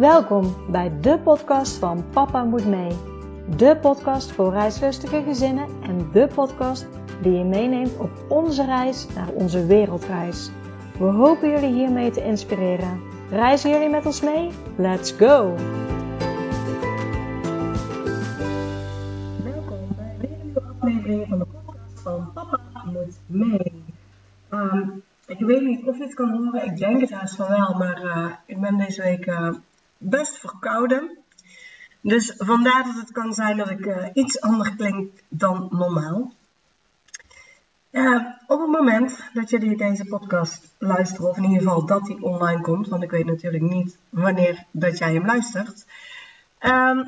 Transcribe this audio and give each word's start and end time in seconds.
Welkom 0.00 0.70
bij 0.70 1.00
de 1.00 1.18
podcast 1.18 1.76
van 1.76 2.04
Papa 2.10 2.44
Moet 2.44 2.66
Mee. 2.66 2.90
De 3.56 3.78
podcast 3.80 4.32
voor 4.32 4.52
reislustige 4.52 5.22
gezinnen 5.22 5.68
en 5.82 6.10
de 6.12 6.28
podcast 6.34 6.86
die 7.22 7.32
je 7.32 7.44
meeneemt 7.44 7.98
op 7.98 8.10
onze 8.28 8.64
reis 8.64 9.06
naar 9.14 9.28
onze 9.28 9.66
wereldreis. 9.66 10.50
We 10.98 11.04
hopen 11.04 11.50
jullie 11.50 11.72
hiermee 11.72 12.10
te 12.10 12.24
inspireren. 12.24 13.00
Reizen 13.30 13.70
jullie 13.70 13.88
met 13.88 14.06
ons 14.06 14.20
mee? 14.20 14.50
Let's 14.76 15.12
go! 15.12 15.54
Welkom 19.44 19.88
bij 19.96 20.16
een 20.20 20.38
nieuwe 20.42 20.62
aflevering 20.80 21.26
van 21.28 21.38
de 21.38 21.46
podcast 21.64 22.00
van 22.02 22.30
Papa 22.34 22.60
Moet 22.84 23.18
Mee. 23.26 23.84
Ehm, 24.48 24.88
ik 25.26 25.38
weet 25.38 25.62
niet 25.62 25.88
of 25.88 25.96
je 25.96 26.02
het 26.02 26.14
kan 26.14 26.30
horen, 26.30 26.64
ik 26.64 26.76
denk 26.76 27.00
het 27.00 27.10
haast 27.10 27.36
van 27.36 27.48
wel, 27.48 27.74
maar 27.74 28.02
eh, 28.02 28.30
ik 28.46 28.60
ben 28.60 28.78
deze 28.78 29.02
week 29.02 29.26
eh, 29.26 29.48
best 30.00 30.38
verkouden. 30.38 31.18
Dus 32.00 32.34
vandaar 32.36 32.84
dat 32.84 32.94
het 32.94 33.12
kan 33.12 33.34
zijn 33.34 33.56
dat 33.56 33.70
ik 33.70 33.86
eh, 33.86 34.06
iets 34.12 34.40
anders 34.40 34.76
klink 34.76 35.10
dan 35.28 35.68
normaal. 35.70 36.32
op 38.46 38.60
het 38.60 38.70
moment 38.70 39.18
dat 39.32 39.50
jullie 39.50 39.76
deze 39.76 40.04
podcast 40.04 40.74
luisteren, 40.78 41.28
of 41.28 41.36
in 41.36 41.44
ieder 41.44 41.58
geval 41.58 41.86
dat 41.86 42.04
die 42.04 42.22
online 42.22 42.60
komt, 42.60 42.88
want 42.88 43.02
ik 43.02 43.10
weet 43.10 43.26
natuurlijk 43.26 43.62
niet 43.62 43.98
wanneer 44.08 44.64
dat 44.70 44.98
jij 44.98 45.14
hem 45.14 45.26
luistert, 45.26 45.86
ehm, 46.58 47.04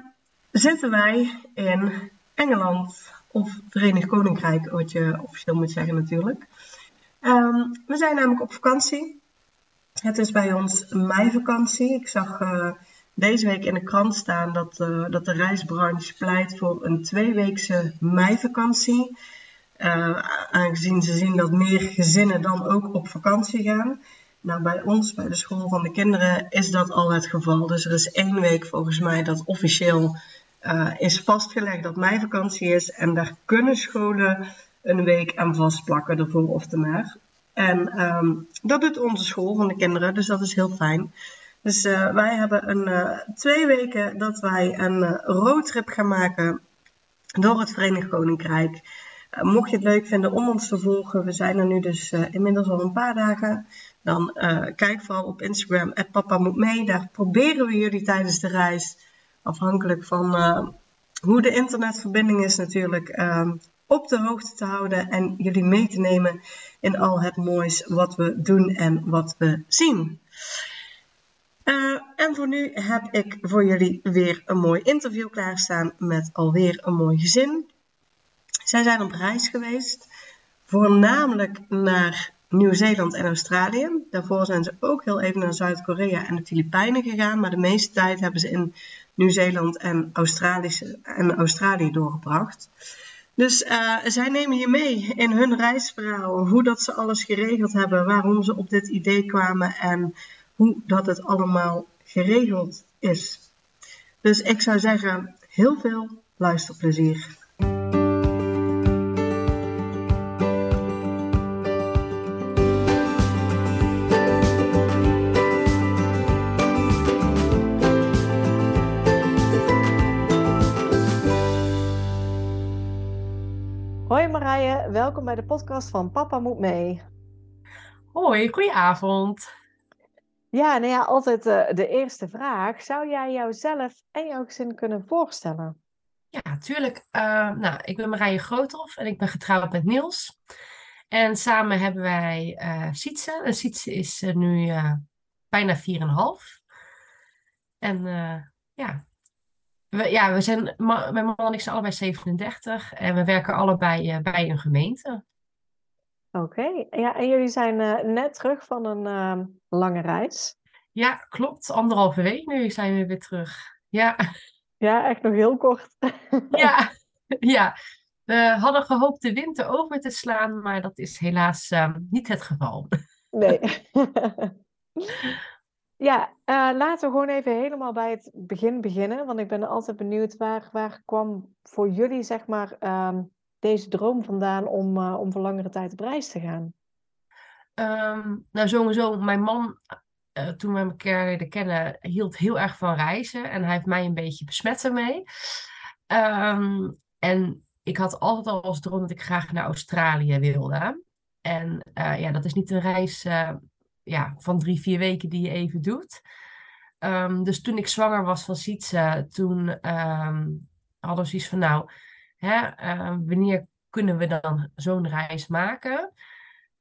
zitten 0.51 0.91
wij 0.91 1.41
in 1.55 2.11
Engeland 2.35 3.13
of 3.29 3.59
Verenigd 3.69 4.07
Koninkrijk, 4.07 4.71
wat 4.71 4.93
je 4.93 5.19
officieel 5.23 5.57
moet 5.57 5.71
zeggen 5.71 5.95
natuurlijk. 5.95 6.47
Ehm, 7.21 7.71
we 7.87 7.97
zijn 7.97 8.15
namelijk 8.15 8.43
op 8.43 8.53
vakantie. 8.53 9.21
Het 9.93 10.19
is 10.19 10.31
bij 10.31 10.53
ons 10.53 10.87
meivakantie. 10.89 11.95
Ik 11.95 12.09
zag 12.09 12.41
uh, 12.41 12.73
deze 13.15 13.47
week 13.47 13.65
in 13.65 13.75
de 13.75 13.83
krant 13.83 14.15
staan 14.15 14.53
dat, 14.53 14.79
uh, 14.81 15.07
dat 15.09 15.25
de 15.25 15.33
reisbranche 15.33 16.15
pleit 16.15 16.59
voor 16.59 16.85
een 16.85 17.03
tweeweekse 17.03 17.93
meivakantie. 18.01 19.17
Uh, 19.79 20.19
aangezien 20.51 21.03
ze 21.03 21.13
zien 21.13 21.37
dat 21.37 21.51
meer 21.51 21.81
gezinnen 21.81 22.43
dan 22.43 22.67
ook 22.67 22.95
op 22.95 23.09
vakantie 23.09 23.63
gaan. 23.63 24.01
Nou, 24.41 24.63
bij 24.63 24.83
ons, 24.83 25.15
bij 25.15 25.29
de 25.29 25.35
school 25.35 25.69
van 25.69 25.83
de 25.83 25.91
kinderen, 25.91 26.47
is 26.49 26.71
dat 26.71 26.91
al 26.91 27.13
het 27.13 27.27
geval. 27.27 27.67
Dus 27.67 27.85
er 27.85 27.93
is 27.93 28.11
één 28.11 28.41
week 28.41 28.67
volgens 28.67 29.01
mij 29.01 29.23
dat 29.23 29.43
officieel 29.45 30.17
is 30.99 31.21
vastgelegd 31.21 31.83
dat 31.83 31.97
meivakantie 31.97 32.75
is. 32.75 32.91
En 32.91 33.15
daar 33.15 33.37
kunnen 33.45 33.77
scholen 33.77 34.47
een 34.83 35.05
week 35.05 35.37
aan 35.37 35.55
vastplakken 35.55 36.19
ervoor 36.19 36.49
of 36.49 36.73
ernaar. 36.73 37.17
En 37.53 38.01
um, 38.01 38.49
dat 38.63 38.81
doet 38.81 38.99
onze 38.99 39.25
school 39.25 39.55
van 39.55 39.69
de 39.69 39.77
kinderen, 39.77 40.15
dus 40.15 40.27
dat 40.27 40.41
is 40.41 40.55
heel 40.55 40.69
fijn. 40.69 41.13
Dus 41.63 41.85
uh, 41.85 42.13
wij 42.13 42.35
hebben 42.37 42.71
een, 42.71 42.89
uh, 42.89 43.19
twee 43.35 43.67
weken 43.67 44.19
dat 44.19 44.39
wij 44.39 44.79
een 44.79 45.03
uh, 45.03 45.15
roadtrip 45.23 45.89
gaan 45.89 46.09
maken 46.09 46.61
door 47.27 47.61
het 47.61 47.71
Verenigd 47.71 48.09
Koninkrijk. 48.09 48.81
mocht 49.41 49.71
je 49.71 49.77
het 49.77 49.85
leuk 49.85 50.07
vinden 50.07 50.33
om 50.33 50.49
ons 50.49 50.69
te 50.69 50.79
volgen, 50.79 51.25
we 51.25 51.33
zijn 51.33 51.59
er 51.59 51.67
nu 51.67 51.81
dus 51.81 52.13
inmiddels 52.13 52.69
al 52.69 52.81
een 52.81 52.93
paar 52.93 53.15
dagen. 53.15 53.67
Dan 54.03 54.33
kijk 54.77 55.03
vooral 55.03 55.25
op 55.25 55.43
Instagram, 55.43 55.93
papa 56.13 56.39
moet 56.39 56.57
mee. 56.57 56.85
Daar 56.85 57.09
proberen 57.13 57.67
we 57.67 57.77
jullie 57.77 58.03
tijdens 58.03 58.39
de 58.39 58.49
reis, 58.49 58.97
afhankelijk 59.43 60.05
van 60.05 60.35
hoe 61.21 61.43
de 61.43 61.55
internetverbinding 61.55 62.45
is 62.45 62.57
natuurlijk, 62.57 63.09
ehm, 63.09 63.57
op 63.87 64.09
de 64.09 64.19
hoogte 64.19 64.55
te 64.55 64.65
houden 64.65 65.09
en 65.09 65.35
jullie 65.37 65.65
mee 65.65 65.89
te 65.89 66.01
nemen 66.01 66.41
in 66.81 66.99
al 66.99 67.23
het 67.23 67.37
moois 67.37 67.87
wat 67.87 68.15
we 68.15 68.43
doen 68.43 68.69
en 68.69 69.03
wat 69.11 69.35
we 69.39 69.63
zien. 69.67 70.21
Uh, 71.65 72.01
en 72.17 72.35
voor 72.35 72.49
nu 72.49 72.71
heb 72.75 73.09
ik 73.11 73.39
voor 73.41 73.65
jullie 73.65 74.01
weer 74.03 74.43
een 74.47 74.59
mooi 74.59 74.81
interview 74.81 75.31
klaarstaan 75.31 75.93
met 75.99 76.31
alweer 76.33 76.81
een 76.83 76.95
mooi 76.95 77.19
gezin. 77.19 77.71
Zij 78.65 78.83
zijn 78.83 79.03
op 79.03 79.11
reis 79.13 79.49
geweest, 79.49 80.09
voornamelijk 80.65 81.59
naar 81.69 82.33
Nieuw-Zeeland 82.49 83.15
en 83.15 83.25
Australië. 83.25 83.89
Daarvoor 84.11 84.47
zijn 84.47 84.65
ze 84.65 84.75
ook 84.81 85.05
heel 85.05 85.21
even 85.21 85.41
naar 85.41 85.55
Zuid-Korea 85.55 86.27
en 86.27 86.37
de 86.37 86.47
Filipijnen 86.47 87.03
gegaan, 87.03 87.41
maar 87.41 87.51
de 87.51 87.57
meeste 87.57 87.93
tijd 87.93 88.21
hebben 88.21 88.41
ze 88.41 88.51
in 88.51 88.75
Nieuw-Zeeland 89.15 89.79
en, 89.79 90.11
en 91.03 91.35
Australië 91.35 91.91
doorgebracht. 91.91 92.69
Dus 93.35 93.63
uh, 93.63 93.97
zij 94.05 94.29
nemen 94.29 94.57
je 94.57 94.69
mee 94.69 95.13
in 95.15 95.31
hun 95.31 95.57
reisverhaal, 95.57 96.49
hoe 96.49 96.63
dat 96.63 96.83
ze 96.83 96.95
alles 96.95 97.25
geregeld 97.25 97.73
hebben, 97.73 98.05
waarom 98.05 98.43
ze 98.43 98.57
op 98.57 98.71
dit 98.71 98.89
idee 98.89 99.27
kwamen 99.27 99.75
en 99.75 100.15
hoe 100.63 100.83
dat 100.87 101.07
het 101.07 101.25
allemaal 101.25 101.87
geregeld 102.05 102.85
is. 102.99 103.53
Dus 104.21 104.41
ik 104.41 104.61
zou 104.61 104.79
zeggen, 104.79 105.37
heel 105.49 105.81
veel 105.81 106.09
luisterplezier. 106.37 107.39
Hoi 124.09 124.29
Marije, 124.29 124.91
welkom 124.91 125.25
bij 125.25 125.35
de 125.35 125.45
podcast 125.45 125.91
van 125.91 126.11
Papa 126.11 126.39
Moet 126.39 126.59
Mee. 126.59 127.03
Hoi, 128.13 128.49
goedenavond. 128.49 129.62
Ja, 130.53 130.79
nou 130.79 130.93
ja, 130.93 131.01
altijd 131.01 131.47
uh, 131.47 131.69
de 131.71 131.89
eerste 131.89 132.29
vraag. 132.29 132.83
Zou 132.83 133.09
jij 133.09 133.33
jouzelf 133.33 134.03
en 134.11 134.27
jouw 134.27 134.45
gezin 134.45 134.75
kunnen 134.75 135.05
voorstellen? 135.07 135.83
Ja, 136.29 136.57
tuurlijk. 136.59 136.97
Uh, 137.13 137.51
nou, 137.51 137.81
ik 137.85 137.97
ben 137.97 138.09
Marije 138.09 138.39
Groothoff 138.39 138.97
en 138.97 139.07
ik 139.07 139.19
ben 139.19 139.29
getrouwd 139.29 139.73
met 139.73 139.85
Niels. 139.85 140.39
En 141.09 141.37
samen 141.37 141.81
hebben 141.81 142.03
wij 142.03 142.59
uh. 142.63 142.87
En 143.45 143.55
Sietse 143.55 143.95
is 143.95 144.21
nu 144.21 144.73
bijna 145.49 145.77
4,5. 145.77 145.83
En 147.79 148.03
ja, 148.75 149.05
we, 149.89 150.11
ja, 150.11 150.33
we 150.33 150.41
zijn, 150.41 150.75
mijn 150.77 151.25
man 151.25 151.37
en 151.37 151.53
ik 151.53 151.61
zijn 151.61 151.75
allebei 151.75 151.95
37 151.95 152.93
en 152.93 153.15
we 153.15 153.25
werken 153.25 153.55
allebei 153.55 154.21
bij 154.21 154.51
een 154.51 154.59
gemeente. 154.59 155.25
Oké, 156.33 156.45
okay. 156.45 156.87
ja, 156.91 157.15
en 157.15 157.29
jullie 157.29 157.49
zijn 157.49 157.81
uh, 157.81 158.03
net 158.03 158.35
terug 158.35 158.65
van 158.65 158.85
een 158.85 159.07
uh, 159.07 159.47
lange 159.69 160.01
reis. 160.01 160.57
Ja, 160.93 161.15
klopt. 161.15 161.71
Anderhalve 161.71 162.23
week 162.23 162.47
nu 162.47 162.71
zijn 162.71 162.97
we 162.97 163.07
weer 163.07 163.21
terug. 163.21 163.57
Ja, 163.89 164.17
ja 164.77 165.09
echt 165.09 165.23
nog 165.23 165.33
heel 165.33 165.57
kort. 165.57 165.97
ja, 166.51 166.93
ja, 167.27 167.77
we 168.25 168.57
hadden 168.59 168.83
gehoopt 168.85 169.23
de 169.23 169.33
winter 169.33 169.69
over 169.69 170.01
te 170.01 170.11
slaan, 170.11 170.63
maar 170.63 170.83
dat 170.83 170.99
is 170.99 171.19
helaas 171.19 171.71
ehm, 171.71 172.01
niet 172.11 172.29
het 172.29 172.43
geval. 172.43 172.89
Nee. 173.31 173.61
Ja, 176.03 176.29
uh, 176.29 176.77
laten 176.79 177.09
we 177.09 177.15
gewoon 177.15 177.29
even 177.29 177.61
helemaal 177.61 177.93
bij 177.93 178.11
het 178.11 178.31
begin 178.35 178.81
beginnen. 178.81 179.27
Want 179.27 179.39
ik 179.39 179.49
ben 179.49 179.69
altijd 179.69 179.97
benieuwd 179.97 180.37
waar, 180.37 180.69
waar 180.73 181.03
kwam 181.05 181.55
voor 181.63 181.89
jullie 181.89 182.23
zeg 182.23 182.47
maar, 182.47 182.77
um, 183.09 183.31
deze 183.63 183.89
droom 183.89 184.25
vandaan 184.25 184.67
om, 184.67 184.97
uh, 184.97 185.21
om 185.21 185.33
voor 185.33 185.41
langere 185.41 185.69
tijd 185.69 185.93
op 185.93 186.01
reis 186.01 186.29
te 186.29 186.41
gaan? 186.41 186.73
Um, 187.75 188.47
nou, 188.51 188.69
sowieso, 188.69 189.17
mijn 189.17 189.43
man, 189.43 189.79
uh, 190.39 190.49
toen 190.49 190.75
we 190.75 190.81
elkaar 190.81 191.25
leerden 191.25 191.49
kennen, 191.49 191.97
hield 192.01 192.37
heel 192.37 192.59
erg 192.59 192.79
van 192.79 192.95
reizen. 192.95 193.51
En 193.51 193.63
hij 193.63 193.73
heeft 193.73 193.87
mij 193.87 194.05
een 194.05 194.15
beetje 194.15 194.45
besmet 194.45 194.85
ermee. 194.85 195.23
Um, 196.07 196.97
en 197.19 197.63
ik 197.83 197.97
had 197.97 198.21
altijd 198.21 198.47
al 198.47 198.63
als 198.63 198.81
droom 198.81 199.01
dat 199.01 199.11
ik 199.11 199.23
graag 199.23 199.53
naar 199.53 199.65
Australië 199.65 200.39
wilde. 200.39 201.05
En 201.41 201.83
ja, 201.95 202.31
dat 202.31 202.45
is 202.45 202.53
niet 202.53 202.71
een 202.71 202.81
reis 202.81 203.23
ja, 204.03 204.35
van 204.39 204.59
drie, 204.59 204.81
vier 204.81 204.99
weken 204.99 205.29
die 205.29 205.43
je 205.43 205.51
even 205.51 205.83
doet. 205.83 206.21
Um, 206.99 207.45
dus 207.45 207.61
toen 207.61 207.79
ik 207.79 207.87
zwanger 207.87 208.25
was 208.25 208.45
van 208.45 208.57
Sietse, 208.57 209.27
toen 209.31 209.69
hadden 210.99 211.25
we 211.25 211.31
zoiets 211.31 211.49
van, 211.49 211.59
nou, 211.59 211.91
hè, 212.47 212.85
uh, 212.95 213.17
wanneer 213.27 213.67
kunnen 213.91 214.17
we 214.17 214.27
dan 214.27 214.69
zo'n 214.75 215.09
reis 215.09 215.47
maken? 215.47 216.13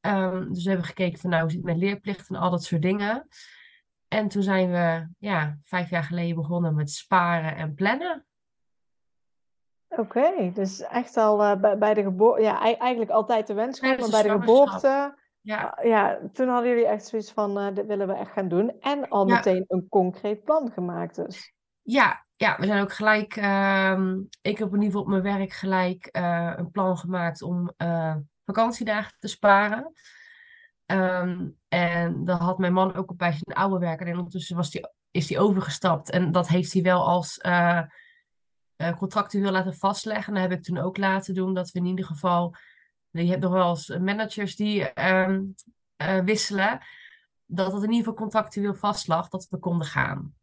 Um, 0.01 0.53
dus 0.53 0.63
we 0.63 0.69
hebben 0.69 0.87
gekeken 0.87 1.19
van, 1.19 1.29
nou, 1.29 1.41
hoe 1.41 1.51
zit 1.51 1.59
het 1.59 1.69
met 1.69 1.77
leerplicht 1.77 2.29
en 2.29 2.35
al 2.35 2.49
dat 2.49 2.63
soort 2.63 2.81
dingen. 2.81 3.27
En 4.07 4.27
toen 4.27 4.43
zijn 4.43 4.71
we, 4.71 5.07
ja, 5.17 5.57
vijf 5.63 5.89
jaar 5.89 6.03
geleden 6.03 6.35
begonnen 6.35 6.75
met 6.75 6.91
sparen 6.91 7.55
en 7.55 7.73
plannen. 7.73 8.25
Oké, 9.87 10.01
okay, 10.01 10.51
dus 10.53 10.81
echt 10.81 11.17
al 11.17 11.41
uh, 11.41 11.61
bij, 11.61 11.77
bij, 11.77 11.93
de 11.93 12.03
geboorte, 12.03 12.41
ja, 12.41 12.77
eigenlijk 12.77 13.11
altijd 13.11 13.47
de 13.47 13.53
wens 13.53 13.79
gehad, 13.79 13.99
maar 13.99 14.09
bij 14.09 14.23
de 14.23 14.29
geboorte 14.29 15.19
ja. 15.41 15.73
Ah, 15.75 15.85
ja, 15.85 16.19
toen 16.33 16.47
hadden 16.47 16.69
jullie 16.69 16.87
echt 16.87 17.07
zoiets 17.07 17.31
van, 17.31 17.57
uh, 17.57 17.75
dit 17.75 17.85
willen 17.85 18.07
we 18.07 18.13
echt 18.13 18.31
gaan 18.31 18.47
doen. 18.47 18.79
En 18.79 19.09
al 19.09 19.25
meteen 19.25 19.65
een 19.67 19.87
concreet 19.89 20.43
plan 20.43 20.71
gemaakt 20.71 21.15
dus. 21.15 21.53
Ja, 21.81 22.25
ja 22.35 22.57
we 22.59 22.65
zijn 22.65 22.81
ook 22.81 22.93
gelijk, 22.93 23.35
uh, 23.35 24.17
ik 24.41 24.57
heb 24.57 24.67
in 24.67 24.81
ieder 24.81 24.85
geval 24.85 25.01
op 25.01 25.07
mijn 25.07 25.21
werk 25.21 25.53
gelijk 25.53 26.09
uh, 26.17 26.53
een 26.55 26.71
plan 26.71 26.97
gemaakt 26.97 27.41
om 27.41 27.73
uh, 27.77 28.15
vakantiedagen 28.45 29.13
te 29.19 29.27
sparen. 29.27 29.93
Um, 30.85 31.57
en 31.67 32.25
dat 32.25 32.39
had 32.39 32.57
mijn 32.57 32.73
man 32.73 32.95
ook 32.95 33.17
bij 33.17 33.31
zijn 33.31 33.57
oude 33.57 33.79
werk. 33.79 34.01
En 34.01 34.17
ondertussen 34.17 34.55
was 34.55 34.73
hij 34.73 34.91
is 35.11 35.29
hij 35.29 35.39
overgestapt. 35.39 36.09
En 36.09 36.31
dat 36.31 36.47
heeft 36.47 36.73
hij 36.73 36.81
wel 36.81 37.07
als 37.07 37.39
uh, 37.45 37.81
contractueel 38.97 39.51
laten 39.51 39.75
vastleggen. 39.75 40.33
Dat 40.33 40.41
heb 40.41 40.51
ik 40.51 40.63
toen 40.63 40.77
ook 40.77 40.97
laten 40.97 41.33
doen. 41.33 41.53
Dat 41.53 41.71
we 41.71 41.79
in 41.79 41.85
ieder 41.85 42.05
geval. 42.05 42.55
Je 43.09 43.25
hebt 43.25 43.41
nog 43.41 43.51
wel 43.51 43.69
eens 43.69 43.87
managers 43.87 44.55
die 44.55 44.91
uh, 44.95 45.37
wisselen. 46.25 46.79
Dat 47.45 47.73
het 47.73 47.83
in 47.83 47.89
ieder 47.89 47.97
geval 47.97 48.13
contractueel 48.13 48.75
vastlag 48.75 49.27
dat 49.27 49.47
we 49.49 49.57
konden 49.57 49.87
gaan. 49.87 50.33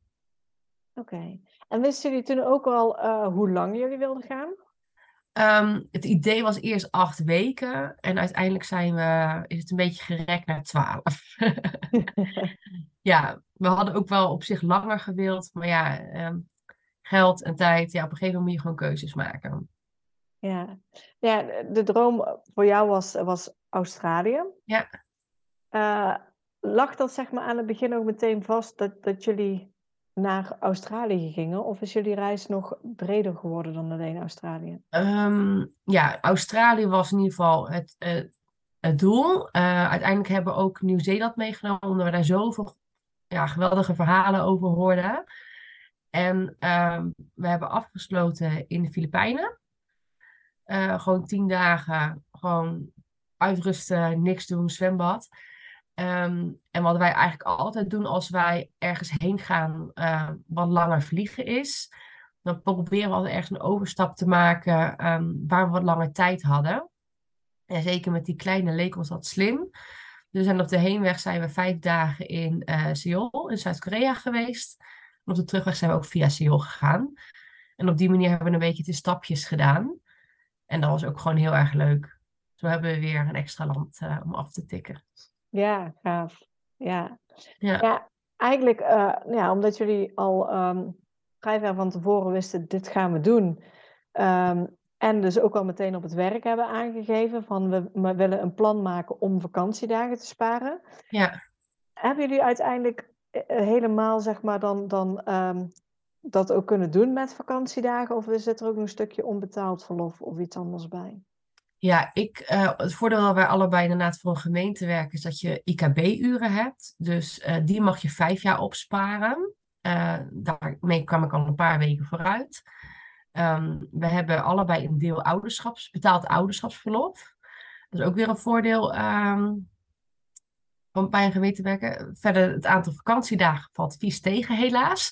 Oké. 0.98 1.40
En 1.68 1.80
wisten 1.80 2.10
jullie 2.10 2.24
toen 2.24 2.40
ook 2.40 2.66
al 2.66 3.28
hoe 3.30 3.50
lang 3.50 3.76
jullie 3.76 3.98
wilden 3.98 4.22
gaan? 4.22 4.54
Um, 5.38 5.88
het 5.90 6.04
idee 6.04 6.42
was 6.42 6.60
eerst 6.60 6.90
acht 6.90 7.24
weken 7.24 7.96
en 8.00 8.18
uiteindelijk 8.18 8.64
zijn 8.64 8.94
we, 8.94 9.44
is 9.46 9.58
het 9.58 9.70
een 9.70 9.76
beetje 9.76 10.04
gerekt 10.04 10.46
naar 10.46 10.62
twaalf. 10.62 11.22
ja, 13.10 13.42
we 13.52 13.68
hadden 13.68 13.94
ook 13.94 14.08
wel 14.08 14.32
op 14.32 14.42
zich 14.42 14.62
langer 14.62 14.98
gewild, 14.98 15.50
maar 15.52 15.66
ja, 15.66 16.00
um, 16.26 16.46
geld 17.02 17.42
en 17.42 17.56
tijd, 17.56 17.92
ja, 17.92 18.04
op 18.04 18.10
een 18.10 18.16
gegeven 18.16 18.38
moment 18.38 18.44
moet 18.44 18.52
je 18.52 18.60
gewoon 18.60 18.88
keuzes 18.88 19.14
maken. 19.14 19.68
Ja, 20.38 20.78
ja 21.18 21.62
de 21.62 21.82
droom 21.82 22.40
voor 22.54 22.66
jou 22.66 22.88
was, 22.88 23.12
was 23.12 23.54
Australië. 23.68 24.44
Ja. 24.64 24.88
Uh, 25.70 26.16
lag 26.60 26.96
dat 26.96 27.12
zeg 27.12 27.30
maar 27.30 27.44
aan 27.44 27.56
het 27.56 27.66
begin 27.66 27.94
ook 27.94 28.04
meteen 28.04 28.44
vast 28.44 28.78
dat, 28.78 29.02
dat 29.02 29.24
jullie 29.24 29.74
naar 30.20 30.56
Australië 30.60 31.32
gingen? 31.32 31.64
Of 31.64 31.80
is 31.80 31.92
jullie 31.92 32.14
reis 32.14 32.46
nog 32.46 32.76
breder 32.82 33.36
geworden 33.36 33.72
dan 33.72 33.92
alleen 33.92 34.18
Australië? 34.18 34.80
Um, 34.90 35.70
ja, 35.84 36.20
Australië 36.20 36.86
was 36.86 37.12
in 37.12 37.18
ieder 37.18 37.34
geval 37.34 37.70
het, 37.70 37.96
uh, 37.98 38.22
het 38.80 38.98
doel. 38.98 39.36
Uh, 39.36 39.88
uiteindelijk 39.88 40.28
hebben 40.28 40.54
we 40.54 40.60
ook 40.60 40.80
Nieuw-Zeeland 40.80 41.36
meegenomen, 41.36 41.88
omdat 41.88 42.06
we 42.06 42.12
daar 42.12 42.24
zoveel 42.24 42.76
ja, 43.28 43.46
geweldige 43.46 43.94
verhalen 43.94 44.42
over 44.42 44.68
hoorden. 44.68 45.24
En 46.10 46.36
um, 46.60 47.14
we 47.34 47.48
hebben 47.48 47.70
afgesloten 47.70 48.68
in 48.68 48.82
de 48.82 48.90
Filipijnen. 48.90 49.58
Uh, 50.66 51.00
gewoon 51.00 51.24
tien 51.24 51.48
dagen, 51.48 52.24
gewoon 52.32 52.90
uitrusten, 53.36 54.22
niks 54.22 54.46
doen, 54.46 54.70
zwembad. 54.70 55.28
Um, 56.00 56.60
en 56.70 56.82
wat 56.82 56.96
wij 56.96 57.12
eigenlijk 57.12 57.42
altijd 57.42 57.90
doen 57.90 58.06
als 58.06 58.28
wij 58.28 58.70
ergens 58.78 59.10
heen 59.16 59.38
gaan, 59.38 59.90
uh, 59.94 60.30
wat 60.46 60.68
langer 60.68 61.02
vliegen 61.02 61.46
is, 61.46 61.92
dan 62.42 62.62
proberen 62.62 63.08
we 63.08 63.14
altijd 63.14 63.34
ergens 63.34 63.50
een 63.50 63.66
overstap 63.66 64.16
te 64.16 64.26
maken 64.26 65.06
um, 65.06 65.44
waar 65.46 65.66
we 65.66 65.72
wat 65.72 65.82
langer 65.82 66.12
tijd 66.12 66.42
hadden. 66.42 66.88
En 67.66 67.82
zeker 67.82 68.12
met 68.12 68.24
die 68.24 68.36
kleine 68.36 68.72
leek 68.72 68.96
ons 68.96 69.08
dat 69.08 69.26
slim. 69.26 69.70
Dus 70.30 70.46
en 70.46 70.60
op 70.60 70.68
de 70.68 70.78
heenweg 70.78 71.20
zijn 71.20 71.40
we 71.40 71.48
vijf 71.48 71.78
dagen 71.78 72.28
in 72.28 72.62
uh, 72.64 72.88
Seoul, 72.92 73.48
in 73.48 73.58
Zuid-Korea 73.58 74.14
geweest. 74.14 74.76
En 75.24 75.32
op 75.32 75.34
de 75.34 75.44
terugweg 75.44 75.76
zijn 75.76 75.90
we 75.90 75.96
ook 75.96 76.04
via 76.04 76.28
Seoul 76.28 76.58
gegaan. 76.58 77.12
En 77.76 77.88
op 77.88 77.96
die 77.96 78.10
manier 78.10 78.28
hebben 78.28 78.46
we 78.46 78.52
een 78.52 78.58
beetje 78.58 78.82
de 78.82 78.92
stapjes 78.92 79.44
gedaan. 79.44 79.98
En 80.66 80.80
dat 80.80 80.90
was 80.90 81.04
ook 81.04 81.20
gewoon 81.20 81.36
heel 81.36 81.54
erg 81.54 81.72
leuk. 81.72 82.18
Zo 82.54 82.66
hebben 82.66 82.90
we 82.90 83.00
weer 83.00 83.20
een 83.20 83.34
extra 83.34 83.66
land 83.66 84.00
uh, 84.02 84.20
om 84.24 84.34
af 84.34 84.52
te 84.52 84.64
tikken. 84.64 85.04
Ja, 85.48 85.94
gaaf. 86.02 86.38
Ja, 86.76 87.18
Ja. 87.58 87.78
ja 87.80 88.08
eigenlijk 88.36 88.80
uh, 88.80 89.14
ja, 89.30 89.52
omdat 89.52 89.76
jullie 89.76 90.12
al 90.14 90.54
um, 90.54 90.96
vrij 91.38 91.60
ver 91.60 91.74
van 91.74 91.90
tevoren 91.90 92.32
wisten, 92.32 92.68
dit 92.68 92.88
gaan 92.88 93.12
we 93.12 93.20
doen. 93.20 93.62
Um, 94.12 94.76
en 94.98 95.20
dus 95.20 95.40
ook 95.40 95.56
al 95.56 95.64
meteen 95.64 95.96
op 95.96 96.02
het 96.02 96.12
werk 96.12 96.44
hebben 96.44 96.66
aangegeven 96.66 97.44
van 97.44 97.70
we, 97.70 97.90
we 97.92 98.14
willen 98.14 98.42
een 98.42 98.54
plan 98.54 98.82
maken 98.82 99.20
om 99.20 99.40
vakantiedagen 99.40 100.18
te 100.18 100.26
sparen. 100.26 100.80
Ja. 101.08 101.42
Hebben 101.92 102.28
jullie 102.28 102.42
uiteindelijk 102.42 103.10
uh, 103.30 103.42
helemaal 103.46 104.20
zeg 104.20 104.42
maar 104.42 104.60
dan, 104.60 104.88
dan 104.88 105.34
um, 105.34 105.68
dat 106.20 106.52
ook 106.52 106.66
kunnen 106.66 106.90
doen 106.90 107.12
met 107.12 107.34
vakantiedagen? 107.34 108.16
Of 108.16 108.26
zit 108.30 108.60
er 108.60 108.66
ook 108.66 108.76
een 108.76 108.88
stukje 108.88 109.26
onbetaald 109.26 109.84
verlof 109.84 110.20
of 110.20 110.38
iets 110.38 110.56
anders 110.56 110.88
bij? 110.88 111.22
Ja, 111.78 112.10
ik, 112.12 112.46
uh, 112.52 112.72
het 112.76 112.94
voordeel 112.94 113.20
dat 113.20 113.34
wij 113.34 113.46
allebei 113.46 113.82
inderdaad 113.82 114.18
voor 114.18 114.30
een 114.30 114.40
gemeente 114.40 114.86
werken 114.86 115.12
is 115.12 115.22
dat 115.22 115.40
je 115.40 115.60
IKB-uren 115.64 116.52
hebt. 116.52 116.94
Dus 116.96 117.46
uh, 117.48 117.56
die 117.64 117.80
mag 117.80 117.98
je 117.98 118.10
vijf 118.10 118.42
jaar 118.42 118.60
opsparen. 118.60 119.54
Uh, 119.82 120.16
daarmee 120.30 121.04
kwam 121.04 121.24
ik 121.24 121.32
al 121.32 121.46
een 121.46 121.54
paar 121.54 121.78
weken 121.78 122.04
vooruit. 122.04 122.62
Um, 123.32 123.88
we 123.90 124.06
hebben 124.06 124.44
allebei 124.44 124.86
een 124.86 124.98
deel 124.98 125.22
ouderschaps, 125.22 125.90
betaald 125.90 126.26
ouderschapsverlof. 126.26 127.34
Dat 127.90 128.00
is 128.00 128.06
ook 128.06 128.14
weer 128.14 128.28
een 128.28 128.36
voordeel 128.36 128.94
um, 128.96 129.68
om 130.92 131.10
bij 131.10 131.24
een 131.24 131.32
gemeente 131.32 131.62
te 131.62 131.68
werken. 131.68 132.16
Verder, 132.16 132.50
het 132.50 132.66
aantal 132.66 132.92
vakantiedagen 132.92 133.70
valt 133.72 133.96
vies 133.98 134.20
tegen, 134.20 134.56
helaas. 134.56 135.10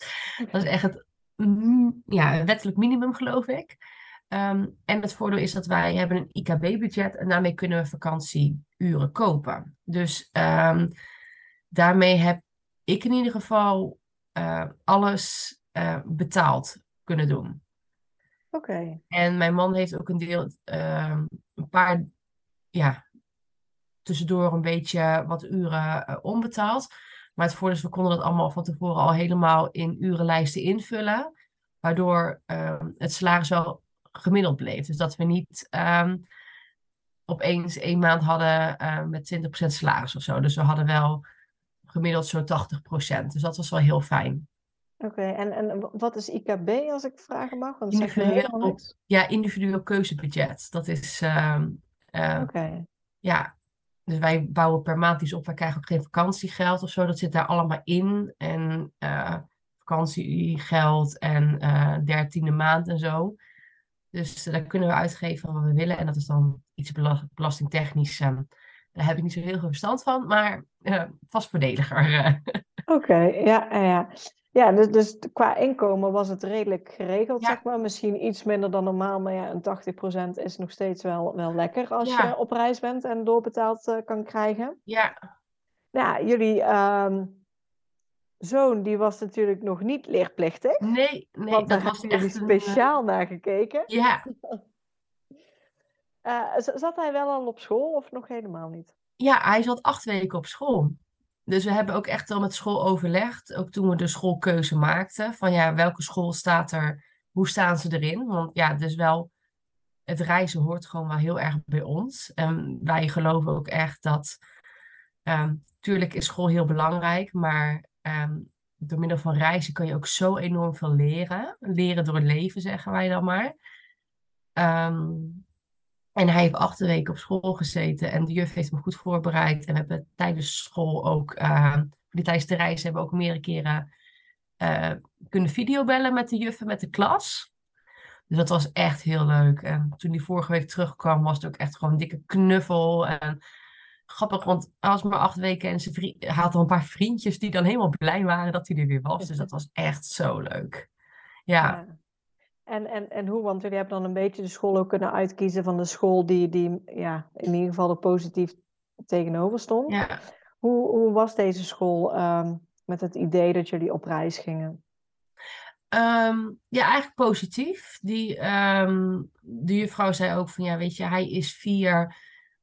Dat 0.51 0.63
is 0.63 0.69
echt 0.69 0.83
het 0.83 1.05
mm, 1.37 2.03
ja, 2.07 2.45
wettelijk 2.45 2.77
minimum, 2.77 3.15
geloof 3.15 3.47
ik. 3.47 3.77
Um, 4.29 4.79
en 4.85 5.01
het 5.01 5.15
voordeel 5.15 5.39
is 5.39 5.53
dat 5.53 5.67
wij 5.67 5.95
hebben 5.95 6.17
een 6.17 6.29
IKB-budget 6.33 7.17
en 7.17 7.29
daarmee 7.29 7.55
kunnen 7.55 7.83
we 7.83 7.89
vakantieuren 7.89 9.13
kopen. 9.13 9.79
Dus 9.85 10.31
um, 10.33 10.91
daarmee 11.69 12.17
heb 12.17 12.41
ik 12.85 13.05
in 13.05 13.13
ieder 13.13 13.33
geval 13.33 13.99
uh, 14.39 14.65
alles 14.85 15.59
uh, 15.73 16.01
betaald 16.05 16.77
kunnen 17.05 17.29
doen. 17.29 17.63
Oké. 18.51 18.71
Okay. 18.71 19.03
En 19.09 19.37
mijn 19.37 19.55
man 19.55 19.75
heeft 19.75 19.99
ook 19.99 20.09
een 20.09 20.19
deel, 20.19 20.51
uh, 20.65 21.21
een 21.55 21.69
paar, 21.69 22.05
ja, 22.71 23.07
tussendoor 24.03 24.53
een 24.53 24.61
beetje 24.61 25.25
wat 25.27 25.45
uren 25.45 26.11
uh, 26.11 26.17
onbetaald. 26.23 26.87
Maar 27.35 27.47
het 27.47 27.55
voordeel 27.55 27.77
is, 27.77 27.83
we 27.83 27.89
konden 27.89 28.17
dat 28.17 28.25
allemaal 28.25 28.51
van 28.51 28.65
tevoren 28.65 29.03
al 29.03 29.13
helemaal 29.13 29.71
in 29.71 30.05
urenlijsten 30.05 30.63
invullen. 30.63 31.33
Waardoor 31.81 32.41
het 32.97 33.13
salaris 33.13 33.49
wel 33.49 33.85
gemiddeld 34.19 34.57
bleef. 34.57 34.87
Dus 34.87 34.97
dat 34.97 35.17
we 35.17 35.25
niet 35.25 35.69
um, 35.71 36.27
opeens 37.25 37.77
één 37.79 37.99
maand 37.99 38.23
hadden 38.23 38.77
uh, 38.83 39.05
met 39.05 39.39
20% 39.63 39.67
salaris 39.67 40.17
of 40.17 40.23
zo. 40.23 40.41
Dus 40.41 40.55
we 40.55 40.63
hadden 40.63 40.87
wel 40.87 41.25
gemiddeld 41.87 42.27
zo'n 42.27 42.49
80%. 43.23 43.27
Dus 43.27 43.43
dat 43.43 43.57
was 43.57 43.71
wel 43.71 43.81
heel 43.81 44.01
fijn. 44.01 44.49
Oké, 44.99 45.13
okay, 45.13 45.35
en, 45.35 45.53
en 45.53 45.89
wat 45.93 46.17
is 46.17 46.29
IKB 46.29 46.69
als 46.91 47.05
ik 47.05 47.19
vragen 47.19 47.59
mag? 47.59 47.79
Want 47.79 47.93
individueel, 47.93 48.79
ja, 49.07 49.29
individueel 49.29 49.83
keuzebudget. 49.83 50.67
Dat 50.71 50.89
is. 50.89 51.23
Uh, 51.23 51.63
uh, 52.11 52.41
okay. 52.43 52.87
Ja, 53.19 53.57
dus 54.05 54.19
wij 54.19 54.47
bouwen 54.51 54.83
per 54.83 54.99
maand 54.99 55.23
iets 55.23 55.33
op. 55.33 55.47
Wij 55.47 55.55
krijgen 55.55 55.79
ook 55.79 55.87
geen 55.87 56.03
vakantiegeld 56.03 56.83
of 56.83 56.91
zo. 56.91 57.07
Dat 57.07 57.19
zit 57.19 57.33
daar 57.33 57.47
allemaal 57.47 57.81
in. 57.85 58.35
En 58.37 58.93
uh, 58.99 59.37
vakantiegeld 59.75 61.19
en 61.19 61.59
dertiende 62.05 62.51
maand 62.51 62.89
en 62.89 62.99
zo. 62.99 63.35
Dus 64.11 64.45
daar 64.45 64.63
kunnen 64.63 64.89
we 64.89 64.95
uitgeven 64.95 65.53
wat 65.53 65.63
we 65.63 65.73
willen. 65.73 65.99
En 65.99 66.07
dat 66.07 66.17
is 66.17 66.27
dan 66.27 66.63
iets 66.75 66.93
belastingtechnisch. 67.35 68.21
Um, 68.21 68.49
daar 68.93 69.07
heb 69.07 69.17
ik 69.17 69.23
niet 69.23 69.33
zo 69.33 69.41
heel 69.41 69.59
veel 69.59 69.69
verstand 69.69 70.03
van, 70.03 70.27
maar 70.27 70.65
uh, 70.83 71.03
vast 71.27 71.51
voordeliger. 71.51 71.97
Oké, 72.85 72.93
okay, 72.93 73.45
ja, 73.45 73.69
ja. 73.71 74.09
Ja, 74.51 74.73
dus, 74.73 74.91
dus 74.91 75.19
qua 75.33 75.57
inkomen 75.57 76.13
was 76.13 76.29
het 76.29 76.43
redelijk 76.43 76.93
geregeld, 76.97 77.41
ja. 77.41 77.49
zeg 77.49 77.63
maar. 77.63 77.81
Misschien 77.81 78.25
iets 78.25 78.43
minder 78.43 78.71
dan 78.71 78.85
normaal, 78.85 79.21
maar 79.21 79.33
ja, 79.33 79.51
een 79.51 80.33
80% 80.39 80.43
is 80.43 80.57
nog 80.57 80.71
steeds 80.71 81.03
wel, 81.03 81.37
wel 81.37 81.55
lekker 81.55 81.89
als 81.89 82.09
ja. 82.09 82.27
je 82.27 82.37
op 82.37 82.51
reis 82.51 82.81
bent 82.81 83.05
en 83.05 83.25
doorbetaald 83.25 83.89
uh, 83.89 83.97
kan 84.05 84.25
krijgen. 84.25 84.81
Ja. 84.85 85.39
Nou, 85.91 86.27
jullie 86.27 86.63
um, 86.63 87.36
zoon, 88.39 88.83
die 88.83 88.99
was 88.99 89.21
natuurlijk 89.21 89.63
nog 89.63 89.81
niet 89.81 90.07
leerplichtig. 90.07 90.79
Nee, 90.79 91.29
nee, 91.33 91.51
want 91.51 91.69
dat 91.69 91.69
daar 91.69 91.83
was 91.83 92.01
hebben 92.01 92.19
echt 92.19 92.35
jullie 92.35 92.61
speciaal 92.61 92.99
een, 92.99 93.05
naar 93.05 93.27
gekeken. 93.27 93.83
Ja. 93.87 94.25
Uh, 96.27 96.53
zat 96.57 96.97
hij 96.97 97.13
wel 97.13 97.29
al 97.31 97.47
op 97.47 97.59
school 97.59 97.93
of 97.93 98.11
nog 98.11 98.29
helemaal 98.29 98.69
niet? 98.69 98.95
Ja, 99.17 99.41
hij 99.41 99.63
zat 99.63 99.83
acht 99.83 100.05
weken 100.05 100.39
op 100.39 100.47
school. 100.47 100.93
Dus 101.45 101.65
we 101.65 101.71
hebben 101.71 101.95
ook 101.95 102.07
echt 102.07 102.29
wel 102.29 102.41
met 102.41 102.55
school 102.55 102.87
overlegd, 102.87 103.55
ook 103.55 103.71
toen 103.71 103.89
we 103.89 103.97
de 103.97 104.07
schoolkeuze 104.07 104.77
maakten, 104.77 105.35
van 105.35 105.53
ja, 105.53 105.75
welke 105.75 106.03
school 106.03 106.33
staat 106.33 106.73
er, 106.73 107.05
hoe 107.31 107.49
staan 107.49 107.79
ze 107.79 107.93
erin? 107.93 108.27
Want 108.27 108.51
ja, 108.55 108.75
dus 108.75 108.95
wel, 108.95 109.31
het 110.05 110.21
reizen 110.21 110.61
hoort 110.61 110.87
gewoon 110.87 111.09
wel 111.09 111.17
heel 111.17 111.41
erg 111.41 111.59
bij 111.65 111.83
ons. 111.83 112.33
En 112.35 112.79
wij 112.83 113.09
geloven 113.09 113.53
ook 113.53 113.69
echt 113.69 114.03
dat, 114.03 114.39
um, 115.23 115.61
tuurlijk 115.81 116.15
is 116.15 116.25
school 116.25 116.49
heel 116.49 116.65
belangrijk, 116.65 117.33
maar 117.33 117.85
um, 118.07 118.47
door 118.77 118.99
middel 118.99 119.19
van 119.19 119.35
reizen 119.35 119.73
kan 119.73 119.87
je 119.87 119.95
ook 119.95 120.07
zo 120.07 120.37
enorm 120.37 120.75
veel 120.75 120.95
leren. 120.95 121.57
Leren 121.61 122.05
door 122.05 122.15
het 122.15 122.25
leven, 122.25 122.61
zeggen 122.61 122.93
wij 122.93 123.09
dan 123.09 123.25
maar. 123.25 123.55
Um, 124.53 125.45
en 126.13 126.29
hij 126.29 126.43
heeft 126.43 126.55
acht 126.55 126.79
weken 126.79 127.13
op 127.13 127.19
school 127.19 127.55
gezeten 127.55 128.13
en 128.13 128.25
de 128.25 128.33
juf 128.33 128.55
heeft 128.55 128.73
me 128.73 128.79
goed 128.79 128.97
voorbereid. 128.97 129.65
En 129.65 129.73
we 129.73 129.79
hebben 129.79 130.09
tijdens 130.15 130.63
school 130.63 131.07
ook, 131.07 131.41
uh, 131.41 131.81
tijdens 132.11 132.47
de 132.47 132.57
reis 132.57 132.83
hebben 132.83 133.03
we 133.03 133.09
ook 133.09 133.15
meerdere 133.15 133.41
keren 133.41 133.93
uh, 134.59 134.91
kunnen 135.29 135.51
videobellen 135.51 136.15
met 136.15 136.29
de 136.29 136.37
juffen, 136.37 136.67
met 136.67 136.81
de 136.81 136.91
klas. 136.91 137.53
Dus 138.27 138.39
dat 138.39 138.49
was 138.49 138.73
echt 138.73 139.03
heel 139.03 139.27
leuk. 139.27 139.63
En 139.63 139.95
toen 139.97 140.11
die 140.11 140.23
vorige 140.23 140.53
week 140.53 140.69
terugkwam, 140.69 141.23
was 141.23 141.37
het 141.37 141.47
ook 141.47 141.57
echt 141.57 141.77
gewoon 141.77 141.93
een 141.93 142.01
dikke 142.01 142.23
knuffel. 142.27 143.07
En 143.07 143.39
grappig, 144.07 144.45
want 144.45 144.73
hij 144.81 144.91
was 144.91 145.03
maar 145.03 145.19
acht 145.19 145.37
weken 145.37 145.71
en 145.71 145.81
ze 145.81 146.15
had 146.27 146.55
al 146.55 146.61
een 146.61 146.67
paar 146.67 146.85
vriendjes 146.85 147.39
die 147.39 147.51
dan 147.51 147.65
helemaal 147.65 147.95
blij 147.99 148.25
waren 148.25 148.53
dat 148.53 148.69
hij 148.69 148.77
er 148.77 148.87
weer 148.87 149.03
was. 149.03 149.27
Dus 149.27 149.37
dat 149.37 149.51
was 149.51 149.71
echt 149.73 150.05
zo 150.05 150.39
leuk. 150.39 150.91
Ja. 151.45 151.63
Ja. 151.63 151.87
En, 152.65 152.87
en, 152.87 153.11
en 153.11 153.27
hoe, 153.27 153.43
want 153.43 153.63
jullie 153.63 153.77
hebben 153.77 153.95
dan 153.97 154.05
een 154.05 154.15
beetje 154.15 154.43
de 154.43 154.49
school 154.49 154.77
ook 154.77 154.89
kunnen 154.89 155.13
uitkiezen 155.13 155.65
van 155.65 155.77
de 155.77 155.85
school 155.85 156.27
die, 156.27 156.49
die 156.49 156.83
ja, 156.87 157.31
in 157.35 157.55
ieder 157.55 157.69
geval 157.69 157.91
er 157.91 157.97
positief 157.97 158.55
tegenover 159.07 159.59
stond. 159.59 159.93
ja. 159.93 160.21
Hoe, 160.59 160.89
hoe 160.89 161.13
was 161.13 161.35
deze 161.35 161.65
school 161.65 162.15
ehm, 162.15 162.55
met 162.85 163.01
het 163.01 163.15
idee 163.15 163.53
dat 163.53 163.69
jullie 163.69 163.93
op 163.93 164.05
reis 164.05 164.39
gingen? 164.39 164.85
Ehm, 165.89 166.39
ja, 166.69 166.85
eigenlijk 166.85 167.15
positief. 167.15 167.99
Die, 168.03 168.39
ehm, 168.39 169.23
de 169.41 169.77
juffrouw 169.77 170.13
zei 170.13 170.39
ook 170.39 170.49
van, 170.49 170.65
ja, 170.65 170.77
weet 170.77 170.97
je, 170.97 171.05
hij 171.05 171.29
is 171.31 171.57
vier. 171.57 172.17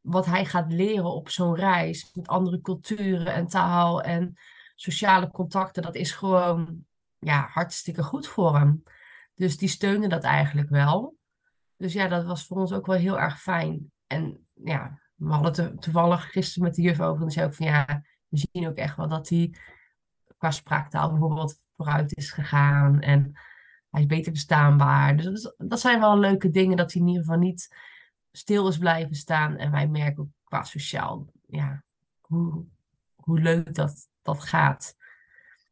Wat 0.04 0.26
hij 0.26 0.46
gaat 0.46 0.72
leren 0.72 1.14
op 1.14 1.30
zo'n 1.30 1.56
reis 1.56 2.12
met 2.14 2.28
andere 2.28 2.62
culturen 2.62 3.34
en 3.34 3.48
taal 3.48 4.02
en 4.02 4.38
sociale 4.76 5.32
contacten, 5.32 5.84
dat 5.84 5.96
is 5.96 6.12
gewoon, 6.12 6.86
ja, 7.20 7.48
hartstikke 7.52 8.04
goed 8.04 8.28
voor 8.28 8.56
hem. 8.58 8.84
Dus 9.36 9.58
die 9.58 9.70
steunde 9.70 10.08
dat 10.08 10.24
eigenlijk 10.24 10.70
wel. 10.70 11.16
Dus 11.78 11.94
ja, 11.94 12.08
dat 12.08 12.26
was 12.26 12.46
voor 12.46 12.58
ons 12.58 12.74
ook 12.74 12.86
wel 12.86 12.98
heel 12.98 13.20
erg 13.20 13.42
fijn. 13.42 13.92
En 14.08 14.48
ja, 14.54 15.00
we 15.16 15.32
hadden 15.32 15.66
het 15.66 15.82
toevallig 15.82 16.32
gisteren 16.32 16.64
met 16.64 16.76
de 16.76 16.82
juf 16.82 17.00
over 17.00 17.24
en 17.24 17.32
zei 17.32 17.46
ook 17.46 17.54
van, 17.54 17.66
ja, 17.66 18.04
we 18.28 18.48
zien 18.52 18.68
ook 18.68 18.78
echt 18.78 18.96
wel 18.96 19.08
dat 19.08 19.30
hij 19.30 19.56
qua 20.38 20.52
spraaktaal 20.52 21.10
bijvoorbeeld 21.10 21.60
vooruit 21.76 22.16
is 22.16 22.32
gegaan. 22.32 23.02
En 23.02 23.32
hij 23.90 24.02
is 24.02 24.08
beter 24.08 24.32
verstaanbaar. 24.32 25.16
Dus 25.18 25.42
dat, 25.42 25.56
dat 25.58 25.80
zijn 25.80 26.00
wel 26.00 26.20
leuke 26.20 26.50
dingen 26.50 26.78
dat 26.78 26.94
hij 26.94 27.02
in 27.02 27.08
ieder 27.08 27.24
geval 27.24 27.40
niet 27.40 27.76
stil 28.34 28.68
is 28.68 28.78
blijven 28.78 29.16
staan. 29.16 29.58
En 29.58 29.72
wij 29.72 29.88
merken 29.88 30.24
ook 30.24 30.30
qua 30.44 30.64
sociaal, 30.64 31.28
ja, 31.48 31.84
hoe, 32.22 32.66
hoe 33.16 33.40
leuk 33.40 33.76
dat, 33.76 34.08
dat 34.22 34.44
gaat. 34.44 34.96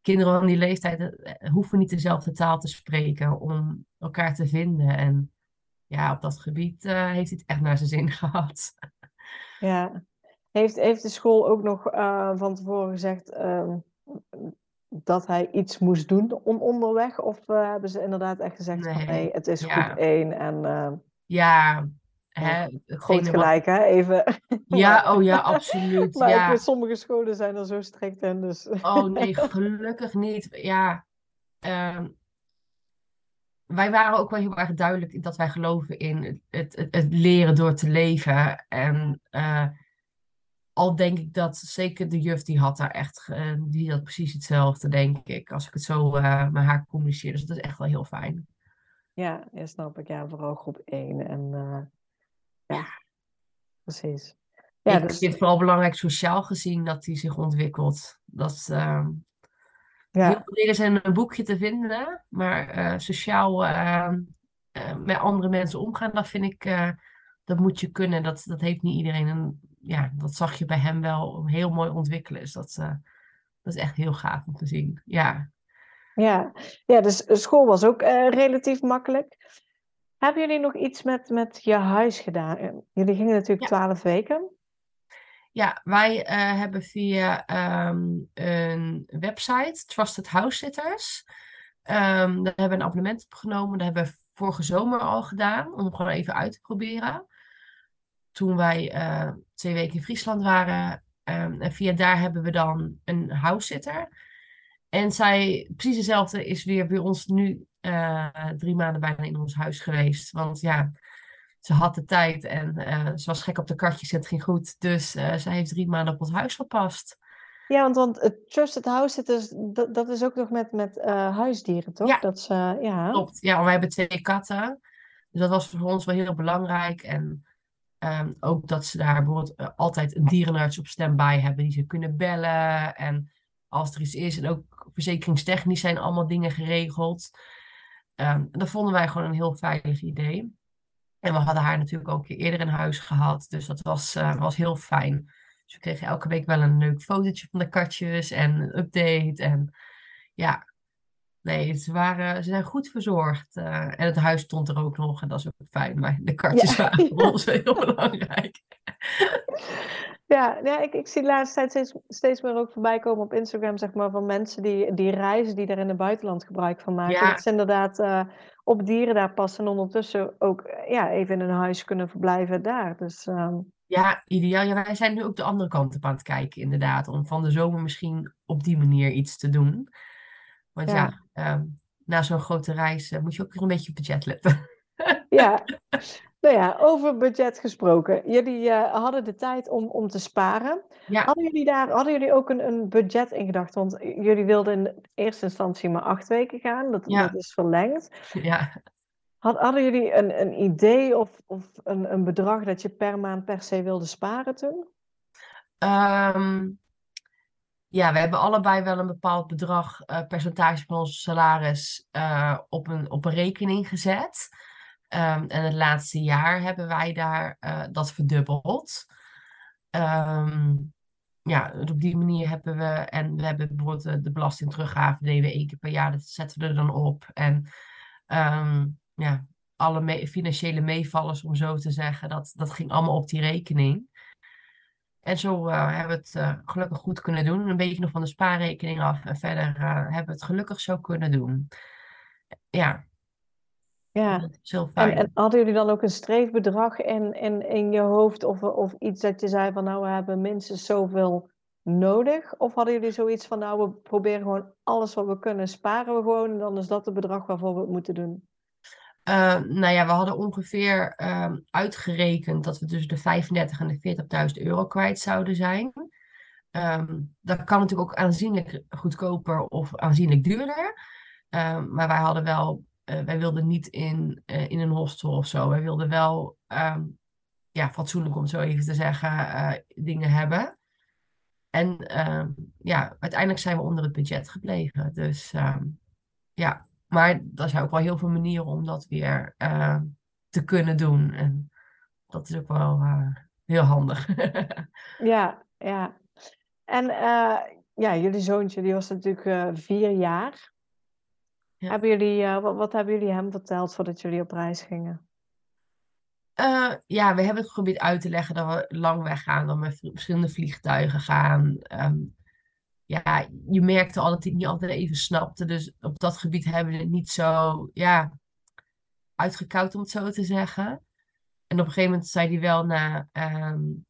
Kinderen 0.01 0.33
van 0.33 0.47
die 0.47 0.57
leeftijd 0.57 1.15
eh, 1.15 1.51
hoeven 1.51 1.79
niet 1.79 1.89
dezelfde 1.89 2.31
taal 2.31 2.59
te 2.59 2.67
spreken 2.67 3.39
om 3.39 3.85
elkaar 3.99 4.35
te 4.35 4.47
vinden. 4.47 4.97
En 4.97 5.31
ja, 5.91 6.11
op 6.13 6.21
dat 6.21 6.39
gebied 6.39 6.85
eh, 6.85 7.11
heeft 7.11 7.29
hij 7.29 7.37
het 7.39 7.43
echt 7.45 7.61
naar 7.61 7.77
zijn 7.77 7.89
zin 7.89 8.11
gehad. 8.21 8.73
Ja. 9.59 10.03
Heeft, 10.51 10.75
heeft 10.75 11.01
de 11.01 11.09
school 11.09 11.47
ook 11.47 11.63
nog 11.63 11.87
eh, 11.87 12.31
van 12.35 12.55
tevoren 12.55 12.91
gezegd 12.91 13.29
ehm, 13.29 13.77
dat 14.87 15.27
hij 15.27 15.51
iets 15.51 15.79
moest 15.79 16.07
doen 16.07 16.33
on 16.43 16.59
onderweg? 16.59 17.19
Of 17.21 17.47
eh, 17.47 17.69
hebben 17.69 17.89
ze 17.89 18.03
inderdaad 18.03 18.39
echt 18.39 18.55
gezegd 18.55 18.83
van 18.83 18.97
Nee, 18.97 19.05
nee, 19.05 19.31
het 19.31 19.47
is 19.47 19.61
ja. 19.61 19.67
groep 19.67 19.97
één 19.97 20.31
en 20.31 20.65
eh 20.65 20.91
Ja, 21.25 21.87
hè, 22.31 22.67
wat- 22.85 23.27
gelijk 23.27 23.65
hè, 23.65 23.83
even. 23.83 24.23
Ja, 24.67 25.15
oh 25.15 25.23
ja, 25.23 25.37
absoluut. 25.37 26.15
Maar 26.15 26.29
ik 26.29 26.35
ja. 26.35 26.55
sommige 26.55 26.95
scholen 26.95 27.35
zijn 27.35 27.55
er 27.55 27.65
zo 27.65 27.81
strikt 27.81 28.21
in, 28.21 28.41
dus... 28.41 28.69
Oh 28.81 29.03
nee, 29.13 29.35
gelukkig 29.35 30.13
niet. 30.13 30.47
Ja, 30.51 31.05
ehm, 31.59 32.07
wij 33.65 33.91
waren 33.91 34.19
ook 34.19 34.29
wel 34.29 34.39
heel 34.39 34.57
erg 34.57 34.73
duidelijk 34.73 35.23
dat 35.23 35.35
wij 35.35 35.49
geloven 35.49 35.97
in 35.97 36.23
het, 36.23 36.39
het, 36.49 36.75
het, 36.75 36.95
het 36.95 37.13
leren 37.13 37.55
door 37.55 37.73
te 37.73 37.89
leven. 37.89 38.65
En 38.69 39.21
eh, 39.29 39.67
al 40.73 40.95
denk 40.95 41.17
ik 41.17 41.33
dat 41.33 41.57
zeker 41.57 42.09
de 42.09 42.19
juf 42.19 42.43
die 42.43 42.59
had 42.59 42.77
daar 42.77 42.91
echt, 42.91 43.27
eh, 43.31 43.53
die 43.59 43.91
had 43.91 44.03
precies 44.03 44.33
hetzelfde, 44.33 44.87
denk 44.87 45.27
ik. 45.27 45.51
Als 45.51 45.67
ik 45.67 45.73
het 45.73 45.83
zo 45.83 46.15
eh, 46.15 46.49
met 46.49 46.63
haar 46.63 46.85
communiceer. 46.89 47.31
Dus 47.31 47.45
dat 47.45 47.57
is 47.57 47.63
echt 47.63 47.77
wel 47.77 47.87
heel 47.87 48.05
fijn. 48.05 48.47
Ja, 49.13 49.47
ja, 49.53 49.65
snap 49.65 49.97
ik. 49.97 50.07
Ja, 50.07 50.27
vooral 50.27 50.55
groep 50.55 50.81
1. 50.85 51.27
En 51.27 51.91
ja, 52.73 52.85
precies. 53.83 54.35
Ja, 54.81 54.97
ik 54.97 55.07
dus, 55.07 55.17
vind 55.17 55.31
het 55.31 55.39
vooral 55.39 55.57
belangrijk 55.57 55.95
sociaal 55.95 56.43
gezien 56.43 56.83
dat 56.85 57.05
hij 57.05 57.15
zich 57.15 57.37
ontwikkelt. 57.37 58.19
Dat, 58.25 58.67
uh, 58.71 59.07
ja. 60.11 60.27
Heel 60.27 60.41
veel 60.43 60.53
dingen 60.53 60.75
zijn 60.75 60.95
in 60.95 60.99
een 61.03 61.13
boekje 61.13 61.43
te 61.43 61.57
vinden, 61.57 62.25
maar 62.29 62.77
uh, 62.77 62.97
sociaal 62.97 63.65
uh, 63.65 64.09
met 64.97 65.17
andere 65.17 65.49
mensen 65.49 65.79
omgaan, 65.79 66.11
dat 66.13 66.27
vind 66.27 66.45
ik, 66.45 66.63
dat 67.43 67.59
moet 67.59 67.79
je 67.79 67.91
kunnen. 67.91 68.23
Dat, 68.23 68.43
dat 68.45 68.61
heeft 68.61 68.81
niet 68.81 68.97
iedereen. 68.97 69.27
En 69.27 69.59
ja, 69.81 70.11
dat 70.13 70.35
zag 70.35 70.53
je 70.53 70.65
bij 70.65 70.79
hem 70.79 71.01
wel 71.01 71.45
heel 71.45 71.69
mooi 71.69 71.89
ontwikkelen. 71.89 72.41
Dus 72.41 72.53
dat, 72.53 72.73
dat 73.61 73.75
is 73.75 73.75
echt 73.75 73.95
heel 73.95 74.13
gaaf 74.13 74.45
om 74.47 74.55
te 74.55 74.65
zien. 74.65 75.01
Ja. 75.05 75.49
Ja, 76.15 76.51
ja 76.85 77.01
dus 77.01 77.23
school 77.27 77.65
was 77.65 77.83
ook 77.83 78.01
relatief 78.29 78.81
makkelijk. 78.81 79.37
Hebben 80.21 80.41
jullie 80.41 80.59
nog 80.59 80.75
iets 80.75 81.03
met, 81.03 81.29
met 81.29 81.63
je 81.63 81.73
huis 81.73 82.19
gedaan? 82.19 82.83
Jullie 82.93 83.15
gingen 83.15 83.33
natuurlijk 83.33 83.67
twaalf 83.67 84.03
ja. 84.03 84.09
weken. 84.09 84.49
Ja, 85.51 85.81
wij 85.83 86.15
uh, 86.17 86.59
hebben 86.59 86.81
via 86.81 87.45
um, 87.89 88.29
een 88.33 89.03
website, 89.07 89.83
Trusted 89.85 90.27
House 90.27 90.57
Sitters, 90.57 91.23
um, 91.83 92.43
daar 92.43 92.53
hebben 92.55 92.69
we 92.69 92.73
een 92.73 92.83
abonnement 92.83 93.23
opgenomen. 93.23 93.77
Dat 93.77 93.87
hebben 93.87 94.03
we 94.03 94.19
vorige 94.33 94.63
zomer 94.63 94.99
al 94.99 95.23
gedaan, 95.23 95.73
om 95.73 95.93
gewoon 95.93 96.11
even 96.11 96.33
uit 96.33 96.51
te 96.51 96.59
proberen. 96.59 97.25
Toen 98.31 98.55
wij 98.55 98.95
uh, 98.95 99.31
twee 99.53 99.73
weken 99.73 99.95
in 99.95 100.03
Friesland 100.03 100.43
waren. 100.43 101.03
Um, 101.23 101.61
en 101.61 101.71
via 101.71 101.91
daar 101.91 102.19
hebben 102.19 102.43
we 102.43 102.51
dan 102.51 102.99
een 103.05 103.31
house 103.31 103.67
sitter. 103.67 104.09
En 104.89 105.11
zij, 105.11 105.69
precies 105.75 105.95
dezelfde, 105.95 106.45
is 106.45 106.63
weer 106.63 106.87
bij 106.87 106.97
ons 106.97 107.25
nu 107.25 107.65
uh, 107.81 108.27
drie 108.57 108.75
maanden 108.75 109.01
bijna 109.01 109.23
in 109.23 109.39
ons 109.39 109.55
huis 109.55 109.79
geweest. 109.79 110.31
Want 110.31 110.59
ja, 110.59 110.91
ze 111.59 111.73
had 111.73 111.95
de 111.95 112.05
tijd 112.05 112.43
en 112.43 112.73
uh, 112.79 113.11
ze 113.15 113.25
was 113.25 113.43
gek 113.43 113.57
op 113.57 113.67
de 113.67 113.75
katjes 113.75 114.11
en 114.11 114.17
het 114.17 114.27
ging 114.27 114.43
goed. 114.43 114.79
Dus 114.79 115.15
uh, 115.15 115.35
zij 115.35 115.53
heeft 115.53 115.69
drie 115.69 115.87
maanden 115.87 116.13
op 116.13 116.19
ons 116.19 116.31
huis 116.31 116.55
gepast. 116.55 117.17
Ja, 117.67 117.81
want, 117.81 117.95
want 117.95 118.21
het 118.21 118.49
Trusted 118.49 118.85
House 118.85 119.13
Sitters, 119.13 119.53
dat, 119.55 119.93
dat 119.93 120.09
is 120.09 120.23
ook 120.23 120.35
nog 120.35 120.49
met, 120.49 120.71
met 120.71 121.01
huisdieren, 121.05 121.93
toch? 121.93 122.07
Ja, 122.07 122.19
dat 122.19 122.39
ze, 122.39 122.77
ja. 122.81 123.09
klopt. 123.09 123.37
Ja, 123.41 123.63
wij 123.63 123.71
hebben 123.71 123.89
twee 123.89 124.21
katten. 124.21 124.79
Dus 125.31 125.41
dat 125.41 125.49
was 125.49 125.69
voor 125.69 125.91
ons 125.91 126.05
wel 126.05 126.15
heel 126.15 126.35
belangrijk. 126.35 127.01
En 127.01 127.45
um, 127.99 128.35
ook 128.39 128.67
dat 128.67 128.85
ze 128.85 128.97
daar 128.97 129.15
bijvoorbeeld 129.15 129.75
altijd 129.75 130.15
een 130.15 130.25
dierenarts 130.25 130.79
op 130.79 130.87
standby 130.87 131.39
hebben 131.39 131.63
die 131.63 131.73
ze 131.73 131.85
kunnen 131.85 132.17
bellen. 132.17 132.95
En 132.95 133.31
als 133.67 133.95
er 133.95 134.01
iets 134.01 134.15
is. 134.15 134.37
En 134.37 134.49
ook 134.49 134.89
verzekeringstechnisch 134.93 135.81
zijn 135.81 135.97
allemaal 135.97 136.27
dingen 136.27 136.51
geregeld. 136.51 137.29
Um, 138.15 138.49
dat 138.51 138.69
vonden 138.69 138.93
wij 138.93 139.07
gewoon 139.07 139.27
een 139.27 139.33
heel 139.33 139.55
veilig 139.55 140.01
idee. 140.01 140.55
En 141.19 141.33
we 141.33 141.39
hadden 141.39 141.63
haar 141.63 141.77
natuurlijk 141.77 142.09
ook 142.09 142.27
eerder 142.27 142.59
in 142.59 142.67
huis 142.67 142.99
gehad. 142.99 143.45
Dus 143.49 143.65
dat 143.65 143.81
was, 143.81 144.15
uh, 144.15 144.35
was 144.35 144.55
heel 144.55 144.75
fijn. 144.75 145.25
Dus 145.65 145.73
we 145.73 145.79
kregen 145.79 146.07
elke 146.07 146.27
week 146.27 146.45
wel 146.45 146.61
een 146.61 146.77
leuk 146.77 147.01
fotootje 147.01 147.47
van 147.51 147.59
de 147.59 147.69
katjes. 147.69 148.31
En 148.31 148.51
een 148.51 148.77
update. 148.77 149.43
En 149.43 149.73
ja, 150.33 150.65
nee, 151.41 151.73
ze, 151.73 151.91
waren, 151.91 152.43
ze 152.43 152.49
zijn 152.49 152.63
goed 152.63 152.87
verzorgd. 152.89 153.55
Uh, 153.55 153.99
en 153.99 154.05
het 154.05 154.15
huis 154.15 154.41
stond 154.41 154.69
er 154.69 154.77
ook 154.77 154.97
nog. 154.97 155.21
En 155.21 155.27
dat 155.27 155.39
is 155.39 155.47
ook 155.47 155.67
fijn. 155.69 155.99
Maar 155.99 156.17
de 156.21 156.33
katjes 156.33 156.75
ja. 156.75 156.83
waren 156.83 157.07
voor 157.07 157.31
ons 157.31 157.45
heel 157.45 157.79
belangrijk. 157.85 158.61
Ja, 160.31 160.59
ja 160.63 160.79
ik, 160.79 160.93
ik 160.93 161.07
zie 161.07 161.21
de 161.21 161.27
laatste 161.27 161.55
tijd 161.55 161.71
steeds, 161.71 161.93
steeds 162.07 162.41
meer 162.41 162.55
ook 162.55 162.71
voorbij 162.71 162.99
komen 162.99 163.23
op 163.23 163.33
Instagram, 163.33 163.77
zeg 163.77 163.93
maar, 163.93 164.11
van 164.11 164.25
mensen 164.25 164.63
die, 164.63 164.93
die 164.93 165.11
reizen, 165.11 165.55
die 165.55 165.65
daar 165.65 165.77
in 165.77 165.87
het 165.87 165.97
buitenland 165.97 166.45
gebruik 166.45 166.81
van 166.81 166.95
maken. 166.95 167.15
Ja. 167.15 167.29
Dat 167.29 167.41
ze 167.41 167.49
inderdaad 167.49 167.99
uh, 167.99 168.23
op 168.63 168.85
dieren 168.85 169.15
daar 169.15 169.33
passen 169.33 169.65
en 169.65 169.71
ondertussen 169.71 170.35
ook 170.37 170.75
ja, 170.87 171.09
even 171.09 171.33
in 171.33 171.49
een 171.49 171.55
huis 171.55 171.83
kunnen 171.83 172.09
verblijven 172.09 172.61
daar. 172.61 172.97
Dus, 172.97 173.27
um... 173.27 173.71
Ja, 173.85 174.21
ideaal. 174.25 174.65
Ja, 174.65 174.83
wij 174.83 174.95
zijn 174.95 175.13
nu 175.13 175.23
ook 175.23 175.35
de 175.35 175.43
andere 175.43 175.69
kant 175.69 175.95
op 175.95 176.05
aan 176.05 176.13
het 176.13 176.23
kijken, 176.23 176.61
inderdaad. 176.61 177.07
Om 177.07 177.25
van 177.25 177.43
de 177.43 177.51
zomer 177.51 177.81
misschien 177.81 178.33
op 178.45 178.63
die 178.63 178.77
manier 178.77 179.11
iets 179.11 179.37
te 179.37 179.49
doen. 179.49 179.89
Want 180.71 180.91
ja, 180.91 181.21
ja 181.33 181.53
um, 181.53 181.75
na 182.05 182.21
zo'n 182.21 182.39
grote 182.39 182.73
reis 182.73 183.11
uh, 183.11 183.19
moet 183.19 183.35
je 183.35 183.43
ook 183.43 183.53
weer 183.53 183.61
een 183.61 183.67
beetje 183.67 183.89
op 183.89 183.95
budget 183.95 184.25
letten. 184.25 184.69
ja. 185.29 185.63
Nou 186.41 186.55
ja, 186.55 186.77
over 186.79 187.17
budget 187.17 187.59
gesproken. 187.59 188.31
Jullie 188.31 188.69
uh, 188.69 188.93
hadden 188.93 189.23
de 189.23 189.35
tijd 189.35 189.69
om, 189.69 189.87
om 189.87 190.07
te 190.07 190.19
sparen. 190.19 190.81
Ja. 191.07 191.23
Hadden 191.23 191.43
jullie 191.43 191.65
daar 191.65 191.89
hadden 191.89 192.13
jullie 192.13 192.33
ook 192.33 192.49
een, 192.49 192.67
een 192.67 192.89
budget 192.89 193.31
in 193.31 193.45
gedacht? 193.45 193.73
Want 193.73 193.97
jullie 193.99 194.45
wilden 194.45 194.73
in 194.73 195.05
eerste 195.13 195.45
instantie 195.45 195.89
maar 195.89 196.01
acht 196.01 196.27
weken 196.27 196.59
gaan. 196.59 196.91
Dat, 196.91 197.03
Ja. 197.05 197.21
dat 197.21 197.35
is 197.35 197.53
verlengd. 197.53 198.09
Ja. 198.33 198.81
Had, 199.37 199.57
hadden 199.57 199.83
jullie 199.83 200.13
een, 200.13 200.41
een 200.41 200.61
idee 200.61 201.17
of, 201.17 201.29
of 201.45 201.71
een, 201.83 202.13
een 202.13 202.23
bedrag 202.23 202.63
dat 202.63 202.81
je 202.81 202.89
per 202.89 203.19
maand 203.19 203.45
per 203.45 203.61
se 203.61 203.83
wilde 203.83 204.05
sparen 204.05 204.55
toen? 204.55 204.87
Um, 205.77 206.79
ja, 207.87 208.13
we 208.13 208.19
hebben 208.19 208.39
allebei 208.39 208.83
wel 208.83 208.99
een 208.99 209.07
bepaald 209.07 209.47
bedrag, 209.47 209.99
uh, 210.05 210.19
percentage 210.27 210.85
van 210.85 210.97
ons 210.97 211.21
salaris, 211.21 212.07
uh, 212.11 212.57
op, 212.69 212.87
een, 212.87 213.11
op 213.11 213.25
een 213.25 213.33
rekening 213.33 213.87
gezet. 213.87 214.49
Um, 215.13 215.47
en 215.47 215.63
het 215.63 215.73
laatste 215.73 216.19
jaar 216.19 216.61
hebben 216.61 216.87
wij 216.87 217.13
daar 217.13 217.57
uh, 217.59 217.83
dat 217.91 218.13
verdubbeld. 218.13 219.05
Um, 219.89 220.93
ja, 221.41 221.73
op 221.79 221.99
die 221.99 222.17
manier 222.17 222.49
hebben 222.49 222.77
we, 222.77 222.85
en 222.85 223.35
we 223.35 223.45
hebben 223.45 223.67
bijvoorbeeld 223.67 224.03
de, 224.03 224.21
de 224.21 224.31
belastingteruggave, 224.31 225.23
deden 225.23 225.41
we 225.41 225.53
één 225.53 225.67
keer 225.67 225.77
per 225.77 225.91
jaar, 225.91 226.11
dat 226.11 226.23
zetten 226.23 226.59
we 226.59 226.67
er 226.67 226.75
dan 226.75 226.93
op. 226.93 227.29
En 227.33 227.55
um, 228.27 228.99
ja, 229.13 229.45
alle 229.75 230.27
financiële 230.27 230.81
meevallers, 230.81 231.43
om 231.43 231.55
zo 231.55 231.75
te 231.75 231.91
zeggen, 231.91 232.29
dat, 232.29 232.53
dat 232.55 232.71
ging 232.71 232.91
allemaal 232.91 233.15
op 233.15 233.27
die 233.27 233.41
rekening. 233.41 234.09
En 235.21 235.37
zo 235.37 235.67
uh, 235.67 235.87
hebben 235.87 236.07
we 236.07 236.23
het 236.23 236.33
uh, 236.35 236.53
gelukkig 236.65 236.97
goed 236.97 237.21
kunnen 237.21 237.45
doen. 237.45 237.69
Een 237.69 237.77
beetje 237.77 238.01
nog 238.01 238.11
van 238.11 238.21
de 238.21 238.27
spaarrekening 238.27 239.01
af. 239.01 239.25
En 239.25 239.37
verder 239.37 239.79
hebben 239.79 240.25
we 240.25 240.31
het 240.31 240.43
gelukkig 240.43 240.79
zo 240.79 240.97
kunnen 240.97 241.31
doen. 241.31 241.67
Ja. 242.69 243.09
Ja. 244.11 244.39
Dat 244.39 244.59
is 244.63 244.71
heel 244.71 244.87
fijn. 244.87 245.11
En, 245.11 245.17
en, 245.17 245.31
hadden 245.33 245.59
jullie 245.59 245.73
dan 245.73 245.89
ook 245.89 246.01
een 246.01 246.09
streefbedrag 246.09 246.99
in, 246.99 247.33
in, 247.33 247.69
in 247.69 247.91
je 247.91 247.99
hoofd? 247.99 248.43
Of, 248.43 248.63
of 248.63 248.93
iets 248.93 249.21
dat 249.21 249.41
je 249.41 249.47
zei 249.47 249.71
van 249.71 249.83
nou, 249.83 250.01
we 250.01 250.07
hebben 250.07 250.41
minstens 250.41 250.85
zoveel 250.85 251.49
nodig? 251.81 252.57
Of 252.57 252.73
hadden 252.73 252.93
jullie 252.93 253.11
zoiets 253.11 253.47
van 253.47 253.59
nou, 253.59 253.81
we 253.81 253.89
proberen 253.89 254.41
gewoon 254.41 254.71
alles 254.83 255.13
wat 255.13 255.25
we 255.25 255.39
kunnen, 255.39 255.67
sparen 255.67 256.15
we 256.15 256.21
gewoon. 256.21 256.51
En 256.51 256.57
dan 256.57 256.77
is 256.77 256.87
dat 256.87 257.05
het 257.05 257.13
bedrag 257.13 257.45
waarvoor 257.45 257.73
we 257.73 257.79
het 257.79 257.89
moeten 257.89 258.13
doen? 258.13 258.49
Uh, 259.29 259.59
nou 259.59 259.93
ja, 259.93 260.05
we 260.05 260.11
hadden 260.11 260.37
ongeveer 260.37 261.13
uh, 261.17 261.53
uitgerekend 261.69 262.63
dat 262.63 262.79
we 262.79 262.85
tussen 262.85 263.07
de 263.07 263.17
35 263.17 263.79
en 263.79 263.87
de 263.87 264.55
40.000 264.59 264.65
euro 264.65 264.85
kwijt 264.85 265.19
zouden 265.19 265.55
zijn. 265.55 265.91
Um, 266.71 267.35
dat 267.41 267.63
kan 267.63 267.79
natuurlijk 267.79 268.09
ook 268.11 268.17
aanzienlijk 268.17 268.83
goedkoper 268.89 269.61
of 269.61 269.95
aanzienlijk 269.95 270.43
duurder. 270.43 270.93
Um, 271.49 271.93
maar 271.93 272.07
wij 272.07 272.17
hadden 272.17 272.43
wel, 272.43 272.83
wij 273.25 273.39
wilden 273.39 273.67
niet 273.67 273.87
in, 273.87 274.43
uh, 274.45 274.69
in 274.69 274.79
een 274.79 274.89
hostel 274.89 275.31
of 275.31 275.47
zo. 275.47 275.69
Wij 275.69 275.81
wilden 275.81 276.09
wel, 276.09 276.57
um, 276.67 277.19
ja, 277.71 277.89
fatsoenlijk 277.89 278.35
om 278.35 278.41
het 278.41 278.51
zo 278.51 278.59
even 278.59 278.85
te 278.85 278.93
zeggen, 278.93 279.29
uh, 279.29 279.73
dingen 279.87 280.31
hebben. 280.31 280.77
En 281.69 281.97
ja, 282.77 283.15
uiteindelijk 283.19 283.59
zijn 283.59 283.77
we 283.77 283.83
onder 283.83 284.03
het 284.03 284.13
budget 284.13 284.49
gebleven. 284.49 285.13
Dus 285.13 285.51
ja, 286.53 286.85
maar 287.07 287.41
er 287.55 287.69
zijn 287.69 287.83
ook 287.83 287.91
wel 287.91 287.99
heel 287.99 288.17
veel 288.17 288.29
manieren 288.29 288.65
om 288.65 288.85
dat 288.85 289.05
weer 289.07 289.55
te 290.49 290.63
kunnen 290.65 290.97
doen. 290.97 291.31
En 291.31 291.71
dat 292.27 292.49
is 292.49 292.57
ook 292.57 292.67
wel 292.67 293.03
heel 293.65 293.83
handig. 293.83 294.27
ja, 295.33 295.65
ja. 295.77 296.17
En 296.85 297.05
ja, 297.93 298.15
jullie 298.15 298.39
zoontje 298.41 298.81
die 298.81 298.93
was 298.93 299.09
natuurlijk 299.09 299.77
vier 299.77 300.11
jaar. 300.11 300.70
Ja. 301.81 301.89
Hebben 301.89 302.09
jullie, 302.09 302.45
wat, 302.45 302.75
wat, 302.75 302.91
hebben 302.91 303.13
jullie 303.13 303.33
hem 303.33 303.51
verteld 303.51 303.95
voordat 303.95 304.21
jullie 304.21 304.41
op 304.41 304.51
reis 304.51 304.81
gingen? 304.81 305.25
ja, 307.07 307.35
we 307.35 307.41
hebben 307.41 307.55
het 307.55 307.67
geprobeerd 307.67 307.99
uit 307.99 308.21
te 308.21 308.29
leggen 308.29 308.55
dat 308.55 308.67
we 308.67 308.97
lang 308.97 309.23
weggaan, 309.23 309.67
dat 309.67 309.75
we 309.75 309.81
met 309.81 309.99
verschillende 310.01 310.49
vliegtuigen 310.49 311.19
gaan. 311.19 311.77
Um, 312.01 312.35
ja, 313.05 313.47
je 313.69 313.81
merkte 313.81 314.19
al 314.19 314.29
dat 314.29 314.43
hij 314.43 314.53
niet 314.53 314.65
altijd 314.65 314.91
even 314.91 315.15
snapte. 315.15 315.65
Dus 315.65 315.91
op 316.01 316.19
dat 316.19 316.37
gebied 316.37 316.65
hebben 316.65 316.93
we 316.93 316.99
het 316.99 317.09
niet 317.09 317.29
zo, 317.29 317.89
ja, 317.93 318.31
uitgekoud 319.35 319.95
om 319.95 320.01
het 320.01 320.09
zo 320.09 320.29
te 320.29 320.43
zeggen. 320.43 321.03
En 321.67 321.79
op 321.79 321.85
een 321.85 321.91
gegeven 321.91 322.11
moment 322.11 322.27
zei 322.27 322.47
hij 322.47 322.59
wel 322.59 322.85
na, 322.85 323.29
um, 323.33 324.05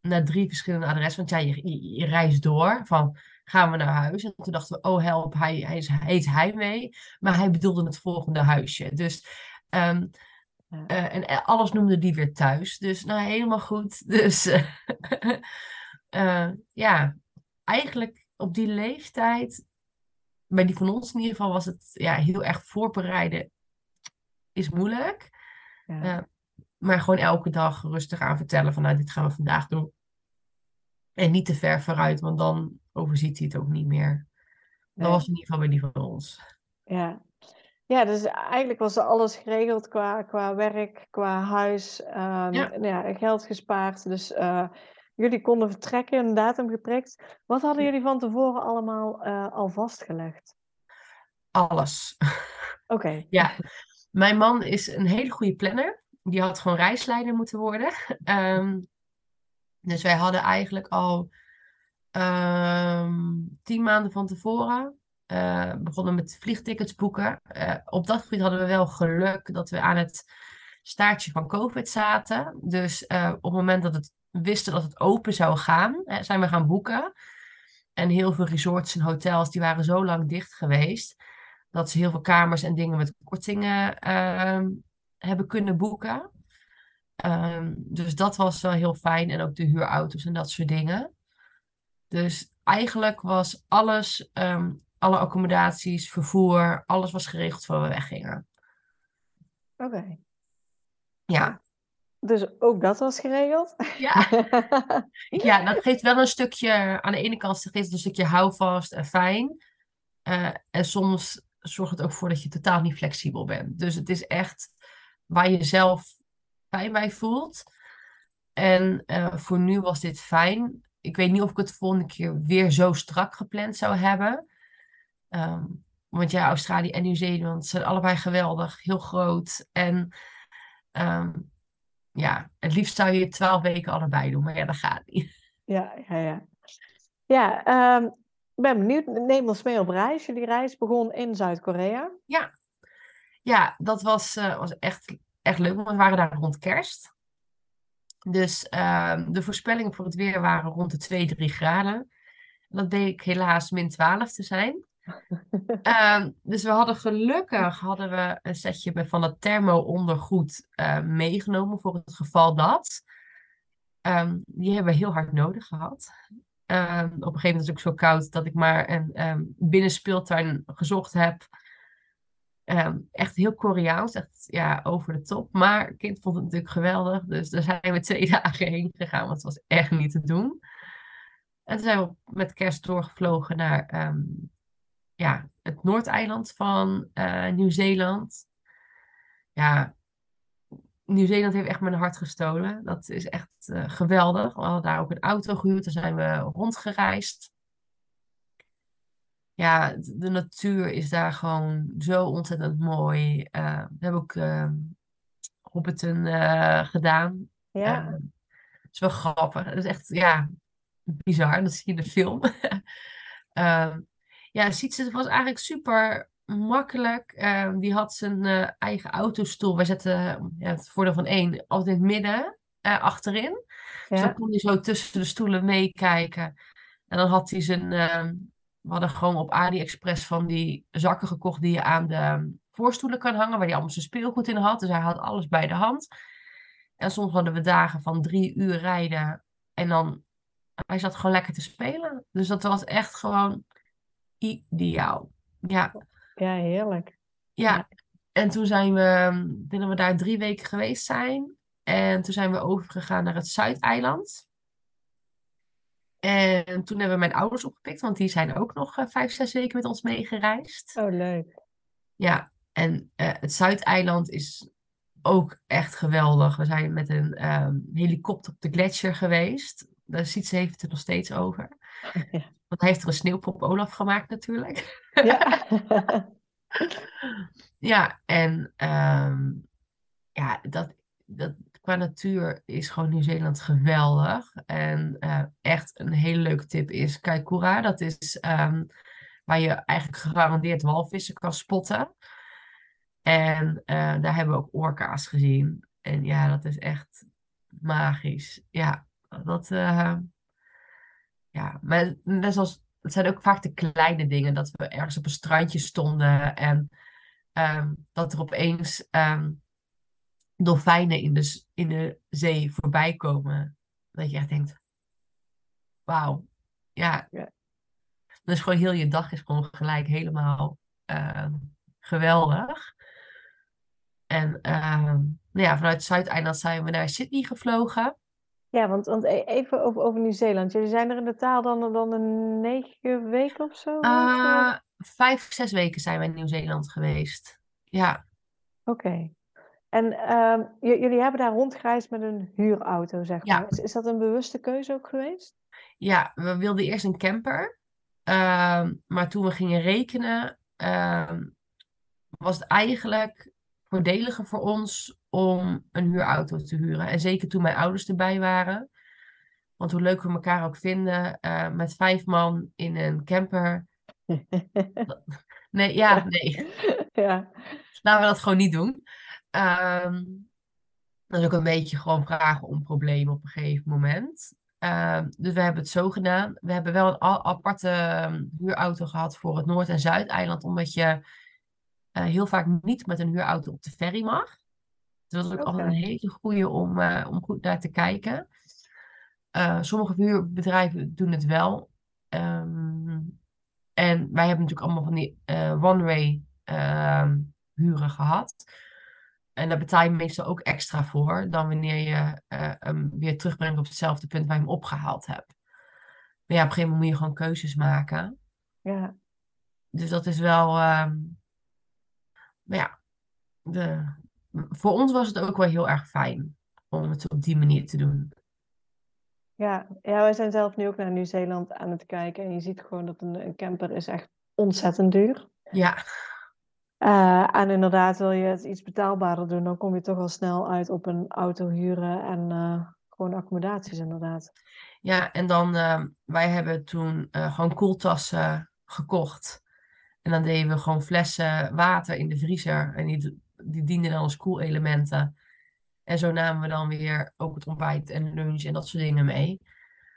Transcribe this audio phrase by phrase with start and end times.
[0.00, 3.16] na drie verschillende adressen, want ja, je, je, reist door van
[3.48, 4.24] gaan we naar huis.
[4.24, 6.96] En toen dachten we, oh help, hij, hij is, heet hij mee.
[7.20, 8.94] Maar hij bedoelde het volgende huisje.
[8.94, 9.26] Dus,
[9.70, 10.10] um,
[10.68, 10.84] ja.
[10.88, 12.78] uh, en alles noemde die weer thuis.
[12.78, 14.06] Dus nou, helemaal goed.
[14.18, 14.46] Dus
[16.16, 17.16] uh, ja,
[17.64, 19.66] eigenlijk op die leeftijd,
[20.46, 23.50] bij die van ons in ieder geval, was het ja, heel erg voorbereiden.
[24.52, 25.30] Is moeilijk.
[25.86, 26.16] Ja.
[26.16, 26.22] Uh,
[26.78, 29.92] maar gewoon elke dag rustig aan vertellen van nou, dit gaan we vandaag doen.
[31.14, 34.26] En niet te ver vooruit, want dan overziet hij het ook niet meer.
[34.94, 35.08] Dat nee.
[35.08, 36.40] was in ieder geval bij die van ons.
[36.84, 37.22] Ja.
[37.86, 42.72] Ja, dus eigenlijk was alles geregeld qua, qua werk, qua huis, um, ja.
[42.80, 44.08] Ja, geld gespaard.
[44.08, 44.68] Dus uh,
[45.18, 47.38] Jullie konden vertrekken, een datum geprikt.
[47.46, 50.56] Wat hadden jullie van tevoren allemaal uh, al vastgelegd?
[51.50, 52.16] Alles.
[52.18, 52.32] Oké.
[52.86, 53.26] Okay.
[53.38, 53.56] Ja,
[54.10, 56.04] mijn man is een hele goede planner.
[56.22, 57.92] Die had gewoon reisleider moeten worden.
[58.24, 58.88] Um,
[59.80, 61.28] dus wij hadden eigenlijk al
[63.62, 64.98] tien maanden van tevoren
[65.32, 67.40] uh, begonnen met vliegtickets boeken.
[67.56, 70.24] Uh, op dat gebied hadden we wel geluk dat we aan het
[70.82, 72.58] staartje van COVID zaten.
[72.62, 76.40] Dus uh, op het moment dat het wisten dat het open zou gaan, hè, zijn
[76.40, 77.12] we gaan boeken.
[77.92, 81.22] En heel veel resorts en hotels die waren zo lang dicht geweest,
[81.70, 84.66] dat ze heel veel kamers en dingen met kortingen uh,
[85.18, 86.30] hebben kunnen boeken.
[87.24, 89.30] Um, dus dat was wel heel fijn.
[89.30, 91.12] En ook de huurauto's en dat soort dingen.
[92.08, 98.46] Dus eigenlijk was alles, um, alle accommodaties, vervoer, alles was geregeld voor we weggingen.
[99.76, 99.96] Oké.
[99.96, 100.20] Okay.
[101.24, 101.60] Ja.
[102.20, 103.74] Dus ook dat was geregeld?
[103.98, 104.26] Ja.
[105.48, 108.92] ja, dat geeft wel een stukje, aan de ene kant geeft het een stukje houvast
[108.92, 109.64] en fijn.
[110.28, 113.78] Uh, en soms zorgt het ook voor dat je totaal niet flexibel bent.
[113.78, 114.70] Dus het is echt
[115.26, 116.16] waar je zelf
[116.70, 117.62] fijn bij voelt.
[118.52, 120.87] En uh, voor nu was dit fijn.
[121.00, 124.46] Ik weet niet of ik het de volgende keer weer zo strak gepland zou hebben.
[125.28, 129.66] Um, want ja, Australië en Nieuw-Zeeland zijn allebei geweldig, heel groot.
[129.72, 130.12] En
[130.92, 131.50] um,
[132.12, 135.52] ja, het liefst zou je twaalf weken allebei doen, maar ja, dat gaat niet.
[135.64, 136.44] Ja, ja, ja.
[137.26, 138.04] Ja, um,
[138.54, 139.06] ik ben benieuwd.
[139.06, 140.26] Neem ons mee op reis.
[140.26, 142.10] Jullie reis begon in Zuid-Korea.
[142.26, 142.50] Ja.
[143.42, 147.16] ja, dat was, uh, was echt, echt leuk, want we waren daar rond kerst.
[148.18, 152.10] Dus uh, de voorspellingen voor het weer waren rond de 2, 3 graden.
[152.68, 154.86] Dat deed ik helaas min 12 te zijn
[155.82, 161.94] um, dus we hadden gelukkig hadden we een setje van het thermo-ondergoed uh, meegenomen voor
[161.94, 163.02] het geval dat.
[164.02, 166.12] Um, die hebben we heel hard nodig gehad.
[166.66, 169.54] Um, op een gegeven moment was het ook zo koud dat ik maar een um,
[169.58, 171.46] binnenspeeltuin gezocht heb.
[173.10, 175.52] Echt heel Koreaans, echt ja, over de top.
[175.52, 177.24] Maar het kind vond het natuurlijk geweldig.
[177.24, 180.60] Dus daar zijn we twee dagen heen gegaan, want het was echt niet te doen.
[181.64, 184.12] En toen zijn we met kerst doorgevlogen naar
[185.18, 188.46] ja, het Noordeiland van uh, Nieuw-Zeeland.
[189.52, 189.94] Ja,
[191.04, 192.84] Nieuw-Zeeland heeft echt mijn hart gestolen.
[192.84, 194.54] Dat is echt uh, geweldig.
[194.54, 195.84] We hadden daar ook een auto gehuurd.
[195.84, 197.52] Daar zijn we rondgereisd.
[199.58, 203.38] Ja, de natuur is daar gewoon zo ontzettend mooi.
[203.38, 204.34] Uh, we hebben ook
[205.60, 206.26] Hobbiton
[206.86, 207.48] gedaan.
[207.70, 208.10] Ja.
[208.10, 209.64] Dat is wel grappig.
[209.64, 210.48] Dat is echt, ja,
[211.04, 211.62] bizar.
[211.62, 212.40] Dat zie je in de film.
[213.52, 214.00] Ehm,
[214.50, 217.32] ja, Sietse was eigenlijk super makkelijk.
[217.32, 218.44] Ehm, die had zijn
[218.78, 219.76] eigen autostoel.
[219.76, 223.64] Wij zetten ja, het voordeel van één altijd in het midden, achterin.
[224.08, 226.54] Dus dan kon hij zo tussen de stoelen meekijken.
[227.08, 227.92] En dan had hij zijn...
[228.80, 233.34] we hadden gewoon op AliExpress van die zakken gekocht die je aan de voorstoelen kan
[233.34, 234.80] hangen, waar hij allemaal zijn speelgoed in had.
[234.80, 236.08] Dus hij had alles bij de hand.
[236.96, 239.44] En soms hadden we dagen van drie uur rijden.
[239.74, 240.22] En dan,
[240.86, 242.24] hij zat gewoon lekker te spelen.
[242.30, 243.64] Dus dat was echt gewoon
[244.38, 245.30] ideaal.
[245.60, 245.92] Ja,
[246.34, 247.18] Ja, heerlijk.
[247.54, 247.88] ja.
[248.32, 249.30] En toen zijn we,
[249.62, 251.52] ik denk dat we daar drie weken geweest zijn.
[251.82, 254.47] En toen zijn we overgegaan naar het Zuideiland.
[256.18, 259.52] En toen hebben we mijn ouders opgepikt, want die zijn ook nog eh, vijf, zes
[259.52, 260.96] weken met ons meegereisd.
[260.96, 261.62] Oh, leuk.
[262.16, 264.68] Ja, en eh, het Zuideiland is
[265.22, 266.56] ook echt geweldig.
[266.56, 269.86] We zijn met een ehm, helikopter op de gletsjer geweest.
[270.04, 271.68] Daar ziet ze heeft het nog steeds over.
[272.30, 272.56] Ja.
[272.68, 275.08] Want hij heeft er een sneeuwpop Olaf gemaakt natuurlijk.
[275.12, 275.66] Ja.
[277.78, 279.52] Ja, en ehm,
[280.32, 281.52] ja, dat, dat,
[281.88, 284.52] qua natuur is gewoon Nieuw-Zeeland geweldig.
[284.66, 287.80] En eh, echt een hele leuke tip is Kaikoura.
[287.80, 288.84] Dat is ehm,
[289.44, 292.14] waar je eigenlijk gegarandeerd walvissen kan spotten.
[293.22, 295.84] En eh, daar hebben we ook orka's gezien.
[296.00, 297.26] En ja, dat is echt
[297.80, 298.62] magisch.
[298.70, 299.06] Ja,
[299.44, 299.70] dat...
[299.70, 300.16] eh,
[301.50, 302.86] ja, maar net zoals...
[303.00, 304.54] Het zijn ook vaak de kleine dingen.
[304.54, 306.90] Dat we ergens op een strandje stonden en
[307.52, 309.50] ehm, dat er opeens ehm,
[310.62, 313.76] dolfijnen in de, in de zee voorbij komen.
[314.10, 314.78] Dat je echt denkt,
[316.04, 316.44] wauw,
[316.92, 317.28] ja.
[317.30, 317.50] Ja.
[318.44, 321.52] Dus gewoon heel je dag is gewoon gelijk helemaal ehm,
[322.00, 322.94] geweldig.
[324.26, 325.16] En ehm,
[325.52, 328.16] nou ja, vanuit Zuideiland zijn we naar Sydney gevlogen.
[328.68, 330.72] Ja, want, want e- even over, over Nieuw-Zeeland.
[330.72, 334.00] Jullie zijn er in totaal dan, dan een negen weken of zo?
[334.00, 337.60] Eh, vijf, zes weken zijn we in Nieuw-Zeeland geweest.
[337.84, 338.26] Ja,
[338.84, 339.30] Oké.
[339.88, 343.58] En ehm, jullie hebben daar rondgereisd met een huurauto, zeg Ja.
[343.58, 343.68] maar.
[343.70, 345.56] Is, is dat een bewuste keuze ook geweest?
[345.96, 347.78] ja, we wilden eerst een camper.
[348.22, 351.44] Ehm, maar toen we gingen rekenen, ehm,
[352.28, 353.50] was het eigenlijk
[353.88, 357.06] voordeliger voor ons om een huurauto te huren.
[357.06, 358.90] En zeker toen mijn ouders erbij waren.
[359.76, 363.86] Want hoe leuk we elkaar ook vinden, eh, met vijf man in een camper.
[365.70, 366.66] Nee, ja, nee.
[367.12, 367.48] Ja,
[368.02, 369.02] Laten we dat gewoon niet doen.
[369.50, 370.24] Ehm,
[371.26, 374.52] dat is ook een beetje gewoon vragen om problemen op een gegeven moment.
[374.78, 376.56] Ehm, dus we hebben het zo gedaan.
[376.60, 381.20] We hebben wel een aparte ehm, huurauto gehad voor het Noord- en Zuideiland, omdat je
[382.12, 384.44] eh, heel vaak niet met een huurauto op de ferry mag.
[385.28, 388.48] Dus dat is ook altijd een hele goede om, eh, om goed naar te kijken.
[389.50, 391.90] Eh, sommige huurbedrijven doen het wel.
[392.28, 393.18] Ehm,
[393.94, 395.38] en wij hebben natuurlijk allemaal van die
[395.80, 396.42] one-way
[397.74, 398.54] huren gehad.
[399.58, 403.78] En daar betaal je meestal ook extra voor dan wanneer je eh, hem weer terugbrengt
[403.78, 405.54] op hetzelfde punt waar je hem opgehaald hebt.
[406.46, 408.38] Maar ja, op een gegeven moment moet je gewoon keuzes maken.
[408.80, 409.14] ja.
[409.90, 411.16] Dus dat is wel, ehm,
[412.62, 412.98] maar ja,
[413.62, 414.14] de,
[414.52, 416.56] voor ons was het ook wel heel erg fijn
[416.88, 418.32] om het op die manier te doen.
[419.54, 422.44] Ja, ja, wij zijn zelf nu ook naar Nieuw-Zeeland aan het kijken.
[422.44, 425.48] En je ziet gewoon dat een, een camper is echt ontzettend duur.
[425.70, 426.04] Ja,
[426.98, 430.70] Eh, en inderdaad, wil je het iets betaalbaarder doen, dan kom je toch al snel
[430.70, 434.52] uit op een auto huren en eh, gewoon accommodaties inderdaad.
[435.00, 439.62] ja en dan, ehm, wij hebben toen eh, gewoon koeltassen gekocht.
[440.22, 442.94] En dan deden we gewoon flessen water in de vriezer.
[442.94, 445.36] En die, die dienden dan als koelelementen.
[446.04, 449.24] En zo namen we dan weer ook het ontbijt en lunch en dat soort dingen
[449.24, 449.60] mee.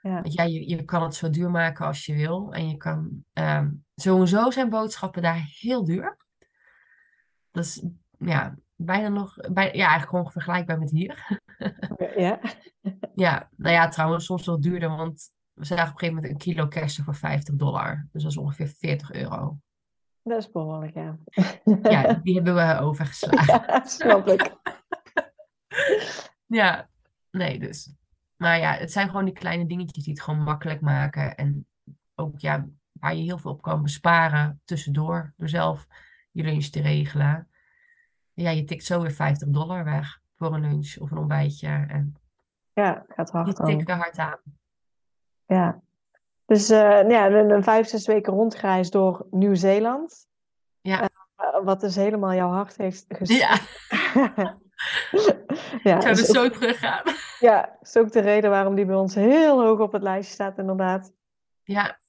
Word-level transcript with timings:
Ja, 0.01 0.21
Want 0.21 0.33
ja, 0.33 0.43
je, 0.43 0.69
je 0.69 0.83
kan 0.83 1.03
het 1.03 1.15
zo 1.15 1.29
duur 1.29 1.49
maken 1.49 1.85
als 1.85 2.05
je 2.05 2.13
wil. 2.13 2.53
En 2.53 2.69
je 2.69 2.77
kan, 2.77 3.23
ehm, 3.33 3.69
sowieso 3.95 4.51
zijn 4.51 4.69
boodschappen 4.69 5.21
daar 5.21 5.47
heel 5.59 5.83
duur. 5.83 6.17
Dat 7.51 7.63
is, 7.63 7.83
ja, 8.17 8.55
bijna 8.75 9.07
nog, 9.07 9.35
bij, 9.35 9.65
ja, 9.65 9.87
eigenlijk 9.87 10.09
gewoon 10.09 10.31
vergelijkbaar 10.31 10.79
met 10.79 10.91
hier. 10.91 11.39
Ja. 12.15 12.39
Ja, 13.15 13.49
nou 13.55 13.73
ja, 13.73 13.87
trouwens 13.87 14.25
soms 14.25 14.45
wel 14.45 14.61
duurder, 14.61 14.89
want 14.89 15.31
we 15.53 15.65
zagen 15.65 15.83
op 15.83 15.91
een 15.91 15.99
gegeven 15.99 16.15
moment 16.15 16.33
een 16.33 16.53
kilo 16.53 16.67
kersen 16.67 17.03
voor 17.03 17.15
50 17.15 17.55
dollar. 17.55 18.07
Dus 18.11 18.23
dat 18.23 18.31
is 18.31 18.37
ongeveer 18.37 18.67
40 18.67 19.11
euro. 19.11 19.57
dat 20.23 20.37
is 20.37 20.51
behoorlijk, 20.51 20.93
ja. 20.93 21.17
Ja, 21.81 22.13
die 22.13 22.35
hebben 22.35 22.55
we 22.55 22.79
overgeslagen. 22.79 23.63
Ja, 23.67 23.85
snap 23.85 24.27
ik. 24.27 24.55
Ja, 26.45 26.89
nee, 27.31 27.59
dus. 27.59 27.93
Maar 28.37 28.59
ja, 28.59 28.73
het 28.73 28.91
zijn 28.91 29.07
gewoon 29.07 29.25
die 29.25 29.33
kleine 29.33 29.65
dingetjes 29.65 30.03
die 30.03 30.13
het 30.13 30.23
gewoon 30.23 30.43
makkelijk 30.43 30.81
maken. 30.81 31.37
En 31.37 31.67
ook 32.15 32.39
ja, 32.39 32.67
waar 32.91 33.15
je 33.15 33.23
heel 33.23 33.37
veel 33.37 33.51
op 33.51 33.61
kan 33.61 33.81
besparen 33.81 34.61
tussendoor. 34.65 35.33
Door 35.37 35.49
zelf 35.49 35.87
je 36.31 36.43
lunch 36.43 36.65
te 36.65 36.81
regelen. 36.81 37.47
Ja, 38.33 38.49
je 38.49 38.63
tikt 38.63 38.83
zo 38.85 39.01
weer 39.01 39.11
50 39.11 39.47
dollar 39.47 39.83
weg 39.83 40.19
voor 40.37 40.53
een 40.53 40.61
lunch 40.61 40.97
of 40.99 41.11
een 41.11 41.17
ontbijtje. 41.17 41.67
En 41.89 42.15
Ja, 42.73 43.05
gaat 43.07 43.29
je 43.31 43.37
hard 43.37 43.55
tikt 43.55 43.87
dan. 43.87 43.97
er 43.97 44.03
hard 44.03 44.17
aan. 44.17 44.39
Ja. 45.45 45.81
Dus 46.45 46.69
eh, 46.69 47.09
ja, 47.09 47.29
een, 47.29 47.63
vijf, 47.63 47.87
zes 47.87 48.07
weken 48.07 48.33
rondgereisd 48.33 48.91
door 48.91 49.27
Nieuw-Zeeland. 49.31 50.27
Ja. 50.81 51.01
Eh, 51.35 51.63
wat 51.63 51.79
dus 51.81 51.95
helemaal 51.95 52.33
jouw 52.33 52.49
hart 52.49 52.77
heeft 52.77 53.05
gestoken. 53.07 53.35
Ja, 53.35 53.57
ja, 55.83 55.95
Ik 55.95 56.01
zou 56.01 56.15
dus 56.15 56.29
ook- 56.29 56.35
zo 56.35 56.49
teruggaan. 56.49 57.01
ja, 57.39 57.77
is 57.81 57.97
ook 57.97 58.11
de 58.11 58.19
reden 58.21 58.49
waarom 58.49 58.75
die 58.75 58.85
bij 58.85 58.95
ons 58.95 59.15
heel 59.15 59.61
hoog 59.61 59.79
op 59.79 59.91
het 59.91 60.01
lijstje 60.01 60.33
staat, 60.33 60.57
inderdaad. 60.57 61.11
Ja, 61.63 61.99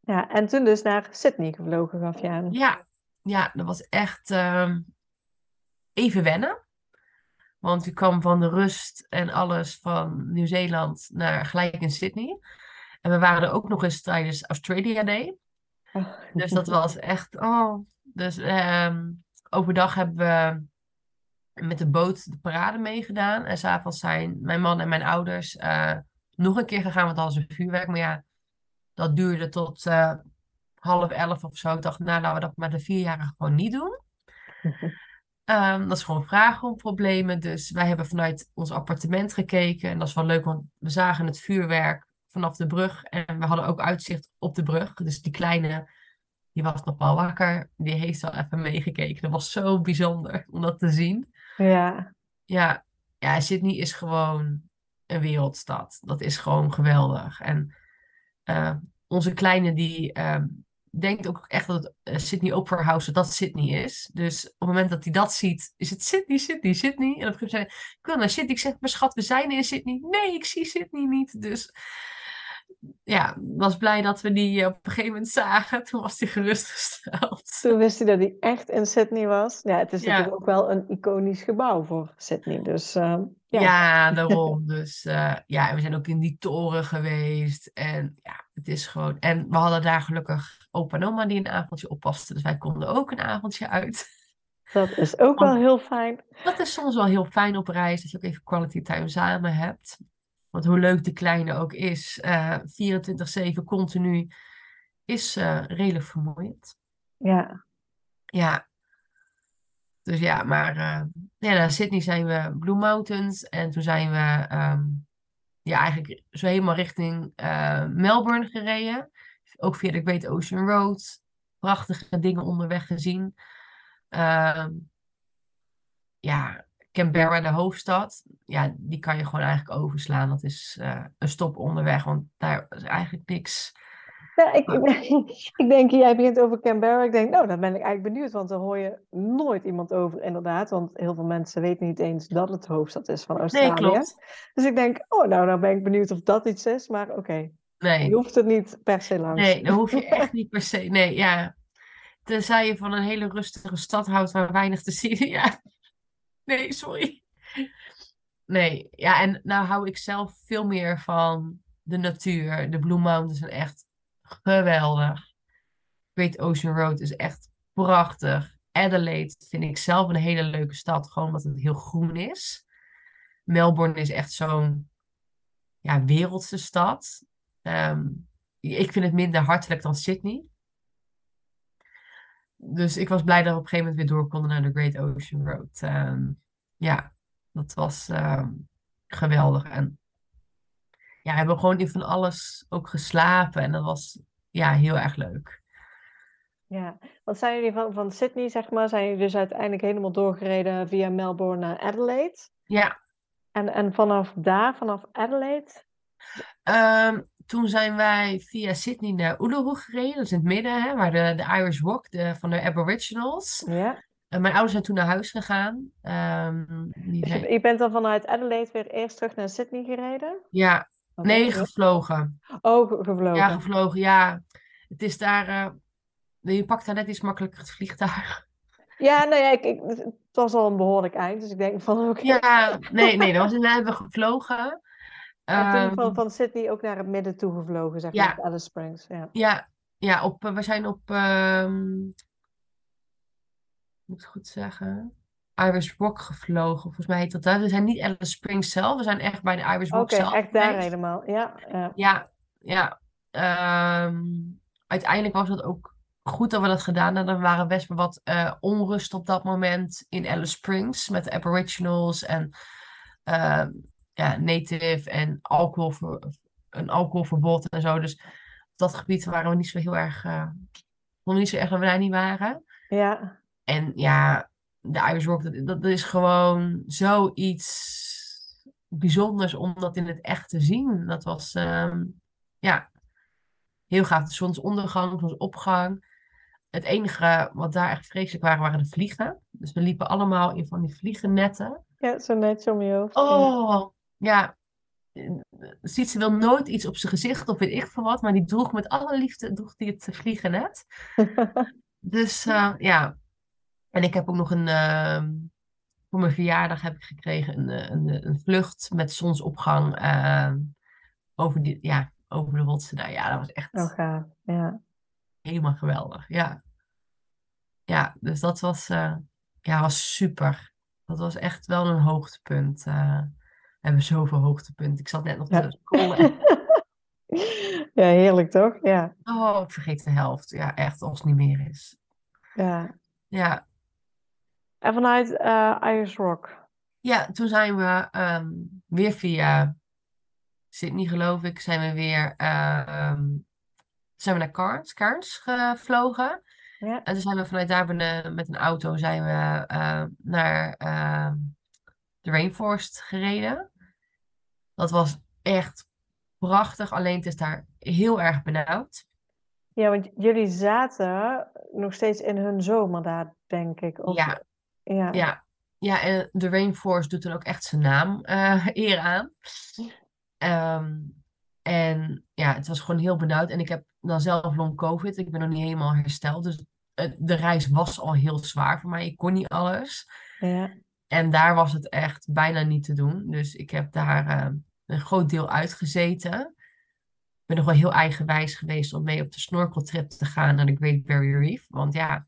Ja, 0.00 0.28
en 0.30 0.46
toen 0.46 0.64
dus 0.64 0.82
naar 0.82 1.08
Sydney 1.10 1.52
gevlogen, 1.52 2.00
gaf 2.00 2.20
je 2.20 2.28
aan. 2.28 2.52
ja, 2.52 2.80
ja, 3.28 3.50
dat 3.54 3.66
was 3.66 3.88
echt 3.88 4.30
ehm, 4.30 4.80
even 5.92 6.22
wennen. 6.22 6.58
Want 7.58 7.86
ik 7.86 7.94
kwam 7.94 8.22
van 8.22 8.40
de 8.40 8.48
rust 8.48 9.06
en 9.08 9.30
alles 9.30 9.78
van 9.82 10.32
Nieuw-Zeeland 10.32 11.08
naar 11.12 11.46
gelijk 11.46 11.80
in 11.80 11.90
Sydney. 11.90 12.38
En 13.00 13.10
we 13.10 13.18
waren 13.18 13.42
er 13.42 13.52
ook 13.54 13.68
nog 13.68 13.82
eens 13.82 14.02
tijdens 14.02 14.46
Australia 14.46 15.02
Day. 15.02 15.36
Oh. 15.92 16.08
Dus 16.32 16.50
dat 16.50 16.66
was 16.66 16.96
echt, 16.96 17.40
oh. 17.40 17.86
Dus 18.02 18.36
ehm, 18.36 19.10
overdag 19.50 19.94
hebben 19.94 20.16
we 20.16 20.62
met 21.62 21.78
de 21.78 21.86
boot 21.86 22.30
de 22.30 22.38
parade 22.38 22.78
meegedaan. 22.78 23.44
En 23.44 23.58
s'avonds 23.58 23.98
zijn 23.98 24.38
mijn 24.40 24.60
man 24.60 24.80
en 24.80 24.88
mijn 24.88 25.02
ouders 25.02 25.56
eh, 25.56 25.96
nog 26.34 26.56
een 26.56 26.66
keer 26.66 26.82
gegaan, 26.82 27.04
want 27.04 27.16
dat 27.16 27.24
was 27.24 27.36
een 27.36 27.54
vuurwerk. 27.54 27.86
Maar 27.86 27.96
ja, 27.96 28.24
dat 28.94 29.16
duurde 29.16 29.48
tot 29.48 29.86
eh, 29.86 30.14
half 30.88 31.10
elf 31.10 31.44
of 31.44 31.56
zo. 31.56 31.74
Ik 31.74 31.82
dacht, 31.82 31.98
nou, 31.98 32.20
laten 32.20 32.34
we 32.34 32.46
dat 32.46 32.56
met 32.56 32.70
de 32.70 32.80
vierjarigen 32.80 33.34
gewoon 33.38 33.54
niet 33.54 33.72
doen. 33.72 33.98
Ehm, 35.44 35.88
dat 35.88 35.96
is 35.96 36.02
gewoon 36.02 36.24
vragen 36.24 36.68
om 36.68 36.76
problemen. 36.76 37.40
Dus 37.40 37.70
wij 37.70 37.86
hebben 37.86 38.06
vanuit 38.06 38.50
ons 38.54 38.70
appartement 38.70 39.32
gekeken. 39.32 39.90
En 39.90 39.98
dat 39.98 40.08
is 40.08 40.14
wel 40.14 40.24
leuk, 40.24 40.44
want 40.44 40.64
we 40.78 40.90
zagen 40.90 41.26
het 41.26 41.40
vuurwerk 41.40 42.06
vanaf 42.26 42.56
de 42.56 42.66
brug. 42.66 43.02
En 43.02 43.38
we 43.38 43.46
hadden 43.46 43.66
ook 43.66 43.80
uitzicht 43.80 44.32
op 44.38 44.54
de 44.54 44.62
brug. 44.62 44.94
Dus 44.94 45.22
die 45.22 45.32
kleine, 45.32 45.90
die 46.52 46.62
was 46.62 46.84
nog 46.84 46.98
wel 46.98 47.14
wakker. 47.14 47.70
Die 47.76 47.94
heeft 47.94 48.24
al 48.24 48.34
even 48.34 48.60
meegekeken. 48.60 49.22
Dat 49.22 49.30
was 49.30 49.50
zo 49.50 49.80
bijzonder 49.80 50.46
om 50.50 50.60
dat 50.60 50.78
te 50.78 50.90
zien. 50.90 51.34
Ja, 51.56 52.12
Ja, 52.44 52.84
ja, 53.18 53.40
Sydney 53.40 53.76
is 53.76 53.92
gewoon 53.92 54.62
een 55.06 55.20
wereldstad. 55.20 55.98
Dat 56.00 56.20
is 56.20 56.36
gewoon 56.36 56.72
geweldig. 56.72 57.40
En 57.40 57.74
eh, 58.42 58.74
onze 59.06 59.32
kleine 59.32 59.74
die 59.74 60.12
ehm, 60.12 60.46
denkt 60.90 61.26
ook 61.28 61.44
echt 61.48 61.66
dat 61.66 61.92
eh, 62.02 62.16
Sydney 62.16 62.52
Opera 62.52 62.82
House 62.82 63.12
dat 63.12 63.32
Sydney 63.32 63.82
is. 63.84 64.10
Dus 64.12 64.46
op 64.46 64.54
het 64.58 64.68
moment 64.68 64.90
dat 64.90 65.04
hij 65.04 65.12
dat 65.12 65.32
ziet, 65.32 65.74
is 65.76 65.90
het 65.90 66.02
Sydney, 66.04 66.38
Sydney, 66.38 66.72
Sydney. 66.72 67.14
En 67.20 67.28
op 67.28 67.32
een 67.32 67.38
gegeven 67.38 67.38
moment 67.38 67.50
zei 67.50 67.62
hij, 67.62 67.72
ik 68.00 68.06
wil 68.06 68.16
naar 68.16 68.30
Sydney. 68.30 68.50
Ik 68.50 68.58
zeg, 68.58 68.74
maar 68.80 68.90
schat, 68.90 69.14
we 69.14 69.22
zijn 69.22 69.50
in 69.50 69.64
Sydney. 69.64 70.00
Nee, 70.02 70.34
ik 70.34 70.44
zie 70.44 70.64
Sydney 70.64 71.04
niet. 71.04 71.42
Dus 71.42 71.72
ja, 73.04 73.36
was 73.56 73.76
blij 73.76 74.02
dat 74.02 74.20
we 74.20 74.32
die 74.32 74.60
eh, 74.60 74.66
op 74.66 74.74
een 74.74 74.80
gegeven 74.90 75.10
moment 75.12 75.28
zagen. 75.28 75.82
Toen 75.84 76.00
was 76.00 76.18
hij 76.20 76.28
gerustgesteld. 76.28 77.60
toen 77.60 77.78
wist 77.78 77.98
hij 77.98 78.06
dat 78.06 78.18
hij 78.18 78.36
echt 78.40 78.68
in 78.68 78.86
Sydney 78.86 79.26
was. 79.26 79.60
Ja, 79.62 79.78
het 79.78 79.92
is 79.92 80.02
Ja. 80.02 80.08
natuurlijk 80.10 80.40
ook 80.40 80.46
wel 80.46 80.70
een 80.70 80.84
iconisch 80.88 81.42
gebouw 81.42 81.82
voor 81.84 82.14
Sydney. 82.16 82.62
Dus 82.62 82.94
ehm, 82.94 83.22
ja. 83.48 83.60
Ja, 83.60 84.12
daarom. 84.12 84.66
Dus 84.78 85.04
eh, 85.04 85.34
ja, 85.46 85.74
we 85.74 85.80
zijn 85.80 85.94
ook 85.94 86.06
in 86.06 86.18
die 86.20 86.36
toren 86.38 86.84
geweest. 86.84 87.70
En 87.74 88.18
ja, 88.22 88.46
het 88.54 88.68
is 88.68 88.86
gewoon. 88.86 89.18
En 89.18 89.46
we 89.50 89.56
hadden 89.56 89.82
daar 89.82 90.00
gelukkig 90.00 90.66
opa 90.78 90.96
en 90.96 91.04
oma 91.04 91.26
die 91.26 91.38
een 91.38 91.48
avondje 91.48 91.88
oppasten. 91.88 92.34
Dus 92.34 92.44
wij 92.44 92.58
konden 92.58 92.88
ook 92.88 93.10
een 93.10 93.20
avondje 93.20 93.68
uit. 93.68 94.08
dat 94.72 94.96
is 94.96 95.18
ook 95.18 95.38
wel 95.38 95.54
heel 95.54 95.78
fijn. 95.78 96.20
Dat 96.44 96.58
is 96.58 96.72
soms 96.72 96.94
wel 96.94 97.04
heel 97.04 97.24
fijn 97.24 97.56
op 97.56 97.68
reis, 97.68 98.02
dat 98.02 98.10
je 98.10 98.16
ook 98.16 98.22
even 98.22 98.42
quality 98.42 98.82
time 98.82 99.08
samen 99.08 99.54
hebt. 99.54 99.98
Want 100.50 100.64
hoe 100.64 100.78
leuk 100.78 101.04
de 101.04 101.12
kleine 101.12 101.54
ook 101.54 101.72
is, 101.72 102.20
eh 102.20 102.58
24-7 102.58 103.64
continu, 103.64 104.28
is 105.04 105.36
redelijk 105.66 106.04
vermoeiend. 106.04 106.76
Ja, 107.16 107.64
Ja. 108.24 108.66
Dus 110.02 110.20
ja, 110.20 110.42
maar 110.42 110.76
eh 110.76 111.02
ja, 111.38 111.52
naar 111.52 111.70
Sydney 111.70 112.00
zijn 112.00 112.26
we 112.26 112.56
Blue 112.58 112.74
Mountains 112.74 113.42
en 113.44 113.70
toen 113.70 113.82
zijn 113.82 114.10
we 114.10 114.46
ehm, 114.48 114.84
ja, 115.62 115.78
eigenlijk 115.78 116.22
zo 116.30 116.46
helemaal 116.46 116.74
richting 116.74 117.32
eh, 117.36 117.86
Melbourne 117.86 118.46
gereden. 118.46 119.10
Ook 119.56 119.76
via 119.76 119.92
de 119.92 120.00
Great 120.00 120.26
Ocean 120.26 120.68
Road. 120.68 121.22
Prachtige 121.58 122.18
dingen 122.18 122.42
onderweg 122.42 122.86
gezien. 122.86 123.34
Ehm, 124.08 124.72
ja, 126.20 126.66
Canberra, 126.92 127.40
de 127.40 127.48
hoofdstad. 127.48 128.24
Ja, 128.46 128.74
die 128.76 128.98
kan 128.98 129.16
je 129.16 129.24
gewoon 129.24 129.44
eigenlijk 129.44 129.80
overslaan. 129.80 130.28
Dat 130.28 130.42
is 130.42 130.78
eh, 130.80 131.04
een 131.18 131.28
stop 131.28 131.56
onderweg, 131.56 132.04
want 132.04 132.24
daar 132.36 132.66
is 132.68 132.82
eigenlijk 132.82 133.28
niks. 133.28 133.72
Ja, 134.34 134.52
ik, 134.52 134.68
ik 135.62 135.68
denk, 135.68 135.90
jij 135.90 136.16
begint 136.16 136.40
over 136.40 136.60
Canberra. 136.60 137.02
Ik 137.02 137.12
denk, 137.12 137.30
nou, 137.30 137.46
dan 137.46 137.60
ben 137.60 137.74
ik 137.74 137.82
eigenlijk 137.82 138.14
benieuwd, 138.14 138.32
want 138.32 138.48
daar 138.48 138.58
hoor 138.58 138.78
je 138.78 138.98
nooit 139.10 139.64
iemand 139.64 139.92
over, 139.92 140.22
inderdaad. 140.22 140.70
Want 140.70 140.90
heel 140.94 141.14
veel 141.14 141.24
mensen 141.24 141.62
weten 141.62 141.86
niet 141.86 141.98
eens 141.98 142.28
dat 142.28 142.48
het 142.48 142.66
hoofdstad 142.66 143.08
is 143.08 143.24
van 143.24 143.38
Australië. 143.38 143.66
Nee, 143.66 143.74
klopt. 143.74 144.16
Dus 144.54 144.64
ik 144.64 144.76
denk, 144.76 145.04
oh, 145.08 145.26
nou, 145.26 145.46
dan 145.46 145.60
ben 145.60 145.76
ik 145.76 145.84
benieuwd 145.84 146.10
of 146.10 146.20
dat 146.20 146.46
iets 146.46 146.66
is. 146.66 146.88
Maar 146.88 147.10
oké, 147.10 147.50
Nee. 147.78 148.08
je 148.08 148.14
hoeft 148.14 148.36
er 148.36 148.44
niet 148.44 148.78
per 148.82 149.02
se 149.02 149.18
langs. 149.18 149.40
Nee, 149.40 149.62
dan 149.62 149.74
hoef 149.74 149.90
je 149.90 150.08
echt 150.20 150.32
niet 150.32 150.48
per 150.48 150.62
se. 150.62 150.78
Nee, 150.78 151.14
ja. 151.14 151.56
Tenzij 152.22 152.66
je 152.66 152.76
van 152.76 152.92
een 152.92 153.02
hele 153.02 153.28
rustige 153.28 153.76
stad 153.76 154.06
houdt 154.06 154.30
waar 154.30 154.52
weinig 154.52 154.82
te 154.82 154.90
zien. 154.90 155.28
Ja. 155.38 155.60
Nee, 156.44 156.72
sorry. 156.72 157.22
Nee, 158.46 158.88
ja, 158.90 159.20
en 159.20 159.40
nou 159.42 159.66
hou 159.66 159.86
ik 159.86 159.96
zelf 159.96 160.32
veel 160.44 160.66
meer 160.66 161.00
van 161.00 161.60
de 161.82 161.96
natuur. 161.96 162.70
De 162.70 162.78
Blue 162.78 162.98
Mountains 162.98 163.38
zijn 163.38 163.50
echt 163.50 163.86
geweldig. 164.22 165.26
Great 166.14 166.38
Ocean 166.38 166.76
Road 166.76 167.00
is 167.00 167.16
echt 167.16 167.50
prachtig. 167.72 168.56
Adelaide 168.72 169.34
vind 169.48 169.62
ik 169.62 169.78
zelf 169.78 170.08
een 170.08 170.16
hele 170.16 170.42
leuke 170.42 170.74
stad, 170.74 171.10
gewoon 171.10 171.28
omdat 171.28 171.42
het 171.42 171.60
heel 171.60 171.74
groen 171.74 172.16
is. 172.16 172.66
Melbourne 173.44 174.00
is 174.00 174.10
echt 174.10 174.32
zo'n 174.32 174.90
ja, 175.80 176.04
wereldse 176.04 176.56
stad. 176.56 177.24
Ehm, 177.68 178.06
ik 178.60 178.92
vind 178.92 179.04
het 179.04 179.14
minder 179.14 179.40
hartelijk 179.40 179.82
dan 179.82 179.94
Sydney. 179.94 180.44
Dus 182.56 182.96
ik 182.96 183.08
was 183.08 183.22
blij 183.22 183.42
dat 183.42 183.52
we 183.52 183.58
op 183.58 183.62
een 183.62 183.68
gegeven 183.68 183.90
moment 183.90 184.08
weer 184.08 184.18
door 184.18 184.28
konden 184.28 184.50
naar 184.50 184.62
de 184.62 184.70
Great 184.70 184.98
Ocean 184.98 185.48
Road. 185.48 185.82
Ehm, 185.82 186.30
ja, 186.76 187.12
dat 187.52 187.74
was 187.74 188.08
ehm, 188.08 188.50
geweldig. 189.06 189.64
En 189.64 189.98
ja, 191.22 191.32
we 191.32 191.38
hebben 191.38 191.58
gewoon 191.58 191.78
in 191.78 191.88
van 191.88 192.02
alles 192.02 192.66
ook 192.68 192.88
geslapen. 192.88 193.62
En 193.62 193.72
dat 193.72 193.84
was 193.84 194.20
ja, 194.50 194.72
heel 194.72 194.98
erg 194.98 195.16
leuk. 195.16 195.62
Ja, 196.66 196.98
wat 197.24 197.38
zijn 197.38 197.54
jullie 197.54 197.72
van, 197.72 197.92
van 197.92 198.12
Sydney, 198.12 198.48
zeg 198.48 198.70
maar, 198.70 198.88
zijn 198.88 199.04
jullie 199.04 199.18
dus 199.18 199.36
uiteindelijk 199.36 199.82
helemaal 199.82 200.12
doorgereden 200.12 200.88
via 200.88 201.08
Melbourne 201.08 201.66
naar 201.66 201.78
Adelaide? 201.78 202.38
Ja, 202.64 202.98
En, 203.52 203.72
en 203.72 203.92
vanaf 203.92 204.32
daar, 204.36 204.76
vanaf 204.76 205.04
Adelaide, 205.12 205.84
toen 207.48 207.68
zijn 207.68 207.96
wij 207.96 208.40
via 208.40 208.74
Sydney 208.74 209.12
naar 209.12 209.40
Uluru 209.40 209.74
gereden. 209.74 210.14
Dat 210.14 210.24
is 210.24 210.32
in 210.32 210.38
het 210.38 210.46
midden, 210.46 210.82
hè, 210.82 210.94
waar 210.96 211.10
de, 211.10 211.32
de 211.36 211.42
Irish 211.58 211.80
Walk 211.80 212.10
de, 212.10 212.34
van 212.38 212.50
de 212.50 212.62
Aboriginals. 212.62 213.64
ja. 213.66 214.06
En 214.28 214.40
mijn 214.40 214.52
ouders 214.52 214.72
zijn 214.72 214.84
toen 214.84 214.94
naar 214.94 215.06
huis 215.06 215.30
gegaan. 215.30 215.90
Ehm, 216.02 216.64
die 216.94 217.20
Dus 217.20 217.32
je, 217.40 217.52
je 217.52 217.60
bent 217.60 217.78
dan 217.78 217.90
vanuit 217.90 218.26
Adelaide 218.26 218.70
weer 218.72 218.86
eerst 218.86 219.16
terug 219.16 219.34
naar 219.34 219.48
Sydney 219.48 219.84
gereden? 219.84 220.38
ja, 220.50 220.88
nee, 221.14 221.52
gevlogen. 221.52 222.40
Oh, 222.60 222.88
ge- 222.88 222.98
gevlogen. 223.02 223.34
Ja, 223.34 223.48
gevlogen, 223.48 224.00
ja. 224.00 224.40
Het 224.88 225.02
is 225.02 225.18
daar... 225.18 225.48
eh, 225.48 226.56
je 226.56 226.64
pakt 226.64 226.86
daar 226.86 226.94
net 226.94 227.08
iets 227.08 227.20
makkelijker 227.20 227.58
het 227.58 227.70
vliegtuig. 227.70 228.46
Ja, 228.98 229.24
nou 229.24 229.42
ja, 229.42 229.50
ik, 229.50 229.64
ik, 229.64 229.80
het 229.86 230.14
was 230.32 230.54
al 230.54 230.66
een 230.70 230.76
behoorlijk 230.76 231.14
eind, 231.14 231.40
dus 231.40 231.50
ik 231.50 231.58
denk 231.58 231.80
van 231.80 232.08
oké. 232.08 232.20
Ja, 232.22 232.78
nee, 232.92 233.16
nee, 233.16 233.32
dat 233.32 233.42
was 233.42 233.72
hebben 233.72 233.92
we 233.92 233.98
gevlogen. 234.04 234.80
Ehm, 235.48 235.94
van, 235.94 236.14
van 236.14 236.30
Sydney 236.30 236.70
ook 236.70 236.82
naar 236.82 236.96
het 236.96 237.06
midden 237.06 237.36
toe 237.36 237.54
gevlogen, 237.54 238.00
zeg 238.00 238.12
Ja. 238.12 238.26
maar, 238.26 238.44
Alice 238.44 238.64
Springs. 238.64 239.06
Ja. 239.08 239.28
Ja, 239.32 239.68
ja 239.98 240.24
op, 240.24 240.44
eh, 240.44 240.52
we 240.54 240.62
zijn 240.62 240.86
op, 240.86 241.00
ehm 241.10 242.00
moet 244.04 244.18
ik 244.18 244.24
het 244.24 244.32
goed 244.32 244.46
zeggen, 244.46 245.12
Irish 245.54 245.94
Rock 245.98 246.18
gevlogen. 246.18 246.82
Volgens 246.82 247.06
mij 247.06 247.18
heet 247.18 247.32
dat 247.32 247.42
daar. 247.42 247.60
We 247.60 247.68
zijn 247.68 247.84
niet 247.84 248.00
Alice 248.00 248.24
Springs 248.30 248.70
zelf, 248.70 248.96
we 248.96 249.02
zijn 249.02 249.20
echt 249.20 249.42
bij 249.42 249.56
de 249.56 249.62
Irish 249.62 249.90
Rock 249.90 250.02
Oké, 250.02 250.14
zelf 250.14 250.32
echt 250.32 250.52
daar 250.52 250.64
geweest. 250.64 250.84
helemaal. 250.84 251.22
Ja, 251.26 251.54
ja. 251.72 251.92
Ja, 251.94 252.28
ja. 252.58 253.00
Ehm, 253.30 254.22
uiteindelijk 254.86 255.34
was 255.34 255.48
het 255.48 255.62
ook 255.62 255.94
goed 256.22 256.50
dat 256.50 256.60
we 256.60 256.66
dat 256.68 256.82
gedaan 256.82 257.16
hadden. 257.16 257.34
Er 257.34 257.40
waren 257.40 257.68
best 257.68 257.88
wel 257.88 257.96
wat 257.96 258.20
eh, 258.24 258.52
onrust 258.60 259.14
op 259.14 259.26
dat 259.26 259.44
moment 259.44 260.06
in 260.08 260.26
Alice 260.28 260.52
Springs 260.52 261.08
met 261.08 261.24
de 261.24 261.30
Aboriginals 261.30 262.24
en 262.24 262.50
ja, 264.18 264.36
Native 264.36 265.10
en 265.10 265.38
alcohol 265.42 266.20
een 266.70 266.90
alcoholverbod 266.90 267.68
en 267.68 267.80
zo. 267.80 267.98
Dus 267.98 268.14
op 268.14 268.76
dat 268.76 268.94
gebied 268.94 269.24
waren 269.24 269.50
we 269.50 269.56
niet 269.56 269.68
zo 269.68 269.78
heel 269.78 269.96
erg, 269.96 270.22
vonden 270.22 270.52
we 271.24 271.32
niet 271.34 271.48
zo 271.48 271.56
erg 271.56 271.70
dat 271.70 271.78
we 271.78 271.84
daar 271.84 271.98
niet 271.98 272.10
waren. 272.10 272.64
ja. 272.88 273.40
En 273.64 273.92
ja, 273.94 274.50
de 274.80 274.98
Irish 274.98 275.24
Rock, 275.24 275.42
dat, 275.42 275.66
dat 275.66 275.84
is 275.84 276.02
gewoon 276.02 276.82
zoiets 276.86 278.64
bijzonders 278.88 279.54
om 279.54 279.74
dat 279.74 279.96
in 279.96 280.06
het 280.06 280.20
echt 280.20 280.48
te 280.48 280.60
zien. 280.60 281.06
Dat 281.06 281.24
was, 281.24 281.54
ehm, 281.54 282.04
ja, 282.58 282.90
heel 283.86 284.04
gaaf. 284.04 284.28
De 284.28 284.34
zonsondergang, 284.34 285.20
zonsopgang. 285.20 286.06
het 286.70 286.84
enige 286.84 287.50
wat 287.52 287.72
daar 287.72 287.90
echt 287.90 288.06
vreselijk 288.06 288.44
waren, 288.44 288.60
waren 288.60 288.78
de 288.78 288.88
vliegen. 288.88 289.42
Dus 289.50 289.72
we 289.72 289.80
liepen 289.80 290.08
allemaal 290.08 290.54
in 290.54 290.66
van 290.66 290.80
die 290.80 290.96
vliegennetten. 290.96 291.84
Ja, 291.98 292.18
zo 292.18 292.34
netjes 292.34 292.74
om 292.74 292.82
je 292.82 292.92
hoofd. 292.92 293.16
Oh, 293.16 293.96
ja. 294.18 294.56
Ziet 295.82 296.10
ze 296.10 296.18
wil 296.18 296.32
nooit 296.32 296.68
iets 296.68 296.86
op 296.86 296.96
zijn 296.96 297.12
gezicht 297.12 297.48
of 297.48 297.58
weet 297.58 297.72
ik 297.72 297.86
veel 297.86 298.02
wat, 298.02 298.22
maar 298.22 298.32
die 298.32 298.44
droeg 298.44 298.72
met 298.72 298.88
alle 298.88 299.18
liefde 299.18 299.52
droeg 299.52 299.76
die 299.76 299.88
het 299.90 300.08
vliegennet. 300.10 300.84
Dus 302.00 302.46
eh, 302.46 302.74
ja, 302.78 303.16
en 303.90 304.02
ik 304.02 304.14
heb 304.14 304.28
ook 304.28 304.36
nog 304.36 304.50
een, 304.50 304.68
ehm, 304.68 305.32
voor 306.10 306.20
mijn 306.20 306.32
verjaardag 306.32 306.80
heb 306.82 306.94
ik 306.94 307.02
gekregen 307.02 307.58
een, 307.58 307.68
eh, 307.68 307.90
een, 307.90 308.26
een 308.26 308.38
vlucht 308.38 308.90
met 308.94 309.12
zonsopgang 309.12 309.96
ehm, 309.96 310.58
over, 311.34 311.62
die, 311.62 311.78
ja, 311.80 312.12
over 312.28 312.52
de 312.52 312.60
rotsen 312.60 312.96
daar. 312.96 313.12
Ja, 313.12 313.30
dat 313.30 313.38
was 313.38 313.52
echt 313.52 313.74
Oh, 313.74 313.86
gaaf. 313.86 314.24
Ja. 314.42 314.80
helemaal 315.40 315.74
geweldig. 315.74 316.28
Ja, 316.28 316.62
ja 317.84 318.16
dus 318.20 318.40
dat 318.40 318.60
was, 318.60 318.88
eh, 318.88 319.16
ja, 319.60 319.80
was 319.80 320.14
super. 320.14 320.72
Dat 321.04 321.18
was 321.18 321.36
echt 321.36 321.66
wel 321.66 321.86
een 321.86 322.00
hoogtepunt. 322.00 322.86
We 323.80 323.86
hebben 323.88 324.02
zoveel 324.02 324.38
hoogtepunten. 324.38 324.98
Ik 324.98 325.08
zat 325.08 325.24
net 325.24 325.38
nog 325.38 325.48
Ja. 325.50 325.60
te 325.60 325.78
scrollen. 325.82 326.18
ja, 328.02 328.04
heerlijk 328.04 328.50
toch? 328.50 328.78
Ja. 328.82 329.14
Oh, 329.22 329.60
ik 329.64 329.72
vergeet 329.72 330.04
de 330.04 330.10
helft. 330.10 330.50
Ja, 330.50 330.74
echt, 330.74 331.02
als 331.02 331.18
het 331.18 331.26
niet 331.28 331.36
meer 331.36 331.68
is. 331.68 331.96
ja. 332.54 332.96
Ja, 333.30 333.66
En 334.78 334.94
vanuit 334.94 335.36
eh 335.36 335.76
Irish 335.82 336.16
Rock. 336.16 336.66
Ja, 337.00 337.26
toen 337.32 337.48
zijn 337.48 337.76
we 337.76 338.08
ehm, 338.10 338.48
weer 338.86 339.12
via 339.12 339.74
Sydney, 340.68 341.06
geloof 341.06 341.42
ik, 341.42 341.60
zijn 341.60 341.80
we 341.80 341.92
weer 342.00 342.34
ehm, 342.36 343.26
zijn 344.16 344.34
we 344.34 344.40
naar 344.40 344.50
Cairns, 344.50 344.94
Cairns 344.94 345.36
gevlogen. 345.36 346.42
Ja. 346.78 347.02
En 347.04 347.12
toen 347.12 347.22
zijn 347.22 347.36
we 347.36 347.46
vanuit 347.46 347.68
daar 347.68 347.86
met 348.34 348.48
een 348.48 348.56
auto 348.56 348.96
zijn 348.96 349.24
we 349.24 349.64
eh, 349.66 350.04
naar 350.18 350.72
ehm, 350.72 351.36
de 352.28 352.34
Rainforest 352.34 353.00
gereden. 353.00 353.70
Dat 354.74 354.90
was 354.90 355.16
echt 355.42 355.86
prachtig, 356.38 356.92
alleen 356.92 357.16
het 357.16 357.26
is 357.26 357.36
daar 357.36 357.66
heel 357.78 358.20
erg 358.20 358.42
benauwd. 358.42 359.06
Ja, 359.68 359.90
want 359.90 360.08
jullie 360.16 360.46
zaten 360.46 361.48
nog 361.72 361.94
steeds 361.94 362.20
in 362.20 362.36
hun 362.36 362.62
zomer 362.62 363.02
daar, 363.02 363.34
denk 363.46 363.80
ik. 363.80 364.06
Of, 364.06 364.16
Ja, 364.16 364.42
ja. 364.82 365.12
Ja, 365.12 365.44
ja, 365.78 366.00
en 366.00 366.28
de 366.32 366.48
Rainforest 366.48 367.10
doet 367.10 367.22
dan 367.22 367.32
ook 367.32 367.44
echt 367.44 367.64
zijn 367.64 367.82
naam 367.82 368.24
eh, 368.24 368.66
eer 368.72 368.98
aan. 368.98 369.32
Ehm, 370.38 370.96
en 371.62 372.24
ja, 372.34 372.54
het 372.54 372.68
was 372.68 372.80
gewoon 372.80 373.00
heel 373.00 373.16
benauwd. 373.16 373.50
En 373.50 373.60
ik 373.60 373.68
heb 373.68 373.84
dan 374.00 374.20
zelf 374.20 374.56
long 374.56 374.76
COVID. 374.76 375.16
Ik 375.16 375.30
ben 375.30 375.40
nog 375.40 375.48
niet 375.48 375.62
helemaal 375.62 375.94
hersteld. 375.94 376.44
Dus 376.44 376.64
de 377.18 377.34
reis 377.34 377.68
was 377.68 378.00
al 378.00 378.14
heel 378.14 378.38
zwaar 378.38 378.80
voor 378.80 378.90
mij. 378.90 379.06
Ik 379.06 379.16
kon 379.16 379.32
niet 379.32 379.48
alles. 379.48 380.10
Ja. 380.38 380.74
En 381.08 381.30
daar 381.30 381.54
was 381.54 381.72
het 381.72 381.88
echt 381.88 382.26
bijna 382.32 382.62
niet 382.62 382.84
te 382.84 382.92
doen. 382.92 383.24
Dus 383.26 383.54
ik 383.54 383.70
heb 383.70 383.92
daar 383.92 384.26
eh, 384.26 384.48
een 384.86 385.00
groot 385.00 385.30
deel 385.30 385.50
uitgezeten. 385.50 386.40
Ik 386.40 387.44
ben 387.46 387.56
nog 387.56 387.66
wel 387.66 387.74
heel 387.74 387.92
eigenwijs 387.92 388.54
geweest 388.54 388.94
om 388.94 389.02
mee 389.02 389.22
op 389.22 389.32
de 389.32 389.40
snorkeltrip 389.40 390.10
te 390.10 390.24
gaan 390.24 390.54
naar 390.54 390.66
de 390.66 390.76
Great 390.76 391.04
Barrier 391.04 391.40
Reef. 391.40 391.66
Want 391.68 391.94
ja... 391.94 392.24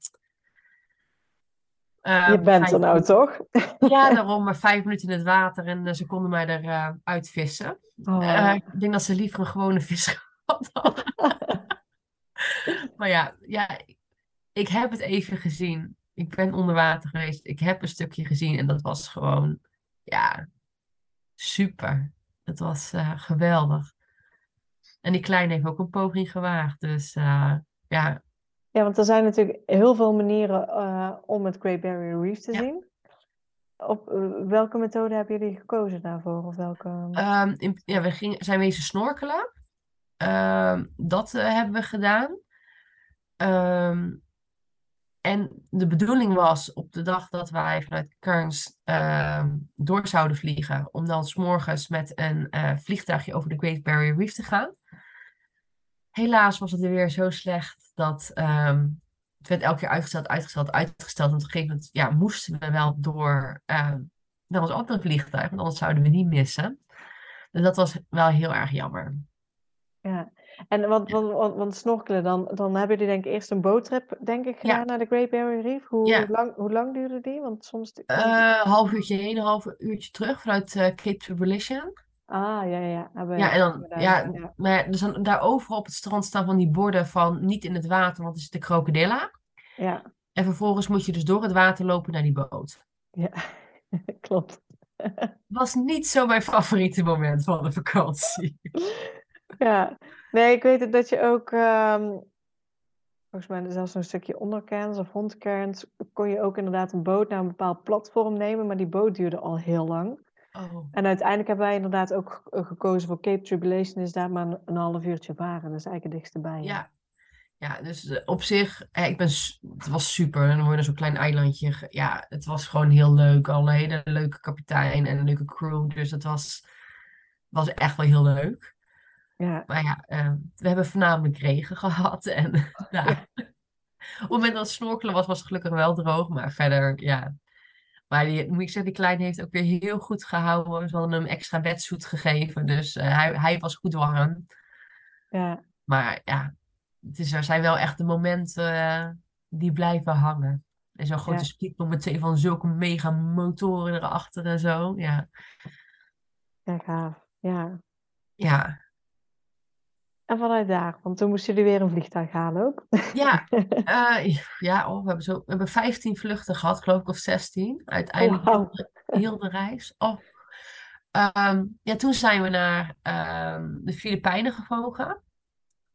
eh, 2.01 2.29
Je 2.29 2.41
bent 2.41 2.73
er 2.73 2.79
nou 2.79 3.03
toch? 3.03 3.41
ja, 3.79 4.11
daarom 4.15 4.45
maar 4.45 4.57
vijf 4.57 4.85
minuten 4.85 5.09
in 5.09 5.15
het 5.15 5.25
water 5.27 5.67
en 5.67 5.87
eh, 5.87 5.93
ze 5.95 6.07
konden 6.07 6.31
mij 6.31 6.47
eruit 6.47 6.97
uitvissen. 7.05 7.79
Oh. 8.05 8.53
Ik 8.55 8.81
denk 8.81 8.93
dat 8.93 9.03
ze 9.03 9.15
liever 9.15 9.41
een 9.41 9.47
gewone 9.47 9.81
vis 9.81 10.07
gehad 10.47 10.71
hadden. 10.73 11.15
maar 12.97 13.09
ja, 13.09 13.35
ja, 13.47 13.79
ik 14.53 14.69
heb 14.69 14.91
het 14.91 15.01
even 15.01 15.37
gezien. 15.37 15.97
Ik 16.21 16.35
ben 16.35 16.55
onder 16.55 16.75
water 16.75 17.11
geweest. 17.11 17.47
Ik 17.47 17.59
heb 17.61 17.83
een 17.83 17.89
stukje 17.89 18.25
gezien 18.27 18.59
en 18.59 18.67
dat 18.67 18.83
was 18.83 19.09
gewoon, 19.09 19.59
ja, 20.03 20.49
super. 21.35 22.13
Het 22.45 22.59
was 22.59 22.93
eh, 22.93 23.13
geweldig. 23.17 23.93
En 25.01 25.13
die 25.13 25.21
kleine 25.21 25.53
heeft 25.53 25.67
ook 25.67 25.79
een 25.79 25.91
poging 25.91 26.31
gewaagd. 26.31 26.81
Dus 26.81 27.15
eh, 27.15 27.55
ja, 27.89 28.23
Ja, 28.71 28.83
want 28.83 28.99
er 28.99 29.05
zijn 29.05 29.25
natuurlijk 29.25 29.59
heel 29.67 29.95
veel 29.95 30.13
manieren 30.15 30.69
eh, 30.69 31.13
om 31.27 31.45
het 31.45 31.57
Great 31.59 31.81
Barrier 31.81 32.21
Reef 32.21 32.39
te 32.41 32.53
Ja. 32.53 32.59
zien. 32.59 32.85
Op 33.77 34.09
welke 34.49 34.79
methode 34.79 35.15
hebben 35.15 35.39
jullie 35.39 35.59
gekozen 35.59 36.03
daarvoor? 36.03 36.45
Of 36.47 36.57
welke... 36.57 37.09
Ehm, 37.13 37.55
in- 37.57 37.83
ja, 37.85 38.01
we 38.01 38.11
gingen, 38.11 38.45
zijn 38.45 38.59
wezen 38.59 38.83
snorkelen. 38.83 39.53
Ehm, 40.17 40.85
dat 40.97 41.33
hebben 41.33 41.73
we 41.75 41.83
gedaan. 41.83 42.39
Ehm, 43.37 44.13
en 45.21 45.67
de 45.71 45.87
bedoeling 45.87 46.35
was 46.35 46.73
op 46.73 46.93
de 46.93 47.03
dag 47.03 47.29
dat 47.29 47.51
wij 47.51 47.83
vanuit 47.83 48.17
Cairns 48.21 48.79
ehm, 48.85 49.57
door 49.75 50.07
zouden 50.07 50.37
vliegen, 50.37 50.89
om 50.93 51.07
dan 51.07 51.25
's 51.25 51.35
morgens 51.35 51.89
met 51.89 52.19
een 52.19 52.49
eh, 52.51 52.77
vliegtuigje 52.77 53.35
over 53.35 53.49
de 53.49 53.59
Great 53.59 53.83
Barrier 53.83 54.17
Reef 54.17 54.33
te 54.33 54.43
gaan. 54.43 54.75
Helaas 56.11 56.59
was 56.59 56.73
het 56.73 56.81
weer 56.81 57.11
zo 57.11 57.31
slecht 57.31 57.93
dat 57.95 58.31
ehm, 58.35 58.89
het 59.39 59.49
werd 59.49 59.63
elke 59.63 59.79
keer 59.79 59.89
uitgesteld, 59.89 60.29
uitgesteld, 60.29 60.71
uitgesteld. 60.71 61.29
En 61.29 61.37
op 61.37 61.43
een 61.43 61.51
gegeven 61.51 61.69
moment 61.69 61.89
ja, 61.93 62.11
moesten 62.11 62.59
we 62.59 62.71
wel 62.71 62.95
door 62.99 63.63
ehm 63.67 64.01
naar 64.51 64.63
ons 64.63 64.71
andere 64.71 65.01
vliegtuig, 65.01 65.49
want 65.49 65.61
anders 65.61 65.79
zouden 65.79 66.03
we 66.03 66.11
die 66.11 66.27
missen. 66.27 66.79
Dus 67.51 67.63
dat 67.63 67.77
was 67.77 67.99
wel 68.09 68.29
heel 68.29 68.55
erg 68.55 68.71
jammer. 68.71 69.15
Ja. 70.01 70.33
En 70.69 70.89
want, 70.89 71.11
want, 71.11 71.55
want, 71.57 71.75
snorkelen, 71.77 72.23
dan, 72.23 72.51
dan 72.55 72.77
hebben 72.77 72.97
jullie 72.99 73.13
denk 73.13 73.25
ik 73.25 73.33
eerst 73.33 73.51
een 73.51 73.61
boottrip 73.61 74.17
denk 74.25 74.47
ik 74.47 74.63
Ja. 74.63 74.71
gedaan 74.71 74.87
naar 74.87 74.99
de 74.99 75.07
Great 75.07 75.31
Barrier 75.31 75.63
Reef. 75.63 75.87
Hoe, 75.89 76.07
Ja. 76.07 76.25
lang, 76.29 76.55
hoe 76.55 76.73
lang 76.73 76.95
duurde 76.95 77.21
die? 77.21 77.41
Want 77.41 77.65
soms... 77.65 77.93
een 78.07 78.55
half 78.63 78.93
uurtje 78.93 79.17
heen, 79.17 79.37
een 79.37 79.43
half 79.43 79.67
uurtje 79.79 80.11
terug 80.11 80.41
vanuit 80.41 80.75
eh, 80.77 80.87
Cape 80.87 81.17
Tribulation. 81.17 81.93
Ah, 82.27 82.71
ja, 82.71 82.79
ja. 82.79 83.11
Hebben, 83.15 83.39
Ja, 83.39 83.53
en 83.53 83.59
dan, 83.59 83.87
ja, 83.89 84.31
ja. 84.33 84.53
maar 84.57 84.73
ja, 84.73 84.91
dus 84.91 85.01
dan, 85.01 85.23
daar 85.23 85.41
overal 85.41 85.79
op 85.79 85.85
het 85.85 85.95
strand 85.95 86.25
staan 86.25 86.47
van 86.47 86.57
die 86.57 86.71
borden 86.71 87.07
van 87.07 87.45
niet 87.45 87.65
in 87.65 87.75
het 87.75 87.87
water, 87.87 88.23
want 88.23 88.37
er 88.37 88.43
zit 88.43 88.53
de 88.53 88.59
krokodilla. 88.59 89.31
Ja, 89.77 90.03
En 90.33 90.45
vervolgens 90.45 90.89
moet 90.89 91.05
je 91.07 91.13
dus 91.13 91.25
door 91.25 91.43
het 91.43 91.53
water 91.53 91.85
lopen 91.85 92.13
naar 92.13 92.23
die 92.23 92.33
boot. 92.33 92.85
ja. 93.11 93.31
klopt. 94.21 94.61
Was 95.47 95.75
niet 95.75 96.07
zo 96.09 96.27
mijn 96.27 96.43
favoriete 96.43 97.03
moment 97.03 97.45
van 97.45 97.63
de 97.63 97.73
vakantie. 97.73 98.59
Ja, 99.59 99.99
nee, 100.33 100.57
ik 100.57 100.63
weet 100.63 100.81
het 100.81 100.93
dat 100.93 101.09
je 101.09 101.23
ook, 101.23 101.51
ehm, 101.51 102.09
volgens 103.31 103.51
mij 103.51 103.71
zelfs 103.71 103.95
een 103.95 104.05
stukje 104.05 104.39
onderkerns 104.39 104.99
of 104.99 105.13
rondkerns, 105.13 105.87
kon 106.13 106.29
je 106.29 106.43
ook 106.43 106.57
inderdaad 106.57 106.93
een 106.93 107.03
boot 107.03 107.29
naar 107.29 107.41
een 107.41 107.47
bepaald 107.49 107.83
platform 107.83 108.37
nemen, 108.37 108.67
maar 108.67 108.77
die 108.77 108.87
boot 108.87 109.15
duurde 109.15 109.39
al 109.39 109.59
heel 109.59 109.87
lang. 109.87 110.29
Oh. 110.53 110.89
En 110.91 111.07
uiteindelijk 111.07 111.49
hebben 111.49 111.67
wij 111.67 111.75
inderdaad 111.75 112.13
ook 112.13 112.43
eh, 112.51 112.67
gekozen 112.67 113.09
voor 113.09 113.21
Cape 113.21 113.43
Tribulation, 113.43 114.03
is 114.03 114.13
daar 114.13 114.31
maar 114.31 114.47
een, 114.47 114.59
een 114.65 114.77
half 114.77 115.05
uurtje 115.05 115.35
varen, 115.35 115.71
dat 115.71 115.79
is 115.79 115.87
eigenlijk 115.87 116.05
het 116.05 116.13
dichtste 116.13 116.39
bij. 116.39 116.63
Ja. 116.63 116.91
Ja, 117.61 117.81
dus 117.83 118.07
eh, 118.07 118.23
op 118.25 118.43
zich, 118.43 118.83
eh, 118.93 119.09
ik 119.09 119.17
ben, 119.17 119.29
het 119.77 119.89
was 119.89 120.15
super. 120.15 120.49
En 120.49 120.57
dan 120.57 120.67
word 120.67 120.79
je 120.79 120.85
zo'n 120.85 120.95
klein 120.95 121.17
eilandje. 121.17 121.87
Ja, 121.91 122.27
het 122.29 122.45
was 122.45 122.67
gewoon 122.67 122.91
heel 122.91 123.15
leuk. 123.15 123.49
Al 123.49 123.69
een 123.69 123.75
hele 123.75 124.01
leuke 124.05 124.41
kapitein 124.41 125.07
en 125.07 125.19
een 125.19 125.25
leuke 125.25 125.45
crew. 125.45 125.91
Dus 125.91 126.11
het 126.11 126.23
was, 126.23 126.67
was 127.49 127.75
echt 127.75 127.97
wel 127.97 128.07
heel 128.07 128.23
leuk. 128.23 128.77
Ja, 129.41 129.65
Maar 129.67 129.83
ja, 129.83 130.05
eh, 130.07 130.33
we 130.57 130.67
hebben 130.67 130.87
voornamelijk 130.87 131.39
regen 131.39 131.77
gehad. 131.87 132.27
En 132.27 132.51
nou, 132.91 133.09
op 133.11 133.17
het 134.19 134.29
moment 134.29 134.53
dat 134.53 134.63
het 134.63 134.75
snorkelen 134.75 135.15
was, 135.15 135.27
was 135.27 135.39
het 135.39 135.47
gelukkig 135.47 135.71
wel 135.71 135.95
droog. 135.95 136.29
Maar 136.29 136.53
verder, 136.53 137.03
ja. 137.03 137.35
Maar 138.09 138.25
die, 138.25 138.51
moet 138.51 138.61
ik 138.61 138.67
zeggen, 138.71 138.85
die 138.85 139.01
kleine 139.01 139.25
heeft 139.25 139.43
ook 139.43 139.53
weer 139.53 139.81
heel 139.81 139.99
goed 139.99 140.25
gehouden. 140.25 140.73
We 140.91 140.97
hadden 140.97 141.13
hem 141.21 141.27
extra 141.31 141.61
wetsuit 141.61 142.05
gegeven. 142.07 142.67
Dus 142.67 142.97
eh, 142.97 143.17
hij, 143.17 143.33
hij 143.35 143.59
was 143.59 143.75
goed 143.75 143.95
warm. 143.95 144.47
ja, 145.31 145.63
Maar 145.85 146.21
ja, 146.25 146.55
het 147.07 147.19
is, 147.19 147.33
er 147.33 147.45
zijn 147.45 147.63
wel 147.63 147.79
echt 147.79 147.99
de 147.99 148.05
momenten 148.05 148.75
eh, 148.75 149.09
die 149.49 149.73
blijven 149.73 150.13
hangen. 150.15 150.65
En 150.95 151.07
zo'n 151.07 151.19
grote 151.19 151.39
Ja. 151.39 151.45
speedboot 151.45 151.89
met 151.89 152.01
twee 152.01 152.19
van 152.19 152.39
zulke 152.39 152.67
mega 152.67 153.11
motoren 153.11 153.95
erachter 153.95 154.47
en 154.47 154.59
zo. 154.59 154.95
Ja, 154.97 155.29
ja, 156.63 156.79
gaaf. 156.79 157.27
Ja. 157.39 157.81
ja. 158.35 158.89
En 160.31 160.39
vanuit 160.39 160.69
daar, 160.69 160.99
want 161.03 161.17
toen 161.17 161.29
moesten 161.29 161.55
jullie 161.55 161.71
weer 161.71 161.81
een 161.83 161.91
vliegtuig 161.91 162.31
halen 162.31 162.63
ook. 162.63 162.87
Ja, 163.15 163.47
eh, 164.19 164.37
ja 164.59 164.89
oh, 164.89 165.01
we, 165.01 165.07
hebben 165.07 165.25
zo, 165.25 165.35
we 165.35 165.45
hebben 165.47 165.69
15 165.69 166.17
vluchten 166.17 166.55
gehad, 166.55 166.83
geloof 166.83 167.01
ik, 167.01 167.09
of 167.09 167.17
16. 167.17 167.83
Uiteindelijk 167.85 168.45
wauw. 168.45 168.59
heel, 168.59 168.71
de, 168.73 169.19
heel 169.19 169.39
de 169.39 169.49
reis. 169.49 169.95
Oh. 169.99 170.21
Ehm, 171.11 171.65
ja, 171.83 171.97
toen 171.97 172.15
zijn 172.15 172.43
we 172.43 172.49
naar 172.49 172.95
ehm, 173.03 173.77
de 173.81 173.93
Filipijnen 173.93 174.53
gevlogen. 174.53 175.23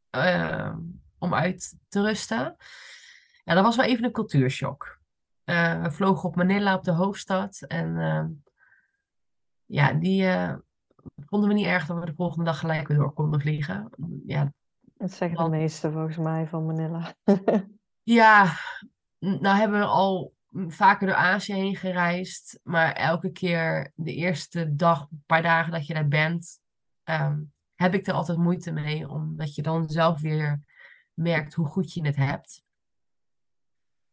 ehm, 0.09 0.77
om 1.17 1.33
uit 1.33 1.77
te 1.87 2.01
rusten. 2.01 2.55
Ja, 3.43 3.53
dat 3.53 3.63
was 3.63 3.75
wel 3.75 3.85
even 3.85 4.03
een 4.03 4.11
cultuurshock. 4.11 4.99
Eh, 5.43 5.81
we 5.81 5.91
vlogen 5.91 6.29
op 6.29 6.35
Manila, 6.35 6.75
op 6.75 6.83
de 6.83 6.91
hoofdstad. 6.91 7.61
En 7.67 7.97
ja, 9.65 9.93
die 9.93 10.27
eh, 10.27 10.55
vonden 11.15 11.49
we 11.49 11.55
niet 11.55 11.65
erg 11.65 11.85
dat 11.85 11.99
we 11.99 12.05
de 12.05 12.13
volgende 12.15 12.45
dag 12.45 12.59
gelijk 12.59 12.87
weer 12.87 12.97
door 12.97 13.13
konden 13.13 13.41
vliegen. 13.41 13.89
Ja, 14.25 14.53
Dat 14.93 15.11
zeggen 15.11 15.43
de 15.43 15.49
meesten 15.49 15.91
volgens 15.91 16.17
mij 16.17 16.47
van 16.47 16.65
Manila. 16.65 17.13
Ja, 18.07 18.53
nou 19.19 19.57
hebben 19.57 19.79
we 19.79 19.85
al 19.85 20.33
vaker 20.67 21.07
door 21.07 21.15
Azië 21.15 21.53
heen 21.53 21.75
gereisd, 21.75 22.59
maar 22.63 22.93
elke 22.93 23.31
keer 23.31 23.91
de 23.95 24.13
eerste 24.13 24.75
dag, 24.75 25.01
een 25.01 25.23
paar 25.25 25.41
dagen 25.41 25.71
dat 25.71 25.87
je 25.87 25.93
daar 25.93 26.07
bent, 26.07 26.59
ehm, 27.03 27.41
heb 27.75 27.93
ik 27.93 28.07
er 28.07 28.13
altijd 28.13 28.37
moeite 28.37 28.71
mee, 28.71 29.09
omdat 29.09 29.55
je 29.55 29.61
dan 29.61 29.89
zelf 29.89 30.21
weer 30.21 30.63
merkt 31.13 31.53
hoe 31.53 31.65
goed 31.65 31.93
je 31.93 32.05
het 32.05 32.15
hebt. 32.15 32.63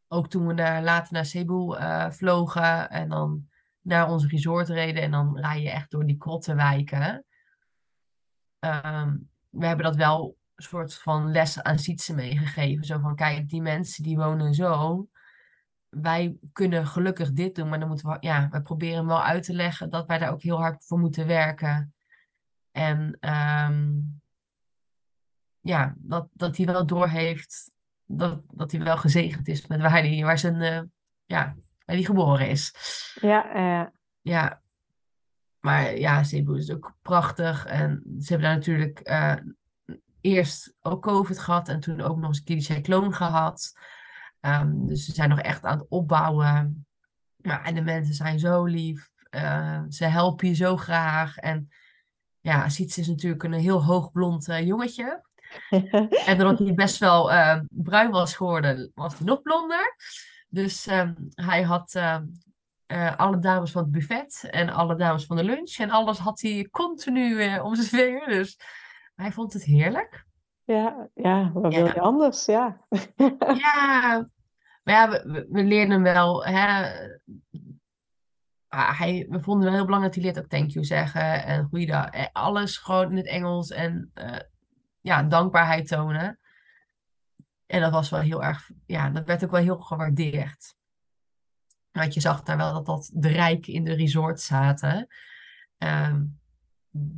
Ook 0.09 0.29
toen 0.29 0.47
we 0.47 0.53
naar, 0.53 0.83
later 0.83 1.13
naar 1.13 1.27
Cebu 1.27 1.75
eh, 1.75 2.11
vlogen 2.11 2.91
en 2.91 3.09
dan 3.09 3.49
naar 3.83 4.11
ons 4.11 4.27
resort 4.27 4.69
reden 4.69 5.03
en 5.03 5.11
dan 5.11 5.39
rij 5.39 5.63
je 5.63 5.71
echt 5.71 5.91
door 5.91 6.07
die 6.07 6.17
krottenwijken. 6.17 7.25
Ehm, 8.59 9.17
we 9.51 9.67
hebben 9.67 9.85
dat 9.85 9.97
wel 9.97 10.37
een 10.55 10.65
soort 10.65 10.95
van 10.95 11.31
les 11.31 11.63
aan 11.63 11.79
Sietse 11.79 12.15
meegegeven. 12.15 12.85
Zo 12.85 12.99
van, 12.99 13.17
kijk, 13.17 13.49
die 13.49 13.63
mensen 13.63 14.03
die 14.03 14.17
wonen 14.17 14.55
zo. 14.55 15.07
Wij 15.89 16.37
kunnen 16.53 16.87
gelukkig 16.87 17.33
dit 17.33 17.55
doen, 17.55 17.69
maar 17.69 17.79
dan 17.79 17.89
moeten 17.89 18.11
we, 18.11 18.17
ja, 18.21 18.49
we 18.51 18.63
proberen 18.63 19.07
wel 19.07 19.23
uit 19.23 19.43
te 19.43 19.55
leggen 19.55 19.91
dat 19.91 20.07
wij 20.07 20.19
daar 20.19 20.33
ook 20.33 20.43
heel 20.43 20.61
hard 20.61 20.85
voor 20.85 20.99
moeten 20.99 21.27
werken. 21.27 21.95
En 22.71 23.17
ehm, 23.21 24.01
ja, 25.61 25.95
dat, 25.99 26.29
dat 26.33 26.57
hij 26.57 26.67
wel 26.67 26.87
doorheeft 26.87 27.71
dat, 28.05 28.43
dat 28.53 28.73
hij 28.73 28.83
wel 28.83 28.97
gezegend 28.97 29.49
is 29.49 29.67
met 29.67 29.81
waar 29.81 29.91
hij, 29.91 30.23
waar 30.23 30.39
zijn, 30.39 30.61
eh, 30.61 30.83
ja, 31.25 31.57
waar 31.85 31.97
hij 31.97 32.05
geboren 32.05 32.49
is. 32.49 32.75
Ja, 33.21 33.55
Ja, 34.21 34.63
maar 35.61 35.99
ja, 35.99 36.23
Cebu 36.23 36.59
is 36.59 36.71
ook 36.71 36.95
prachtig. 37.03 37.67
En 37.67 38.03
ze 38.21 38.29
hebben 38.29 38.49
daar 38.49 38.57
natuurlijk 38.57 39.01
eh, 39.01 39.35
eerst 40.21 40.75
ook 40.81 41.03
COVID 41.03 41.39
gehad 41.39 41.69
en 41.69 41.81
toen 41.81 42.01
ook 42.01 42.17
nog 42.17 42.29
eens 42.29 42.39
een 42.39 42.45
die 42.45 42.61
cycloon 42.61 43.15
gehad. 43.15 43.73
Ehm, 44.41 44.87
dus 44.87 45.05
ze 45.05 45.13
zijn 45.13 45.29
nog 45.29 45.41
echt 45.41 45.65
aan 45.65 45.79
het 45.79 45.89
opbouwen. 45.89 46.87
Ja, 47.37 47.65
en 47.65 47.75
de 47.75 47.83
mensen 47.83 48.15
zijn 48.15 48.39
zo 48.39 48.65
lief. 48.65 49.11
Eh, 49.31 49.83
ze 49.89 50.05
helpen 50.05 50.49
je 50.49 50.55
zo 50.55 50.77
graag. 50.77 51.37
En 51.37 51.69
ja, 52.41 52.69
Siets 52.69 52.99
is 52.99 53.09
natuurlijk 53.09 53.43
een 53.43 53.53
heel 53.53 53.85
hoog 53.85 54.13
blond 54.13 54.49
eh, 54.49 54.67
jongetje. 54.67 55.23
En 56.27 56.39
doordat 56.39 56.59
hij 56.59 56.75
best 56.75 56.99
wel 56.99 57.33
eh, 57.33 57.61
bruin 57.71 58.11
was 58.11 58.37
geworden, 58.37 58.91
was 58.95 59.19
hij 59.19 59.27
nog 59.27 59.43
blonder. 59.43 59.97
Dus 60.53 60.87
ehm, 60.87 61.15
hij 61.35 61.63
had 61.63 61.95
ehm, 61.95 62.25
eh, 62.87 63.17
alle 63.17 63.39
dames 63.39 63.71
van 63.71 63.83
het 63.83 63.93
buffet 63.93 64.47
en 64.51 64.69
alle 64.69 64.95
dames 64.97 65.27
van 65.27 65.37
de 65.37 65.45
lunch. 65.45 65.77
En 65.79 65.91
alles 65.91 66.19
had 66.19 66.41
hij 66.41 66.69
continu 66.71 67.43
eh, 67.43 67.65
om 67.65 67.75
zijn 67.75 67.87
vinger. 67.87 68.27
Dus 68.29 68.59
hij 69.15 69.33
vond 69.33 69.53
het 69.53 69.65
heerlijk. 69.65 70.27
ja, 70.65 71.09
ja, 71.15 71.51
wat 71.53 71.75
wil 71.75 71.87
Ja. 71.87 71.93
je 71.95 72.01
anders? 72.01 72.45
Ja. 72.45 72.81
Ja, 73.63 74.29
maar 74.83 74.95
ja, 74.95 75.09
we, 75.11 75.47
we, 75.51 75.65
leerden 75.65 75.91
hem 75.91 76.03
wel. 76.03 76.45
Hè, 76.45 76.91
ah, 78.69 78.99
hij, 78.99 79.27
we 79.29 79.41
vonden 79.43 79.65
wel 79.65 79.75
heel 79.75 79.85
belangrijk 79.85 80.15
dat 80.15 80.23
hij 80.25 80.33
leert 80.33 80.45
ook 80.45 80.51
thank 80.51 80.71
you 80.71 80.85
zeggen. 80.85 81.45
En 81.45 81.67
goeiedag. 81.71 82.07
eh, 82.11 82.27
Alles 82.33 82.77
gewoon 82.77 83.11
in 83.11 83.17
het 83.17 83.27
Engels. 83.29 83.71
En 83.71 84.13
ja, 85.01 85.23
dankbaarheid 85.23 85.87
tonen. 85.87 86.39
En 87.73 87.81
dat 87.81 87.93
was 87.93 88.11
wel 88.11 88.21
heel 88.21 88.43
erg, 88.43 88.71
ja, 88.87 89.11
dat 89.11 89.25
werd 89.27 89.45
ook 89.45 89.51
wel 89.51 89.61
heel 89.61 89.79
gewaardeerd. 89.81 90.75
Want 91.93 92.15
je 92.15 92.21
zag 92.21 92.43
daar 92.43 92.57
wel 92.57 92.73
dat, 92.73 92.87
dat 92.87 93.11
de 93.15 93.29
rijken 93.29 93.73
in 93.73 93.85
de 93.85 93.95
resort 93.95 94.41
zaten. 94.41 95.07
ehm, 95.79 96.25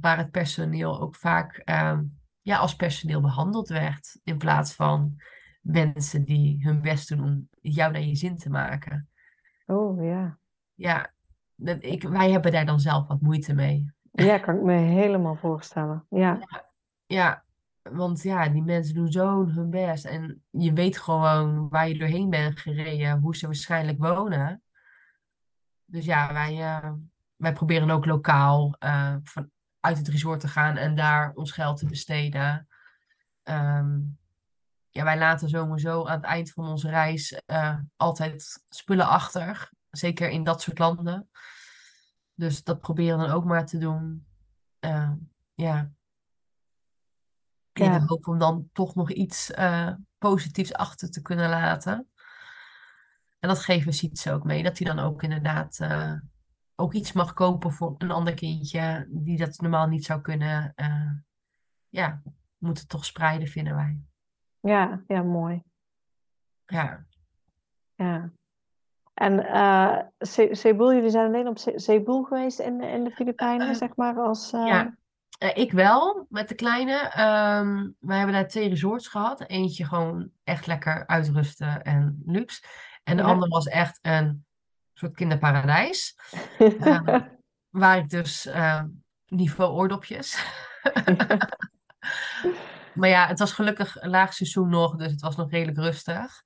waar 0.01 0.19
het 0.19 0.31
personeel 0.31 1.01
ook 1.01 1.17
vaak 1.17 1.57
ehm, 1.57 2.03
ja, 2.43 2.57
als 2.57 2.77
personeel 2.77 3.21
behandeld 3.21 3.69
werd. 3.69 4.21
In 4.25 4.39
plaats 4.39 4.75
van 4.75 5.17
mensen 5.63 6.25
die 6.25 6.65
hun 6.65 6.81
best 6.81 7.09
doen 7.09 7.21
om 7.25 7.49
jou 7.61 7.93
naar 7.93 8.01
je 8.03 8.15
zin 8.15 8.37
te 8.37 8.51
maken. 8.51 9.09
Oh 9.67 10.05
ja. 10.05 10.39
Ja, 10.75 11.13
dat- 11.55 11.83
ik, 11.85 12.03
wij 12.03 12.31
hebben 12.31 12.53
daar 12.53 12.67
dan 12.67 12.81
zelf 12.81 13.07
wat 13.07 13.21
moeite 13.21 13.55
mee. 13.55 13.93
Ja, 14.13 14.39
kan 14.39 14.57
ik 14.57 14.63
me 14.63 14.73
helemaal 14.73 15.37
voorstellen. 15.37 16.07
Ja, 16.11 16.39
Ja, 17.07 17.45
want 17.93 18.23
ja, 18.23 18.49
die 18.49 18.63
mensen 18.63 18.95
doen 18.95 19.13
zo 19.13 19.47
hun 19.47 19.71
best. 19.71 20.05
En 20.05 20.43
je 20.51 20.73
weet 20.73 20.99
gewoon 20.99 21.69
waar 21.69 21.89
je 21.89 21.99
doorheen 21.99 22.31
bent 22.31 22.59
gereden, 22.59 23.19
hoe 23.19 23.37
ze 23.37 23.47
waarschijnlijk 23.47 23.99
wonen. 23.99 24.63
Dus 25.85 26.05
ja, 26.05 26.33
wij, 26.33 26.61
eh, 26.61 26.93
wij 27.37 27.53
proberen 27.53 27.91
ook 27.91 28.05
lokaal 28.05 28.77
eh, 28.79 29.17
van, 29.23 29.51
uit 29.81 29.99
het 29.99 30.09
resort 30.09 30.41
te 30.41 30.49
gaan 30.49 30.77
en 30.77 30.95
daar 30.95 31.33
ons 31.35 31.53
geld 31.53 31.79
te 31.79 31.87
besteden. 31.87 32.69
Ehm, 33.43 33.99
ja, 34.91 35.05
wij 35.05 35.19
laten 35.19 35.49
sowieso 35.49 36.07
aan 36.07 36.17
het 36.17 36.25
eind 36.25 36.53
van 36.53 36.69
onze 36.69 36.89
reis 36.89 37.43
eh, 37.47 37.79
altijd 37.97 38.65
spullen 38.69 39.07
achter. 39.07 39.71
Zeker 39.91 40.29
in 40.29 40.45
dat 40.45 40.63
soort 40.63 40.79
landen. 40.79 41.29
Dus 42.35 42.65
dat 42.65 42.81
proberen 42.81 43.19
we 43.19 43.27
dan 43.27 43.35
ook 43.35 43.45
maar 43.45 43.67
te 43.67 43.79
doen. 43.79 44.27
Eh, 44.79 45.11
ja. 45.55 45.93
In 47.75 47.85
Ja. 47.85 47.99
de 47.99 48.05
hoop 48.07 48.27
om 48.29 48.39
dan 48.39 48.69
toch 48.73 48.95
nog 48.95 49.11
iets 49.11 49.51
eh, 49.51 49.93
positiefs 50.19 50.73
achter 50.73 51.11
te 51.11 51.23
kunnen 51.23 51.49
laten. 51.49 52.09
En 53.39 53.49
dat 53.49 53.59
geven 53.59 53.87
we 53.87 53.93
Sietse 53.93 54.33
ook 54.33 54.45
mee. 54.45 54.63
Dat 54.63 54.79
hij 54.79 54.95
dan 54.95 55.05
ook 55.05 55.23
inderdaad 55.23 55.79
eh, 55.81 56.13
ook 56.75 56.93
iets 56.93 57.13
mag 57.13 57.33
kopen 57.33 57.73
voor 57.73 57.95
een 57.99 58.11
ander 58.11 58.35
kindje. 58.35 59.07
Die 59.09 59.39
dat 59.39 59.61
normaal 59.61 59.87
niet 59.87 60.05
zou 60.05 60.21
kunnen. 60.21 60.73
eh 60.75 61.11
ja, 61.89 62.23
moet 62.59 62.79
het 62.79 62.89
toch 62.89 63.05
spreiden, 63.05 63.49
vinden 63.49 63.75
wij. 63.75 63.99
ja, 64.61 65.03
ja, 65.07 65.23
mooi. 65.23 65.63
Ja, 66.67 67.05
Ja. 67.95 68.31
En 69.15 69.35
Cebu, 70.51 70.95
jullie 70.95 71.11
zijn 71.11 71.27
alleen 71.27 71.49
op 71.49 71.59
Ce- 71.59 71.79
Cebu 71.79 72.25
geweest 72.25 72.59
in, 72.59 72.79
de- 72.79 72.87
in 72.87 73.05
de 73.05 73.11
Filipijnen, 73.11 73.75
zeg 73.77 73.97
maar, 73.97 74.17
als... 74.21 74.51
ja. 74.51 74.97
Eh, 75.39 75.51
ik 75.57 75.73
wel, 75.73 76.27
met 76.29 76.49
de 76.49 76.55
kleine. 76.55 76.99
Ehm 76.99 77.91
wij 77.99 78.17
hebben 78.17 78.35
daar 78.35 78.49
twee 78.49 78.69
resorts 78.69 79.09
gehad. 79.09 79.45
Eentje 79.49 79.85
gewoon 79.85 80.31
echt 80.45 80.67
lekker 80.67 81.07
uitrusten 81.07 81.83
en 81.83 82.23
luxe. 82.27 82.63
En 83.05 83.17
de 83.17 83.23
Ja. 83.23 83.29
andere 83.29 83.51
was 83.51 83.67
echt 83.67 83.99
een 84.03 84.45
soort 84.93 85.15
kinderparadijs. 85.15 86.19
eh, 86.81 87.17
Waar 87.71 87.97
ik 87.97 88.09
dus 88.09 88.47
eh, 88.47 88.83
niveau 89.27 89.73
oordopjes. 89.73 90.45
Maar 92.95 93.09
ja, 93.09 93.27
het 93.27 93.39
was 93.39 93.53
gelukkig 93.53 93.97
laag 94.01 94.35
seizoen 94.35 94.69
nog, 94.69 94.97
dus 94.97 95.11
het 95.11 95.21
was 95.21 95.37
nog 95.37 95.51
redelijk 95.51 95.79
rustig. 95.79 96.43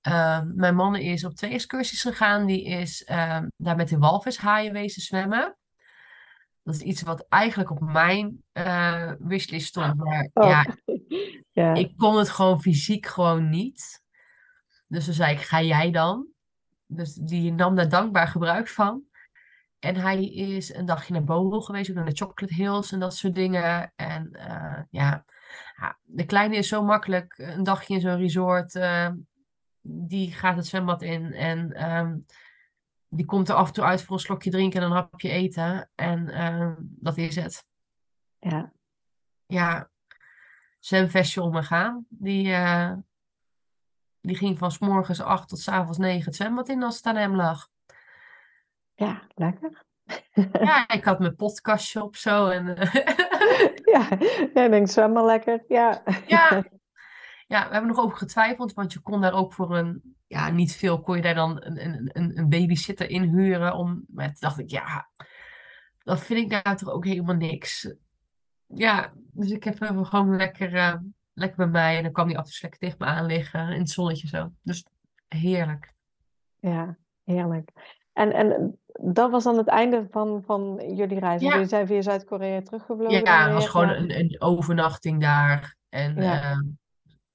Ehm, 0.00 0.52
mijn 0.54 0.74
man 0.74 0.96
is 0.96 1.24
op 1.24 1.34
twee 1.34 1.52
excursies 1.52 2.02
gegaan. 2.02 2.46
Die 2.46 2.64
is 2.64 3.04
ehm, 3.04 3.46
daar 3.56 3.76
met 3.76 3.88
de 3.88 3.98
walvishaaien 3.98 4.72
wezen 4.72 5.02
zwemmen. 5.02 5.56
Dat 6.62 6.74
is 6.74 6.80
iets 6.80 7.02
wat 7.02 7.26
eigenlijk 7.28 7.70
op 7.70 7.80
mijn 7.80 8.42
eh, 8.52 9.12
wishlist 9.18 9.66
stond. 9.66 9.94
Maar 9.96 10.30
Oh. 10.32 10.48
ja, 10.48 10.66
Ja, 11.52 11.74
ik 11.74 11.96
kon 11.96 12.16
het 12.18 12.30
gewoon 12.30 12.60
fysiek 12.60 13.06
gewoon 13.06 13.48
niet. 13.48 14.02
Dus 14.86 15.04
toen 15.04 15.14
zei 15.14 15.32
ik, 15.34 15.40
ga 15.40 15.62
jij 15.62 15.90
dan? 15.90 16.26
Dus 16.86 17.14
die 17.14 17.52
nam 17.52 17.74
daar 17.74 17.88
dankbaar 17.88 18.28
gebruik 18.28 18.68
van. 18.68 19.02
En 19.78 19.96
hij 19.96 20.24
is 20.24 20.74
een 20.74 20.86
dagje 20.86 21.12
naar 21.12 21.24
Boho 21.24 21.60
geweest, 21.60 21.90
ook 21.90 21.96
naar 21.96 22.04
de 22.04 22.16
Chocolate 22.16 22.54
Hills 22.54 22.92
en 22.92 23.00
dat 23.00 23.16
soort 23.16 23.34
dingen. 23.34 23.92
En 23.96 24.32
eh, 24.32 24.82
ja, 24.90 25.24
ja, 25.76 25.98
de 26.02 26.24
kleine 26.24 26.56
is 26.56 26.68
zo 26.68 26.82
makkelijk. 26.84 27.34
Een 27.38 27.64
dagje 27.64 27.94
in 27.94 28.00
zo'n 28.00 28.16
resort, 28.16 28.74
eh, 28.74 29.08
die 29.82 30.32
gaat 30.32 30.56
het 30.56 30.66
zwembad 30.66 31.02
in 31.02 31.32
en 31.32 31.72
ehm, 31.72 32.16
die 33.10 33.24
komt 33.24 33.48
er 33.48 33.54
af 33.54 33.66
en 33.66 33.72
toe 33.72 33.84
uit 33.84 34.02
voor 34.02 34.14
een 34.14 34.22
slokje 34.22 34.50
drinken 34.50 34.80
en 34.80 34.86
een 34.86 34.92
hapje 34.92 35.28
eten. 35.30 35.90
En 35.94 36.28
ehm, 36.28 36.74
dat 36.78 37.16
is 37.16 37.36
het. 37.36 37.68
ja, 38.38 38.72
Ja, 39.46 39.90
zwemvestje 40.78 41.42
om 41.42 41.56
en 41.56 41.64
gaan. 41.64 42.06
Die, 42.08 42.52
eh, 42.52 42.92
die 44.20 44.36
ging 44.36 44.58
van 44.58 44.70
's 44.70 44.78
morgens 44.78 45.20
8 45.20 45.48
tot 45.48 45.58
's 45.58 45.68
avonds 45.68 45.98
9 45.98 46.24
het 46.24 46.36
zwembad 46.36 46.68
in 46.68 46.82
als 46.82 46.96
het 46.96 47.06
aan 47.06 47.16
hem 47.16 47.36
lag. 47.36 47.68
ja, 48.94 49.22
lekker. 49.34 49.84
Ja, 50.52 50.88
ik 50.88 51.04
had 51.04 51.18
mijn 51.18 51.36
podcastje 51.36 52.02
op 52.02 52.16
zo 52.16 52.48
en 52.48 52.76
eh, 52.76 52.94
Ja, 53.94 54.10
ik 54.20 54.50
denk 54.54 54.88
zwem 54.88 55.12
maar 55.12 55.24
lekker. 55.24 55.64
Ja, 55.68 56.02
Ja. 56.26 56.64
ja, 57.50 57.66
we 57.66 57.72
hebben 57.72 57.90
nog 57.90 58.04
over 58.04 58.16
getwijfeld, 58.16 58.72
want 58.72 58.92
je 58.92 59.00
kon 59.00 59.20
daar 59.20 59.32
ook 59.32 59.52
voor 59.52 59.76
een, 59.76 60.16
ja, 60.26 60.50
niet 60.50 60.76
veel, 60.76 61.00
kon 61.00 61.16
je 61.16 61.22
daar 61.22 61.34
dan 61.34 61.64
een, 61.64 61.84
een, 61.84 62.10
een, 62.12 62.38
een 62.38 62.48
babysitter 62.48 63.10
inhuren. 63.10 63.74
Om, 63.74 64.04
maar 64.08 64.26
toen 64.26 64.36
dacht 64.38 64.58
ik, 64.58 64.70
ja, 64.70 65.08
dat 65.98 66.20
vind 66.20 66.52
ik 66.52 66.62
nou 66.64 66.76
toch 66.76 66.88
ook 66.88 67.04
helemaal 67.04 67.34
niks. 67.34 67.94
Ja, 68.66 69.12
dus 69.14 69.50
ik 69.50 69.64
heb 69.64 69.80
hem 69.80 70.04
gewoon 70.04 70.36
lekker, 70.36 70.74
eh, 70.74 70.94
lekker 71.32 71.56
bij 71.56 71.66
mij 71.66 71.96
en 71.96 72.02
dan 72.02 72.12
kwam 72.12 72.26
hij 72.26 72.36
af 72.36 72.44
en 72.44 72.50
toe 72.50 72.58
lekker 72.62 72.80
tegen 72.80 72.96
me 72.98 73.04
aan 73.04 73.26
liggen 73.26 73.68
in 73.68 73.80
het 73.80 73.90
zonnetje 73.90 74.28
zo. 74.28 74.50
Dus 74.62 74.86
heerlijk. 75.28 75.92
ja, 76.60 76.96
heerlijk. 77.24 77.70
En, 78.12 78.32
en 78.32 78.78
dat 78.92 79.30
was 79.30 79.44
dan 79.44 79.56
het 79.56 79.68
einde 79.68 80.06
van, 80.10 80.42
van 80.46 80.94
jullie 80.94 81.18
reis. 81.18 81.40
Ja. 81.40 81.52
jullie 81.52 81.68
zijn 81.68 81.86
via 81.86 82.02
Zuid-Korea 82.02 82.62
teruggevlogen 82.62 83.24
Ja, 83.24 83.44
het 83.44 83.52
was 83.52 83.68
gewoon 83.68 83.88
een, 83.88 84.18
een 84.18 84.36
overnachting 84.38 85.20
daar. 85.20 85.78
En 85.88 86.14
Ja. 86.14 86.22
ja, 86.22 86.62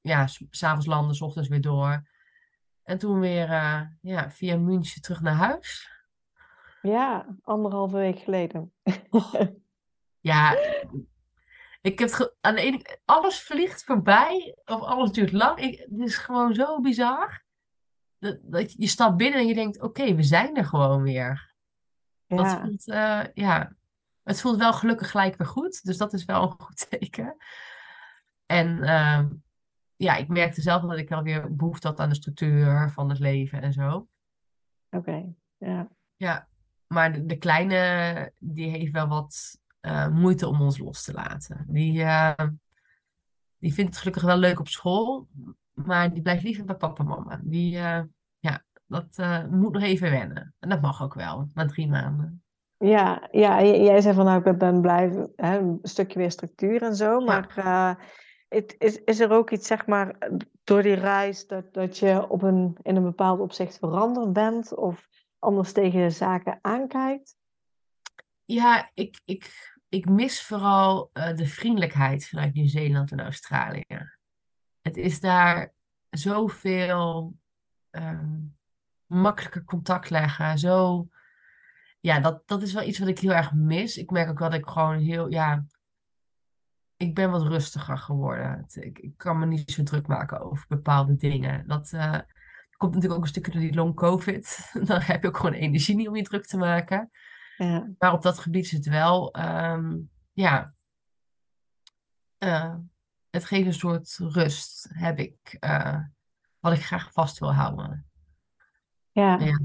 ja 0.05 0.27
s- 0.27 0.45
s'avonds 0.49 0.85
landen, 0.85 1.15
s 1.15 1.21
ochtends 1.21 1.49
weer 1.49 1.61
door. 1.61 2.07
En 2.83 2.97
toen 2.97 3.19
weer 3.19 3.49
uh, 3.49 3.81
ja, 4.01 4.29
via 4.31 4.57
München 4.57 5.01
terug 5.01 5.21
naar 5.21 5.33
huis. 5.33 5.91
Ja, 6.81 7.25
anderhalve 7.43 7.95
week 7.97 8.19
geleden. 8.19 8.73
ja, 10.31 10.57
ik 11.81 11.99
heb 11.99 12.33
aan 12.41 12.55
de 12.55 12.61
ene 12.61 12.99
alles 13.05 13.41
vliegt 13.41 13.83
voorbij, 13.83 14.57
of 14.65 14.81
alles 14.81 15.11
duurt 15.11 15.31
lang. 15.31 15.59
Ik, 15.59 15.79
het 15.79 15.99
is 15.99 16.17
gewoon 16.17 16.53
zo 16.53 16.79
bizar. 16.81 17.43
Dat, 18.19 18.39
dat 18.43 18.73
je 18.73 18.87
stapt 18.87 19.17
binnen 19.17 19.39
en 19.39 19.47
je 19.47 19.53
denkt: 19.53 19.81
oké, 19.81 20.15
we 20.15 20.23
zijn 20.23 20.55
er 20.55 20.65
gewoon 20.65 21.01
weer. 21.01 21.53
Ja. 22.25 22.35
Dat 22.35 22.59
voelt, 22.61 22.87
uh, 22.87 23.23
ja, 23.33 23.75
het 24.23 24.41
voelt 24.41 24.57
wel 24.57 24.73
gelukkig 24.73 25.11
gelijk 25.11 25.35
weer 25.37 25.47
goed. 25.47 25.83
Dus 25.83 25.97
dat 25.97 26.13
is 26.13 26.25
wel 26.25 26.41
een 26.43 26.61
goed 26.61 26.89
teken. 26.89 27.35
En 28.45 28.77
uh, 28.77 29.25
ja, 29.95 30.15
ik 30.15 30.27
merkte 30.27 30.61
zelf 30.61 30.81
dat 30.81 30.97
ik 30.97 31.11
alweer 31.11 31.55
behoefte 31.55 31.87
had 31.87 31.99
aan 31.99 32.09
de 32.09 32.15
structuur 32.15 32.91
van 32.91 33.09
het 33.09 33.19
leven 33.19 33.61
en 33.61 33.73
zo. 33.73 34.07
Oké, 34.89 35.33
ja. 35.57 35.87
Ja, 36.15 36.47
maar 36.87 37.13
de, 37.13 37.25
de, 37.25 37.37
kleine, 37.37 38.31
die 38.39 38.69
heeft 38.69 38.91
wel 38.91 39.07
wat 39.07 39.59
uh, 39.81 40.07
moeite 40.07 40.47
om 40.47 40.61
ons 40.61 40.77
los 40.77 41.03
te 41.03 41.13
laten. 41.13 41.65
Die, 41.67 41.99
uh, 41.99 42.33
die 43.57 43.73
vindt 43.73 43.89
het 43.89 43.99
gelukkig 43.99 44.23
wel 44.23 44.37
leuk 44.37 44.59
op 44.59 44.67
school, 44.67 45.27
maar 45.73 46.13
die 46.13 46.21
blijft 46.21 46.43
liever 46.43 46.65
bij 46.65 46.75
papa 46.75 47.03
en 47.03 47.09
mama. 47.09 47.39
Die, 47.43 47.75
uh, 47.75 48.01
ja, 48.39 48.63
dat 48.87 49.17
moet 49.49 49.73
nog 49.73 49.83
even 49.83 50.11
wennen. 50.11 50.53
En 50.59 50.69
dat 50.69 50.81
mag 50.81 51.03
ook 51.03 51.13
wel, 51.13 51.49
na 51.53 51.65
drie 51.65 51.87
maanden. 51.87 52.43
Ja, 52.77 53.27
ja, 53.31 53.63
jij 53.63 54.01
zei 54.01 54.15
van 54.15 54.25
nou, 54.25 54.49
ik 54.49 54.57
ben 54.57 54.81
blij, 54.81 55.29
hè, 55.35 55.59
een 55.59 55.79
stukje 55.81 56.19
weer 56.19 56.31
structuur 56.31 56.81
en 56.81 56.95
zo, 56.95 57.19
maar 57.19 57.51
ja. 57.55 57.97
Het, 58.47 58.75
is, 58.77 59.03
is 59.03 59.19
er 59.19 59.31
ook 59.31 59.51
iets, 59.51 59.67
zeg 59.67 59.85
maar, 59.85 60.17
door 60.63 60.81
die 60.81 60.93
reis, 60.93 61.47
dat, 61.47 61.73
dat 61.73 61.97
je 61.97 62.29
op 62.29 62.41
een, 62.41 62.77
in 62.81 62.95
een 62.95 63.03
bepaald 63.03 63.39
opzicht 63.39 63.77
veranderd 63.77 64.33
bent 64.33 64.75
of 64.75 65.07
anders 65.39 65.71
tegen 65.71 66.11
zaken 66.11 66.59
aankijkt? 66.61 67.35
Ja, 68.45 68.91
ik, 68.93 69.21
ik, 69.25 69.75
ik 69.89 70.09
mis 70.09 70.41
vooral 70.41 71.09
uh, 71.13 71.35
de 71.35 71.45
vriendelijkheid 71.45 72.27
vanuit 72.27 72.53
Nieuw-Zeeland 72.53 73.11
en 73.11 73.19
Australië. 73.19 73.85
Het 74.81 74.97
is 74.97 75.19
daar 75.19 75.73
zoveel 76.09 77.35
um, 77.91 78.53
makkelijker 79.05 79.63
contact 79.63 80.09
leggen. 80.09 80.57
Zo, 80.57 81.07
ja, 81.99 82.19
dat, 82.19 82.47
dat 82.47 82.61
is 82.61 82.73
wel 82.73 82.83
iets 82.83 82.99
wat 82.99 83.07
ik 83.07 83.19
heel 83.19 83.33
erg 83.33 83.53
mis. 83.53 83.97
Ik 83.97 84.11
merk 84.11 84.29
ook 84.29 84.39
dat 84.39 84.53
ik 84.53 84.65
gewoon 84.65 84.97
heel, 84.97 85.31
ja, 85.31 85.65
ik 86.97 87.15
ben 87.15 87.31
wat 87.31 87.47
rustiger 87.47 87.97
geworden. 87.97 88.65
Ik, 88.73 88.99
ik, 88.99 89.17
kan 89.17 89.39
me 89.39 89.45
niet 89.45 89.71
zo 89.71 89.83
druk 89.83 90.07
maken 90.07 90.39
over 90.39 90.65
bepaalde 90.67 91.15
dingen. 91.15 91.67
Dat 91.67 91.91
uh, 91.91 92.19
komt 92.77 92.93
natuurlijk 92.93 93.13
ook 93.13 93.21
een 93.21 93.27
stukje 93.27 93.51
door 93.51 93.61
die 93.61 93.73
long 93.73 93.95
covid. 93.95 94.69
Dan 94.87 95.01
heb 95.01 95.21
je 95.21 95.27
ook 95.27 95.37
gewoon 95.37 95.53
energie 95.53 95.95
niet 95.95 96.07
om 96.07 96.15
je 96.15 96.23
druk 96.23 96.45
te 96.45 96.57
maken. 96.57 97.11
Ja. 97.57 97.89
Maar 97.99 98.13
op 98.13 98.21
dat 98.21 98.39
gebied 98.39 98.65
is 98.65 98.71
het 98.71 98.85
wel, 98.85 99.35
um, 99.39 100.09
ja, 100.33 100.73
uh, 102.39 102.75
het 103.29 103.45
geeft 103.45 103.65
een 103.65 103.73
soort 103.73 104.17
rust, 104.17 104.89
heb 104.93 105.19
ik, 105.19 105.57
uh, 105.59 105.99
wat 106.59 106.73
ik 106.73 106.85
graag 106.85 107.11
vast 107.11 107.39
wil 107.39 107.53
houden. 107.53 108.05
Ja. 109.11 109.39
Ja, 109.39 109.59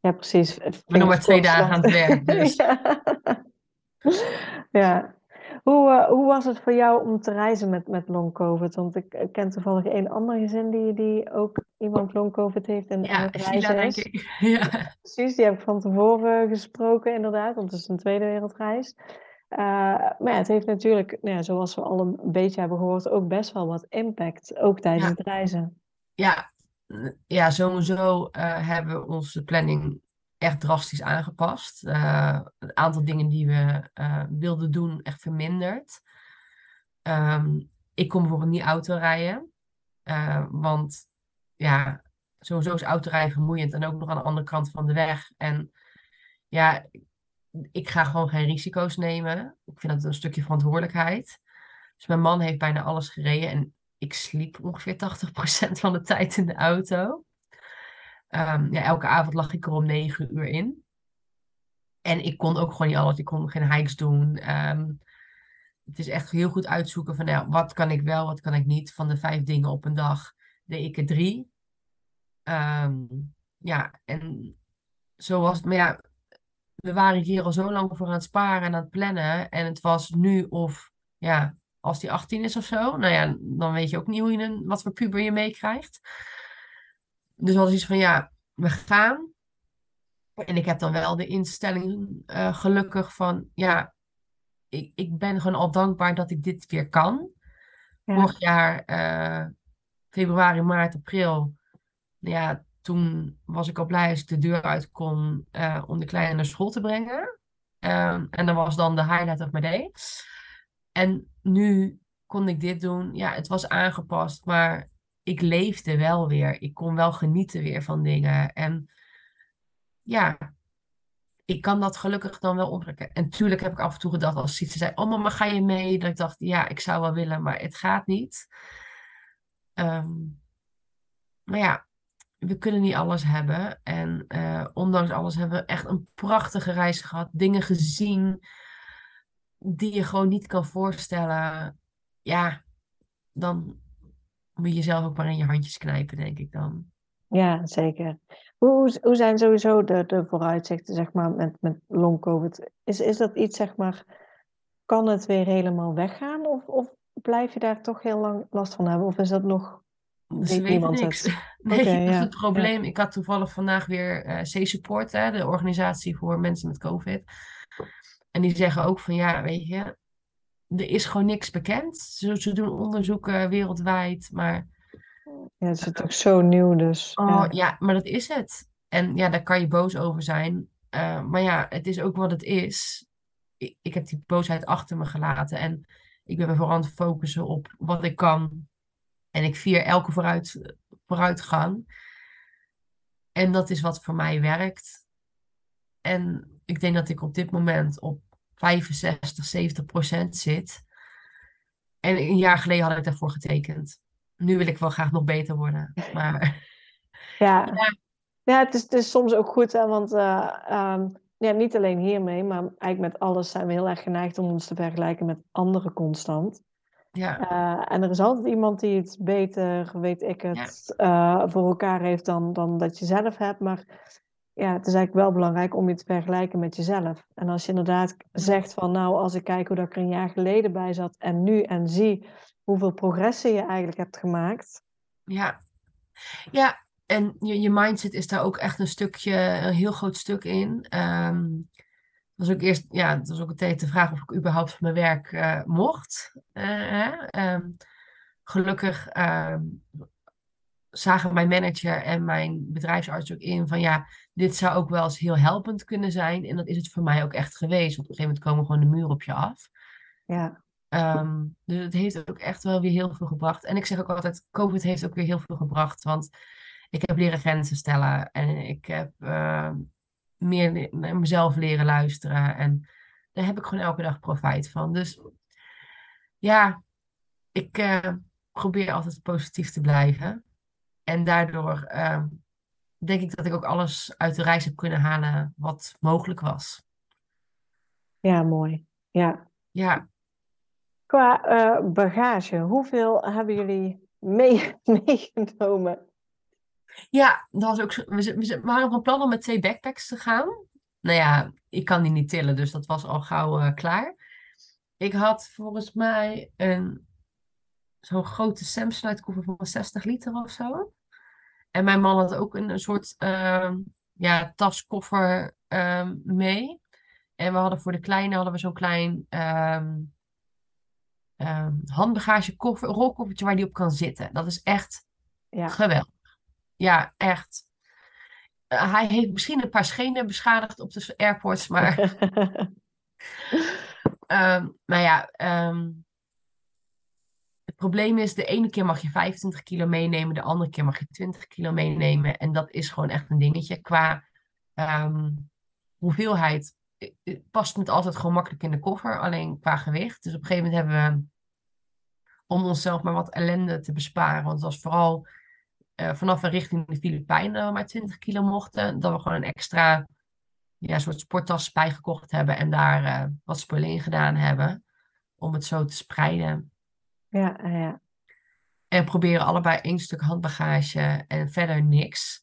ja 0.00 0.12
precies. 0.12 0.58
Ik 0.58 0.82
ben 0.86 0.98
nog 0.98 1.08
maar 1.08 1.20
twee 1.20 1.42
dagen 1.42 1.74
aan 1.74 1.82
het 1.82 1.92
werk, 1.92 2.26
dus. 2.36 2.56
ja. 2.56 3.02
ja. 4.70 5.18
Hoe, 5.62 5.90
uh, 5.90 6.06
hoe 6.06 6.26
was 6.26 6.44
het 6.44 6.60
voor 6.60 6.72
jou 6.74 7.08
om 7.08 7.20
te 7.20 7.32
reizen 7.32 7.68
met, 7.70 7.88
met 7.88 8.08
long 8.08 8.32
COVID? 8.32 8.74
Want 8.74 8.96
ik, 8.96 9.14
ik 9.14 9.32
ken 9.32 9.50
toevallig 9.50 9.84
een 9.84 10.10
ander 10.10 10.38
gezin 10.38 10.70
die, 10.70 10.94
die 10.94 11.32
ook 11.32 11.64
iemand 11.78 12.14
long 12.14 12.32
COVID 12.32 12.66
heeft 12.66 12.88
en 12.88 13.02
ja, 13.02 13.20
het 13.22 13.36
reizen 13.36 13.62
Sheila, 13.62 13.82
is. 13.82 13.94
denk 13.94 14.06
ik. 14.06 14.36
Ja. 14.48 14.94
Precies, 15.02 15.36
die 15.36 15.44
heb 15.44 15.54
ik 15.54 15.60
van 15.60 15.80
tevoren 15.80 16.48
gesproken 16.48 17.14
inderdaad, 17.14 17.54
want 17.54 17.70
het 17.70 17.80
is 17.80 17.88
een 17.88 17.96
tweede 17.98 18.24
wereldreis. 18.24 18.94
Uh, 19.50 19.58
maar 20.18 20.32
ja, 20.32 20.36
het 20.36 20.48
heeft 20.48 20.66
natuurlijk, 20.66 21.18
nou 21.20 21.36
ja, 21.36 21.42
zoals 21.42 21.74
we 21.74 21.80
al 21.80 22.00
een 22.00 22.18
beetje 22.24 22.60
hebben 22.60 22.78
gehoord, 22.78 23.08
ook 23.08 23.28
best 23.28 23.52
wel 23.52 23.66
wat 23.66 23.86
impact, 23.88 24.58
ook 24.58 24.80
tijdens 24.80 25.04
Ja. 25.04 25.10
het 25.10 25.20
reizen. 25.26 25.80
Ja, 26.14 26.50
ja 27.26 27.50
sowieso 27.50 28.28
eh, 28.32 28.68
hebben 28.68 29.00
we 29.00 29.06
onze 29.06 29.44
planning 29.44 30.00
echt 30.40 30.60
drastisch 30.60 31.02
aangepast. 31.02 31.84
Uh, 31.84 32.40
het 32.58 32.74
aantal 32.74 33.04
dingen 33.04 33.28
die 33.28 33.46
we 33.46 33.90
uh, 33.94 34.22
wilden 34.30 34.70
doen 34.70 35.02
echt 35.02 35.20
verminderd. 35.20 36.00
Um, 37.02 37.70
ik 37.94 38.08
kon 38.08 38.20
bijvoorbeeld 38.20 38.50
niet 38.50 38.62
autorijden. 38.62 39.52
Uh, 40.04 40.46
want 40.50 41.04
ja, 41.56 42.02
sowieso 42.38 42.74
is 42.74 42.82
autorijden 42.82 43.32
vermoeiend 43.32 43.72
en 43.72 43.84
ook 43.84 43.98
nog 43.98 44.08
aan 44.08 44.16
de 44.16 44.22
andere 44.22 44.46
kant 44.46 44.70
van 44.70 44.86
de 44.86 44.92
weg. 44.92 45.30
En 45.36 45.72
ja, 46.48 46.86
ik 47.72 47.88
ga 47.88 48.04
gewoon 48.04 48.28
geen 48.28 48.46
risico's 48.46 48.96
nemen. 48.96 49.56
Ik 49.64 49.80
vind 49.80 49.92
dat 49.92 50.04
een 50.04 50.14
stukje 50.14 50.42
verantwoordelijkheid. 50.42 51.38
Dus 51.96 52.06
mijn 52.06 52.20
man 52.20 52.40
heeft 52.40 52.58
bijna 52.58 52.82
alles 52.82 53.08
gereden 53.08 53.50
en 53.50 53.74
ik 53.98 54.14
sliep 54.14 54.64
ongeveer 54.64 54.94
80% 54.94 55.70
van 55.70 55.92
de 55.92 56.02
tijd 56.02 56.36
in 56.36 56.46
de 56.46 56.54
auto. 56.54 57.24
Um, 58.30 58.72
ja, 58.72 58.82
elke 58.82 59.06
avond 59.06 59.34
lag 59.34 59.52
ik 59.52 59.66
er 59.66 59.72
om 59.72 59.86
negen 59.86 60.36
uur 60.36 60.46
in. 60.46 60.84
En 62.00 62.24
ik 62.24 62.38
kon 62.38 62.56
ook 62.56 62.72
gewoon 62.72 62.86
niet 62.86 62.96
alles. 62.96 63.18
Ik 63.18 63.24
kon 63.24 63.50
geen 63.50 63.72
hikes 63.72 63.96
doen. 63.96 64.50
Um, 64.50 65.00
het 65.84 65.98
is 65.98 66.08
echt 66.08 66.30
heel 66.30 66.50
goed 66.50 66.66
uitzoeken 66.66 67.16
van 67.16 67.24
nou, 67.24 67.48
wat 67.48 67.72
kan 67.72 67.90
ik 67.90 68.02
wel, 68.02 68.26
wat 68.26 68.40
kan 68.40 68.54
ik 68.54 68.66
niet. 68.66 68.92
Van 68.92 69.08
de 69.08 69.16
vijf 69.16 69.42
dingen 69.42 69.70
op 69.70 69.84
een 69.84 69.94
dag 69.94 70.32
deed 70.64 70.84
ik 70.84 70.96
er 70.96 71.06
drie. 71.06 71.50
Um, 72.42 73.34
ja, 73.56 74.00
en 74.04 74.56
zo 75.16 75.40
was 75.40 75.56
het. 75.56 75.66
Maar 75.66 75.76
ja, 75.76 76.00
we 76.74 76.92
waren 76.92 77.22
hier 77.22 77.42
al 77.42 77.52
zo 77.52 77.72
lang 77.72 77.96
voor 77.96 78.06
aan 78.06 78.12
het 78.12 78.22
sparen 78.22 78.66
en 78.66 78.74
aan 78.74 78.80
het 78.80 78.90
plannen. 78.90 79.48
En 79.48 79.66
het 79.66 79.80
was 79.80 80.10
nu 80.10 80.42
of, 80.42 80.90
ja, 81.18 81.54
als 81.80 82.00
die 82.00 82.12
18 82.12 82.44
is 82.44 82.56
of 82.56 82.64
zo. 82.64 82.96
Nou 82.96 83.12
ja, 83.12 83.36
dan 83.40 83.72
weet 83.72 83.90
je 83.90 83.98
ook 83.98 84.06
niet 84.06 84.20
hoe 84.20 84.32
je 84.32 84.38
een, 84.38 84.62
wat 84.64 84.82
voor 84.82 84.92
puber 84.92 85.20
je 85.20 85.32
meekrijgt. 85.32 86.00
Dus 87.40 87.54
was 87.54 87.72
iets 87.72 87.86
van 87.86 87.98
ja, 87.98 88.32
we 88.54 88.70
gaan. 88.70 89.28
En 90.34 90.56
ik 90.56 90.64
heb 90.64 90.78
dan 90.78 90.92
wel 90.92 91.16
de 91.16 91.26
instelling 91.26 92.22
uh, 92.26 92.54
gelukkig 92.54 93.14
van 93.14 93.48
ja, 93.54 93.94
ik, 94.68 94.92
ik 94.94 95.18
ben 95.18 95.40
gewoon 95.40 95.60
al 95.60 95.70
dankbaar 95.70 96.14
dat 96.14 96.30
ik 96.30 96.42
dit 96.42 96.66
weer 96.66 96.88
kan. 96.88 97.30
Ja. 98.04 98.14
Vorig 98.14 98.40
jaar, 98.40 98.82
uh, 98.86 99.46
februari, 100.08 100.62
maart, 100.62 100.94
april, 100.94 101.54
ja, 102.18 102.64
toen 102.80 103.38
was 103.44 103.68
ik 103.68 103.78
al 103.78 103.86
blij 103.86 104.10
als 104.10 104.20
ik 104.20 104.28
de 104.28 104.38
deur 104.38 104.62
uit 104.62 104.90
kon 104.90 105.46
uh, 105.52 105.82
om 105.86 105.98
de 105.98 106.06
kleine 106.06 106.34
naar 106.34 106.44
school 106.44 106.70
te 106.70 106.80
brengen. 106.80 107.38
Um, 107.78 108.26
en 108.30 108.46
dat 108.46 108.54
was 108.54 108.76
dan 108.76 108.96
de 108.96 109.04
highlight 109.04 109.40
of 109.40 109.50
my 109.50 109.60
day. 109.60 109.92
En 110.92 111.30
nu 111.42 111.98
kon 112.26 112.48
ik 112.48 112.60
dit 112.60 112.80
doen. 112.80 113.14
Ja, 113.14 113.32
het 113.32 113.46
was 113.46 113.68
aangepast, 113.68 114.44
maar 114.44 114.88
ik 115.22 115.40
leefde 115.40 115.96
wel 115.96 116.28
weer. 116.28 116.62
Ik 116.62 116.74
kon 116.74 116.94
wel 116.94 117.12
genieten 117.12 117.62
weer 117.62 117.82
van 117.82 118.02
dingen. 118.02 118.52
En 118.52 118.90
ja, 120.02 120.38
ik 121.44 121.60
kan 121.60 121.80
dat 121.80 121.96
gelukkig 121.96 122.38
dan 122.38 122.56
wel 122.56 122.70
opbrengen. 122.70 123.12
En 123.12 123.22
natuurlijk 123.22 123.60
heb 123.60 123.72
ik 123.72 123.80
af 123.80 123.94
en 123.94 124.00
toe 124.00 124.10
gedacht 124.10 124.36
als 124.36 124.56
Sietse 124.56 124.78
zei, 124.78 124.92
oh 124.94 125.08
mama, 125.08 125.30
ga 125.30 125.44
je 125.44 125.62
mee? 125.62 125.98
Dat 125.98 126.10
ik 126.10 126.16
dacht, 126.16 126.36
ja, 126.38 126.68
ik 126.68 126.80
zou 126.80 127.00
wel 127.00 127.12
willen, 127.12 127.42
maar 127.42 127.60
het 127.60 127.76
gaat 127.76 128.06
niet. 128.06 128.48
Um, 129.74 130.40
maar 131.44 131.58
ja, 131.58 131.86
we 132.38 132.58
kunnen 132.58 132.80
niet 132.80 132.94
alles 132.94 133.22
hebben. 133.22 133.80
En 133.82 134.24
uh, 134.28 134.66
ondanks 134.72 135.10
alles 135.10 135.34
hebben 135.34 135.58
we 135.58 135.64
echt 135.64 135.86
een 135.86 136.08
prachtige 136.14 136.72
reis 136.72 137.00
gehad. 137.00 137.28
Dingen 137.32 137.62
gezien 137.62 138.46
die 139.58 139.94
je 139.94 140.04
gewoon 140.04 140.28
niet 140.28 140.46
kan 140.46 140.66
voorstellen. 140.66 141.78
Ja, 142.22 142.64
dan 143.32 143.80
moet 144.60 144.68
je 144.68 144.74
jezelf 144.74 145.04
ook 145.04 145.16
maar 145.16 145.30
in 145.30 145.36
je 145.36 145.44
handjes 145.44 145.78
knijpen, 145.78 146.16
denk 146.16 146.38
ik 146.38 146.52
dan. 146.52 146.84
Ja, 147.28 147.66
zeker. 147.66 148.18
Hoe, 148.58 148.98
hoe 149.02 149.14
zijn 149.14 149.38
sowieso 149.38 149.84
de, 149.84 150.04
de 150.06 150.24
vooruitzichten, 150.28 150.94
zeg 150.94 151.12
maar, 151.12 151.30
met, 151.30 151.56
met 151.60 151.78
long 151.86 152.20
COVID? 152.20 152.70
Is, 152.84 153.00
is 153.00 153.16
dat 153.16 153.36
iets, 153.36 153.56
zeg 153.56 153.76
maar, 153.76 154.04
kan 154.84 155.08
het 155.08 155.26
weer 155.26 155.46
helemaal 155.46 155.94
weggaan? 155.94 156.46
Of, 156.46 156.66
of 156.66 156.94
blijf 157.12 157.52
je 157.52 157.60
daar 157.60 157.82
toch 157.82 158.02
heel 158.02 158.18
lang 158.18 158.46
last 158.50 158.74
van 158.74 158.88
hebben? 158.88 159.06
Of 159.06 159.18
is 159.18 159.28
dat 159.28 159.42
nog... 159.42 159.82
Ze 160.42 160.62
weten 160.62 160.90
niks. 160.90 161.22
Het? 161.22 161.34
Nee, 161.62 161.80
okay, 161.80 161.98
dat 161.98 162.08
is 162.08 162.14
ja. 162.14 162.20
het 162.20 162.30
probleem. 162.30 162.84
Ik 162.84 162.96
had 162.96 163.12
toevallig 163.12 163.52
vandaag 163.52 163.86
weer 163.86 164.26
uh, 164.26 164.40
C-Support, 164.40 165.12
hè, 165.12 165.30
de 165.30 165.46
organisatie 165.46 166.16
voor 166.16 166.40
mensen 166.40 166.68
met 166.68 166.78
COVID. 166.78 167.22
En 168.30 168.42
die 168.42 168.56
zeggen 168.56 168.84
ook 168.84 169.00
van, 169.00 169.14
ja, 169.14 169.42
weet 169.42 169.66
je, 169.66 169.96
er 170.76 170.88
is 170.88 171.04
gewoon 171.04 171.26
niks 171.26 171.50
bekend. 171.50 171.98
Ze, 171.98 172.40
ze 172.40 172.52
doen 172.52 172.68
onderzoeken 172.68 173.48
wereldwijd, 173.48 174.28
maar... 174.32 174.66
Ja, 175.58 175.66
het 175.68 175.86
is 175.86 175.92
toch 175.92 176.12
zo 176.12 176.40
nieuw 176.40 176.74
dus. 176.74 177.14
Oh, 177.14 177.26
ja. 177.28 177.48
ja. 177.50 177.76
maar 177.78 177.94
dat 177.94 178.04
is 178.04 178.28
het. 178.28 178.68
En 178.88 179.16
ja, 179.16 179.28
daar 179.28 179.42
kan 179.42 179.60
je 179.60 179.66
boos 179.66 179.96
over 179.96 180.22
zijn. 180.22 180.68
Uh, 180.90 181.22
maar 181.22 181.40
ja, 181.40 181.66
het 181.68 181.86
is 181.86 182.00
ook 182.00 182.16
wat 182.16 182.30
het 182.30 182.42
is. 182.42 183.06
Ik, 183.56 183.76
ik 183.82 183.94
heb 183.94 184.06
die 184.06 184.22
boosheid 184.26 184.66
achter 184.66 184.96
me 184.96 185.04
gelaten. 185.04 185.58
En 185.58 185.86
ik 186.24 186.36
ben 186.36 186.48
me 186.48 186.56
vooral 186.56 186.74
aan 186.74 186.82
het 186.82 186.92
focussen 186.92 187.46
op 187.46 187.74
wat 187.78 188.04
ik 188.04 188.16
kan. 188.16 188.68
En 189.30 189.44
ik 189.44 189.56
vier 189.56 189.82
elke 189.82 190.12
vooruit, 190.12 190.74
vooruitgang. 191.06 191.98
En 193.32 193.52
dat 193.52 193.70
is 193.70 193.80
wat 193.80 194.02
voor 194.04 194.14
mij 194.14 194.40
werkt. 194.40 195.06
En 196.00 196.50
ik 196.64 196.80
denk 196.80 196.94
dat 196.94 197.08
ik 197.08 197.22
op 197.22 197.34
dit 197.34 197.50
moment 197.50 198.00
op 198.00 198.20
65, 198.60 199.44
70 199.44 199.84
procent 199.84 200.36
zit. 200.36 200.82
En 202.00 202.16
een 202.16 202.36
jaar 202.36 202.58
geleden 202.58 202.84
had 202.84 202.96
ik 202.96 203.04
daarvoor 203.04 203.30
getekend. 203.30 204.02
Nu 204.36 204.58
wil 204.58 204.66
ik 204.66 204.78
wel 204.78 204.90
graag 204.90 205.12
nog 205.12 205.24
beter 205.24 205.56
worden. 205.56 205.92
Maar 206.12 206.68
Ja, 207.38 207.68
ja 208.42 208.58
het, 208.58 208.74
is, 208.74 208.82
het 208.82 208.92
is 208.92 209.10
soms 209.10 209.34
ook 209.34 209.48
goed, 209.48 209.72
hè, 209.72 209.86
want 209.86 210.12
eh, 210.12 210.54
ehm, 210.66 211.08
ja, 211.36 211.52
niet 211.52 211.76
alleen 211.76 211.98
hiermee, 211.98 212.44
maar 212.44 212.60
eigenlijk 212.78 213.12
met 213.12 213.18
alles 213.18 213.50
zijn 213.50 213.66
we 213.66 213.72
heel 213.72 213.88
erg 213.88 214.02
geneigd 214.02 214.38
om 214.38 214.50
ons 214.50 214.66
te 214.66 214.74
vergelijken 214.74 215.26
met 215.26 215.38
anderen 215.50 215.92
constant. 215.92 216.62
ja, 217.12 217.50
Eh, 217.50 217.94
en 217.94 218.02
er 218.02 218.10
is 218.10 218.20
altijd 218.20 218.46
iemand 218.46 218.80
die 218.80 218.96
het 218.96 219.16
beter, 219.20 220.00
weet 220.00 220.22
ik 220.22 220.42
het, 220.42 220.94
eh, 220.96 221.42
voor 221.46 221.66
elkaar 221.66 222.00
heeft 222.00 222.24
dan, 222.24 222.52
dan 222.52 222.78
dat 222.78 222.98
je 222.98 223.04
zelf 223.04 223.36
hebt. 223.36 223.60
Maar 223.60 223.84
ja, 224.60 224.72
het 224.72 224.86
is 224.86 224.94
eigenlijk 224.94 225.24
wel 225.24 225.32
belangrijk 225.32 225.76
om 225.76 225.88
je 225.88 225.94
te 225.94 226.04
vergelijken 226.04 226.58
met 226.58 226.76
jezelf. 226.76 227.26
En 227.34 227.48
als 227.48 227.62
je 227.62 227.68
inderdaad 227.68 228.16
zegt 228.32 228.74
van, 228.74 228.90
nou, 228.90 229.14
als 229.14 229.34
ik 229.34 229.44
kijk 229.44 229.66
hoe 229.66 229.76
dat 229.76 229.86
ik 229.86 229.96
er 229.96 230.02
een 230.02 230.08
jaar 230.08 230.30
geleden 230.30 230.72
bij 230.72 230.92
zat 230.92 231.14
en 231.18 231.42
nu 231.42 231.62
en 231.62 231.88
zie 231.88 232.26
hoeveel 232.64 232.92
progressie 232.92 233.52
je 233.52 233.66
eigenlijk 233.66 233.98
hebt 233.98 234.16
gemaakt. 234.16 234.82
ja. 235.24 235.60
Ja, 236.50 236.84
en 237.06 237.36
je, 237.38 237.60
je 237.60 237.70
mindset 237.70 238.12
is 238.12 238.26
daar 238.26 238.42
ook 238.42 238.56
echt 238.56 238.78
een 238.78 238.86
stukje, 238.86 239.34
een 239.34 239.72
heel 239.72 239.92
groot 239.92 240.16
stuk 240.16 240.44
in. 240.44 240.86
Het 240.88 242.48
was 242.48 242.50
ook 242.50 242.60
eerst, 242.60 242.86
ja, 242.90 243.18
het 243.18 243.28
was 243.28 243.40
ook 243.40 243.48
meteen 243.48 243.76
de 243.76 243.86
vraag 243.86 244.12
of 244.12 244.22
ik 244.22 244.34
überhaupt 244.34 244.70
van 244.70 244.78
mijn 244.80 244.94
werk 244.94 245.32
eh, 245.32 245.64
mocht. 245.64 246.34
Eh? 246.52 247.12
Ehm, 247.26 247.70
gelukkig 248.44 249.08
ehm, 249.08 249.62
zagen 250.90 251.32
mijn 251.34 251.48
manager 251.48 252.02
en 252.02 252.24
mijn 252.24 252.72
bedrijfsarts 252.72 253.32
ook 253.32 253.38
in 253.38 253.68
van 253.68 253.80
ja, 253.80 254.06
dit 254.32 254.56
zou 254.56 254.76
ook 254.76 254.88
wel 254.88 255.04
eens 255.04 255.18
heel 255.18 255.38
helpend 255.38 255.84
kunnen 255.84 256.12
zijn. 256.12 256.44
En 256.44 256.56
dat 256.56 256.66
is 256.66 256.76
het 256.76 256.88
voor 256.88 257.02
mij 257.02 257.22
ook 257.22 257.32
echt 257.32 257.56
geweest. 257.56 257.96
Want 257.96 258.08
op 258.08 258.18
een 258.18 258.24
gegeven 258.24 258.24
moment 258.24 258.44
komen 258.44 258.66
gewoon 258.66 258.80
de 258.80 258.96
muur 258.96 259.08
op 259.08 259.22
je 259.22 259.32
af. 259.32 259.68
Ja, 260.24 260.64
Ehm, 260.90 261.44
dus 261.64 261.84
het 261.84 261.92
heeft 261.92 262.28
ook 262.28 262.38
echt 262.38 262.62
wel 262.62 262.80
weer 262.80 262.90
heel 262.90 263.14
veel 263.14 263.26
gebracht. 263.26 263.64
En 263.64 263.76
ik 263.76 263.86
zeg 263.86 263.98
ook 263.98 264.08
altijd, 264.08 264.48
COVID 264.50 264.82
heeft 264.82 265.04
ook 265.04 265.14
weer 265.14 265.24
heel 265.24 265.38
veel 265.38 265.56
gebracht. 265.56 266.02
Want 266.02 266.28
ik 266.90 267.02
heb 267.04 267.16
leren 267.16 267.38
grenzen 267.38 267.76
stellen. 267.76 268.30
En 268.30 268.56
ik 268.56 268.84
heb 268.84 269.12
ehm, 269.18 269.76
meer 270.36 270.88
naar 270.90 271.16
mezelf 271.16 271.56
leren 271.56 271.84
luisteren. 271.84 272.56
En 272.56 272.88
daar 273.32 273.44
heb 273.44 273.58
ik 273.58 273.64
gewoon 273.64 273.84
elke 273.84 274.02
dag 274.02 274.20
profijt 274.20 274.70
van. 274.70 274.92
Dus 274.92 275.20
ja, 276.38 276.82
ik 277.52 277.78
eh, 277.78 278.12
probeer 278.52 278.92
altijd 278.92 279.22
positief 279.22 279.70
te 279.70 279.80
blijven. 279.80 280.44
En 281.10 281.24
daardoor 281.24 281.82
ehm, 281.82 282.26
denk 282.98 283.20
ik 283.20 283.36
dat 283.36 283.46
ik 283.46 283.54
ook 283.54 283.64
alles 283.64 284.14
uit 284.16 284.34
de 284.34 284.42
reis 284.42 284.64
heb 284.64 284.76
kunnen 284.76 285.00
halen 285.00 285.54
wat 285.56 285.94
mogelijk 286.00 286.40
was. 286.40 286.82
ja, 288.20 288.42
mooi. 288.42 288.86
Ja. 289.10 289.48
Ja, 289.70 290.08
Qua 291.10 291.42
eh, 291.42 291.84
bagage, 291.84 292.58
hoeveel 292.58 293.22
hebben 293.22 293.54
jullie 293.54 294.08
mee, 294.18 294.74
meegenomen? 295.04 295.98
Ja, 297.10 297.46
dat 297.50 297.62
was 297.62 297.80
ook 297.80 297.94
we, 297.94 298.60
waren 298.62 298.90
van 298.90 299.02
plan 299.02 299.22
om 299.22 299.28
met 299.28 299.42
twee 299.42 299.60
backpacks 299.60 300.08
te 300.08 300.16
gaan. 300.16 300.48
Nou 301.00 301.16
ja, 301.16 301.52
ik 301.68 301.84
kan 301.84 302.02
die 302.02 302.12
niet 302.12 302.28
tillen, 302.28 302.56
dus 302.56 302.70
dat 302.70 302.86
was 302.86 303.04
al 303.04 303.20
gauw 303.20 303.58
eh, 303.58 303.74
klaar. 303.74 304.14
Ik 304.96 305.12
had 305.12 305.48
volgens 305.48 305.92
mij 305.92 306.50
een 306.56 307.06
zo'n 308.00 308.24
grote 308.24 308.64
Samsonite 308.64 309.22
koffer 309.22 309.44
van 309.44 309.56
60 309.60 310.04
liter 310.04 310.32
of 310.32 310.50
zo. 310.50 310.92
En 311.70 311.84
mijn 311.84 312.00
man 312.00 312.16
had 312.16 312.34
ook 312.34 312.54
een, 312.54 312.70
een 312.70 312.78
soort 312.78 313.14
ehm, 313.18 313.76
ja, 314.12 314.52
taskoffer 314.56 315.54
ehm, 315.68 316.16
mee. 316.24 316.80
En 317.34 317.52
we 317.52 317.58
hadden 317.58 317.80
voor 317.80 317.92
de 317.92 318.00
kleine 318.00 318.34
hadden 318.34 318.52
we 318.52 318.58
zo'n 318.58 318.72
klein 318.72 319.26
ehm, 319.28 319.98
handbagagekoffer, 321.86 322.88
een 322.88 322.94
rolkoffertje 322.94 323.44
waar 323.44 323.56
die 323.56 323.64
op 323.64 323.72
kan 323.72 323.90
zitten. 323.90 324.32
Dat 324.32 324.46
is 324.46 324.62
echt 324.62 325.06
Ja, 325.48 325.68
geweldig. 325.68 326.38
Ja, 326.76 327.14
echt. 327.16 327.64
Eh, 328.66 328.92
hij 328.92 329.06
heeft 329.06 329.32
misschien 329.32 329.62
een 329.62 329.70
paar 329.70 329.84
schenen 329.84 330.26
beschadigd 330.26 330.80
op 330.80 330.92
de 330.92 331.14
airports, 331.16 331.68
maar, 331.68 331.98
ehm, 334.26 334.68
maar 334.84 335.00
ja, 335.00 335.30
probleem 337.80 338.18
is, 338.18 338.34
de 338.34 338.44
ene 338.44 338.70
keer 338.70 338.84
mag 338.84 339.00
je 339.00 339.10
25 339.10 339.62
kilo 339.62 339.86
meenemen, 339.86 340.34
de 340.34 340.42
andere 340.42 340.70
keer 340.70 340.84
mag 340.84 340.98
je 340.98 341.06
20 341.06 341.46
kilo 341.46 341.72
meenemen. 341.72 342.36
En 342.36 342.52
dat 342.52 342.70
is 342.70 342.90
gewoon 342.90 343.08
echt 343.08 343.30
een 343.30 343.38
dingetje. 343.38 343.76
Qua 343.76 344.24
ehm, 344.74 345.30
hoeveelheid 345.98 346.74
past 347.50 347.76
het 347.76 347.88
altijd 347.88 348.16
gewoon 348.16 348.32
makkelijk 348.32 348.62
in 348.62 348.70
de 348.70 348.78
koffer, 348.78 349.20
alleen 349.20 349.58
qua 349.60 349.76
gewicht. 349.76 350.22
Dus 350.22 350.34
op 350.34 350.40
een 350.40 350.46
gegeven 350.46 350.70
moment 350.70 350.88
hebben 350.88 351.18
we, 351.18 351.24
om 352.46 352.64
onszelf 352.64 353.02
maar 353.02 353.12
wat 353.12 353.30
ellende 353.30 353.80
te 353.80 353.92
besparen, 353.92 354.42
want 354.42 354.54
het 354.54 354.64
was 354.64 354.80
vooral 354.80 355.26
eh, 355.94 356.14
vanaf 356.14 356.42
en 356.42 356.50
richting 356.50 356.86
de 356.86 356.96
Filipijnen 356.96 357.72
maar 357.72 357.86
20 357.86 358.18
kilo 358.18 358.42
mochten, 358.42 359.00
dat 359.00 359.12
we 359.12 359.18
gewoon 359.20 359.36
een 359.36 359.52
extra 359.54 360.06
ja, 360.78 360.98
soort 360.98 361.20
sporttas 361.20 361.72
bijgekocht 361.72 362.30
hebben 362.30 362.56
en 362.56 362.70
daar 362.70 363.04
eh, 363.04 363.28
wat 363.44 363.60
spullen 363.60 363.88
in 363.88 364.00
gedaan 364.00 364.34
hebben, 364.34 364.84
om 365.34 365.52
het 365.52 365.64
zo 365.64 365.84
te 365.84 365.96
spreiden. 365.96 366.72
Ja, 367.30 367.56
ja. 367.62 368.00
En 368.88 369.04
proberen 369.04 369.46
allebei 369.46 369.78
één 369.78 369.98
stuk 369.98 370.20
handbagage 370.20 371.24
en 371.28 371.50
verder 371.50 371.82
niks. 371.82 372.42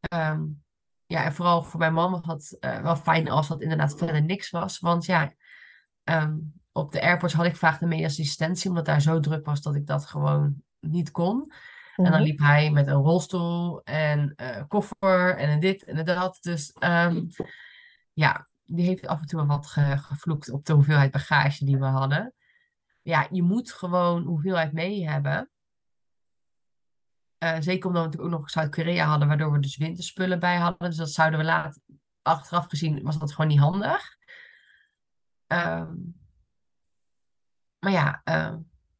Ehm, 0.00 0.42
ja, 1.06 1.24
en 1.24 1.32
vooral 1.32 1.62
voor 1.62 1.78
mijn 1.80 1.92
man 1.92 2.10
was 2.10 2.26
het 2.26 2.58
eh, 2.58 2.80
wel 2.80 2.96
fijn 2.96 3.30
als 3.30 3.48
dat 3.48 3.60
inderdaad 3.60 3.98
verder 3.98 4.22
niks 4.22 4.50
was. 4.50 4.78
Want 4.78 5.04
ja, 5.04 5.32
ehm, 6.04 6.36
op 6.72 6.92
de 6.92 7.02
airports 7.02 7.34
had 7.34 7.46
ik 7.46 7.56
vaak 7.56 7.80
de 7.80 8.04
assistentie, 8.04 8.68
omdat 8.68 8.84
daar 8.84 9.00
zo 9.00 9.20
druk 9.20 9.46
was 9.46 9.62
dat 9.62 9.74
ik 9.74 9.86
dat 9.86 10.06
gewoon 10.06 10.62
niet 10.80 11.10
kon. 11.10 11.52
En 11.96 12.04
dan 12.04 12.12
Mhm. 12.12 12.22
liep 12.22 12.38
hij 12.38 12.70
met 12.70 12.86
een 12.86 12.94
rolstoel 12.94 13.82
en 13.82 14.32
eh, 14.36 14.62
koffer 14.68 15.36
en 15.36 15.50
een 15.50 15.60
dit 15.60 15.84
en 15.84 15.98
een 15.98 16.04
dat. 16.04 16.38
Dus 16.40 16.72
ehm, 16.72 17.24
ja, 18.12 18.48
die 18.64 18.86
heeft 18.86 19.06
af 19.06 19.20
en 19.20 19.26
toe 19.26 19.38
wel 19.38 19.48
wat 19.56 19.66
ge- 19.66 19.98
gevloekt 19.98 20.50
op 20.50 20.64
de 20.64 20.72
hoeveelheid 20.72 21.10
bagage 21.10 21.64
die 21.64 21.78
we 21.78 21.84
hadden. 21.84 22.34
Ja, 23.02 23.28
je 23.30 23.42
moet 23.42 23.72
gewoon 23.72 24.22
hoeveelheid 24.22 24.72
mee 24.72 25.08
hebben. 25.08 25.50
Eh, 27.38 27.56
zeker 27.60 27.86
omdat 27.86 28.02
we 28.02 28.08
natuurlijk 28.08 28.34
ook 28.34 28.40
nog 28.40 28.50
Zuid-Korea 28.50 29.06
hadden, 29.06 29.28
waardoor 29.28 29.52
we 29.52 29.58
dus 29.58 29.76
winterspullen 29.76 30.38
bij 30.38 30.56
hadden. 30.56 30.88
Dus 30.88 30.98
dat 30.98 31.10
zouden 31.10 31.38
we 31.38 31.44
later, 31.44 31.80
achteraf 32.22 32.66
gezien, 32.66 33.02
was 33.02 33.18
dat 33.18 33.32
gewoon 33.32 33.50
niet 33.50 33.60
handig. 33.60 34.16
Ehm, 35.46 35.94
maar 37.78 37.92
ja, 37.92 38.20
eh, 38.24 38.54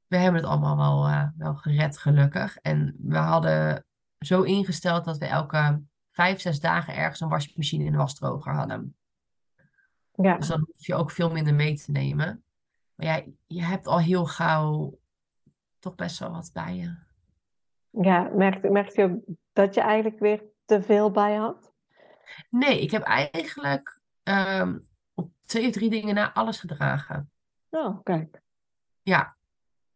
we 0.06 0.16
hebben 0.16 0.40
het 0.40 0.50
allemaal 0.50 0.76
wel, 0.76 1.06
eh, 1.06 1.28
wel 1.36 1.54
gered, 1.54 1.98
gelukkig. 1.98 2.56
En 2.56 2.96
we 3.02 3.16
hadden 3.16 3.86
zo 4.18 4.42
ingesteld 4.42 5.04
dat 5.04 5.18
we 5.18 5.26
elke 5.26 5.82
vijf, 6.10 6.40
zes 6.40 6.60
dagen 6.60 6.94
ergens 6.94 7.20
een 7.20 7.28
wasmachine 7.28 7.84
en 7.84 7.92
een 7.92 7.98
wasdroger 7.98 8.54
hadden. 8.54 8.96
Ja, 10.12 10.36
Dus 10.36 10.48
dan 10.48 10.64
hoef 10.66 10.86
je 10.86 10.94
ook 10.94 11.10
veel 11.10 11.30
minder 11.30 11.54
mee 11.54 11.74
te 11.74 11.90
nemen. 11.90 12.44
Maar 13.02 13.16
ja, 13.16 13.32
je 13.46 13.62
hebt 13.62 13.86
al 13.86 14.00
heel 14.00 14.26
gauw 14.26 14.98
toch 15.78 15.94
best 15.94 16.18
wel 16.18 16.30
wat 16.30 16.50
bij 16.52 16.76
je. 16.76 16.94
ja. 18.02 18.30
Merkte, 18.34 18.68
merkte 18.68 19.00
je 19.00 19.36
dat 19.52 19.74
je 19.74 19.80
eigenlijk 19.80 20.18
weer 20.18 20.42
te 20.64 20.82
veel 20.82 21.10
bij 21.10 21.34
had? 21.34 21.72
Nee, 22.50 22.80
ik 22.80 22.90
heb 22.90 23.02
eigenlijk 23.02 24.00
ehm, 24.22 24.78
op 25.14 25.30
twee 25.44 25.66
of 25.66 25.72
drie 25.72 25.90
dingen 25.90 26.14
na 26.14 26.32
alles 26.32 26.60
gedragen. 26.60 27.30
Oh, 27.70 28.02
kijk. 28.02 28.40
Ja, 29.02 29.36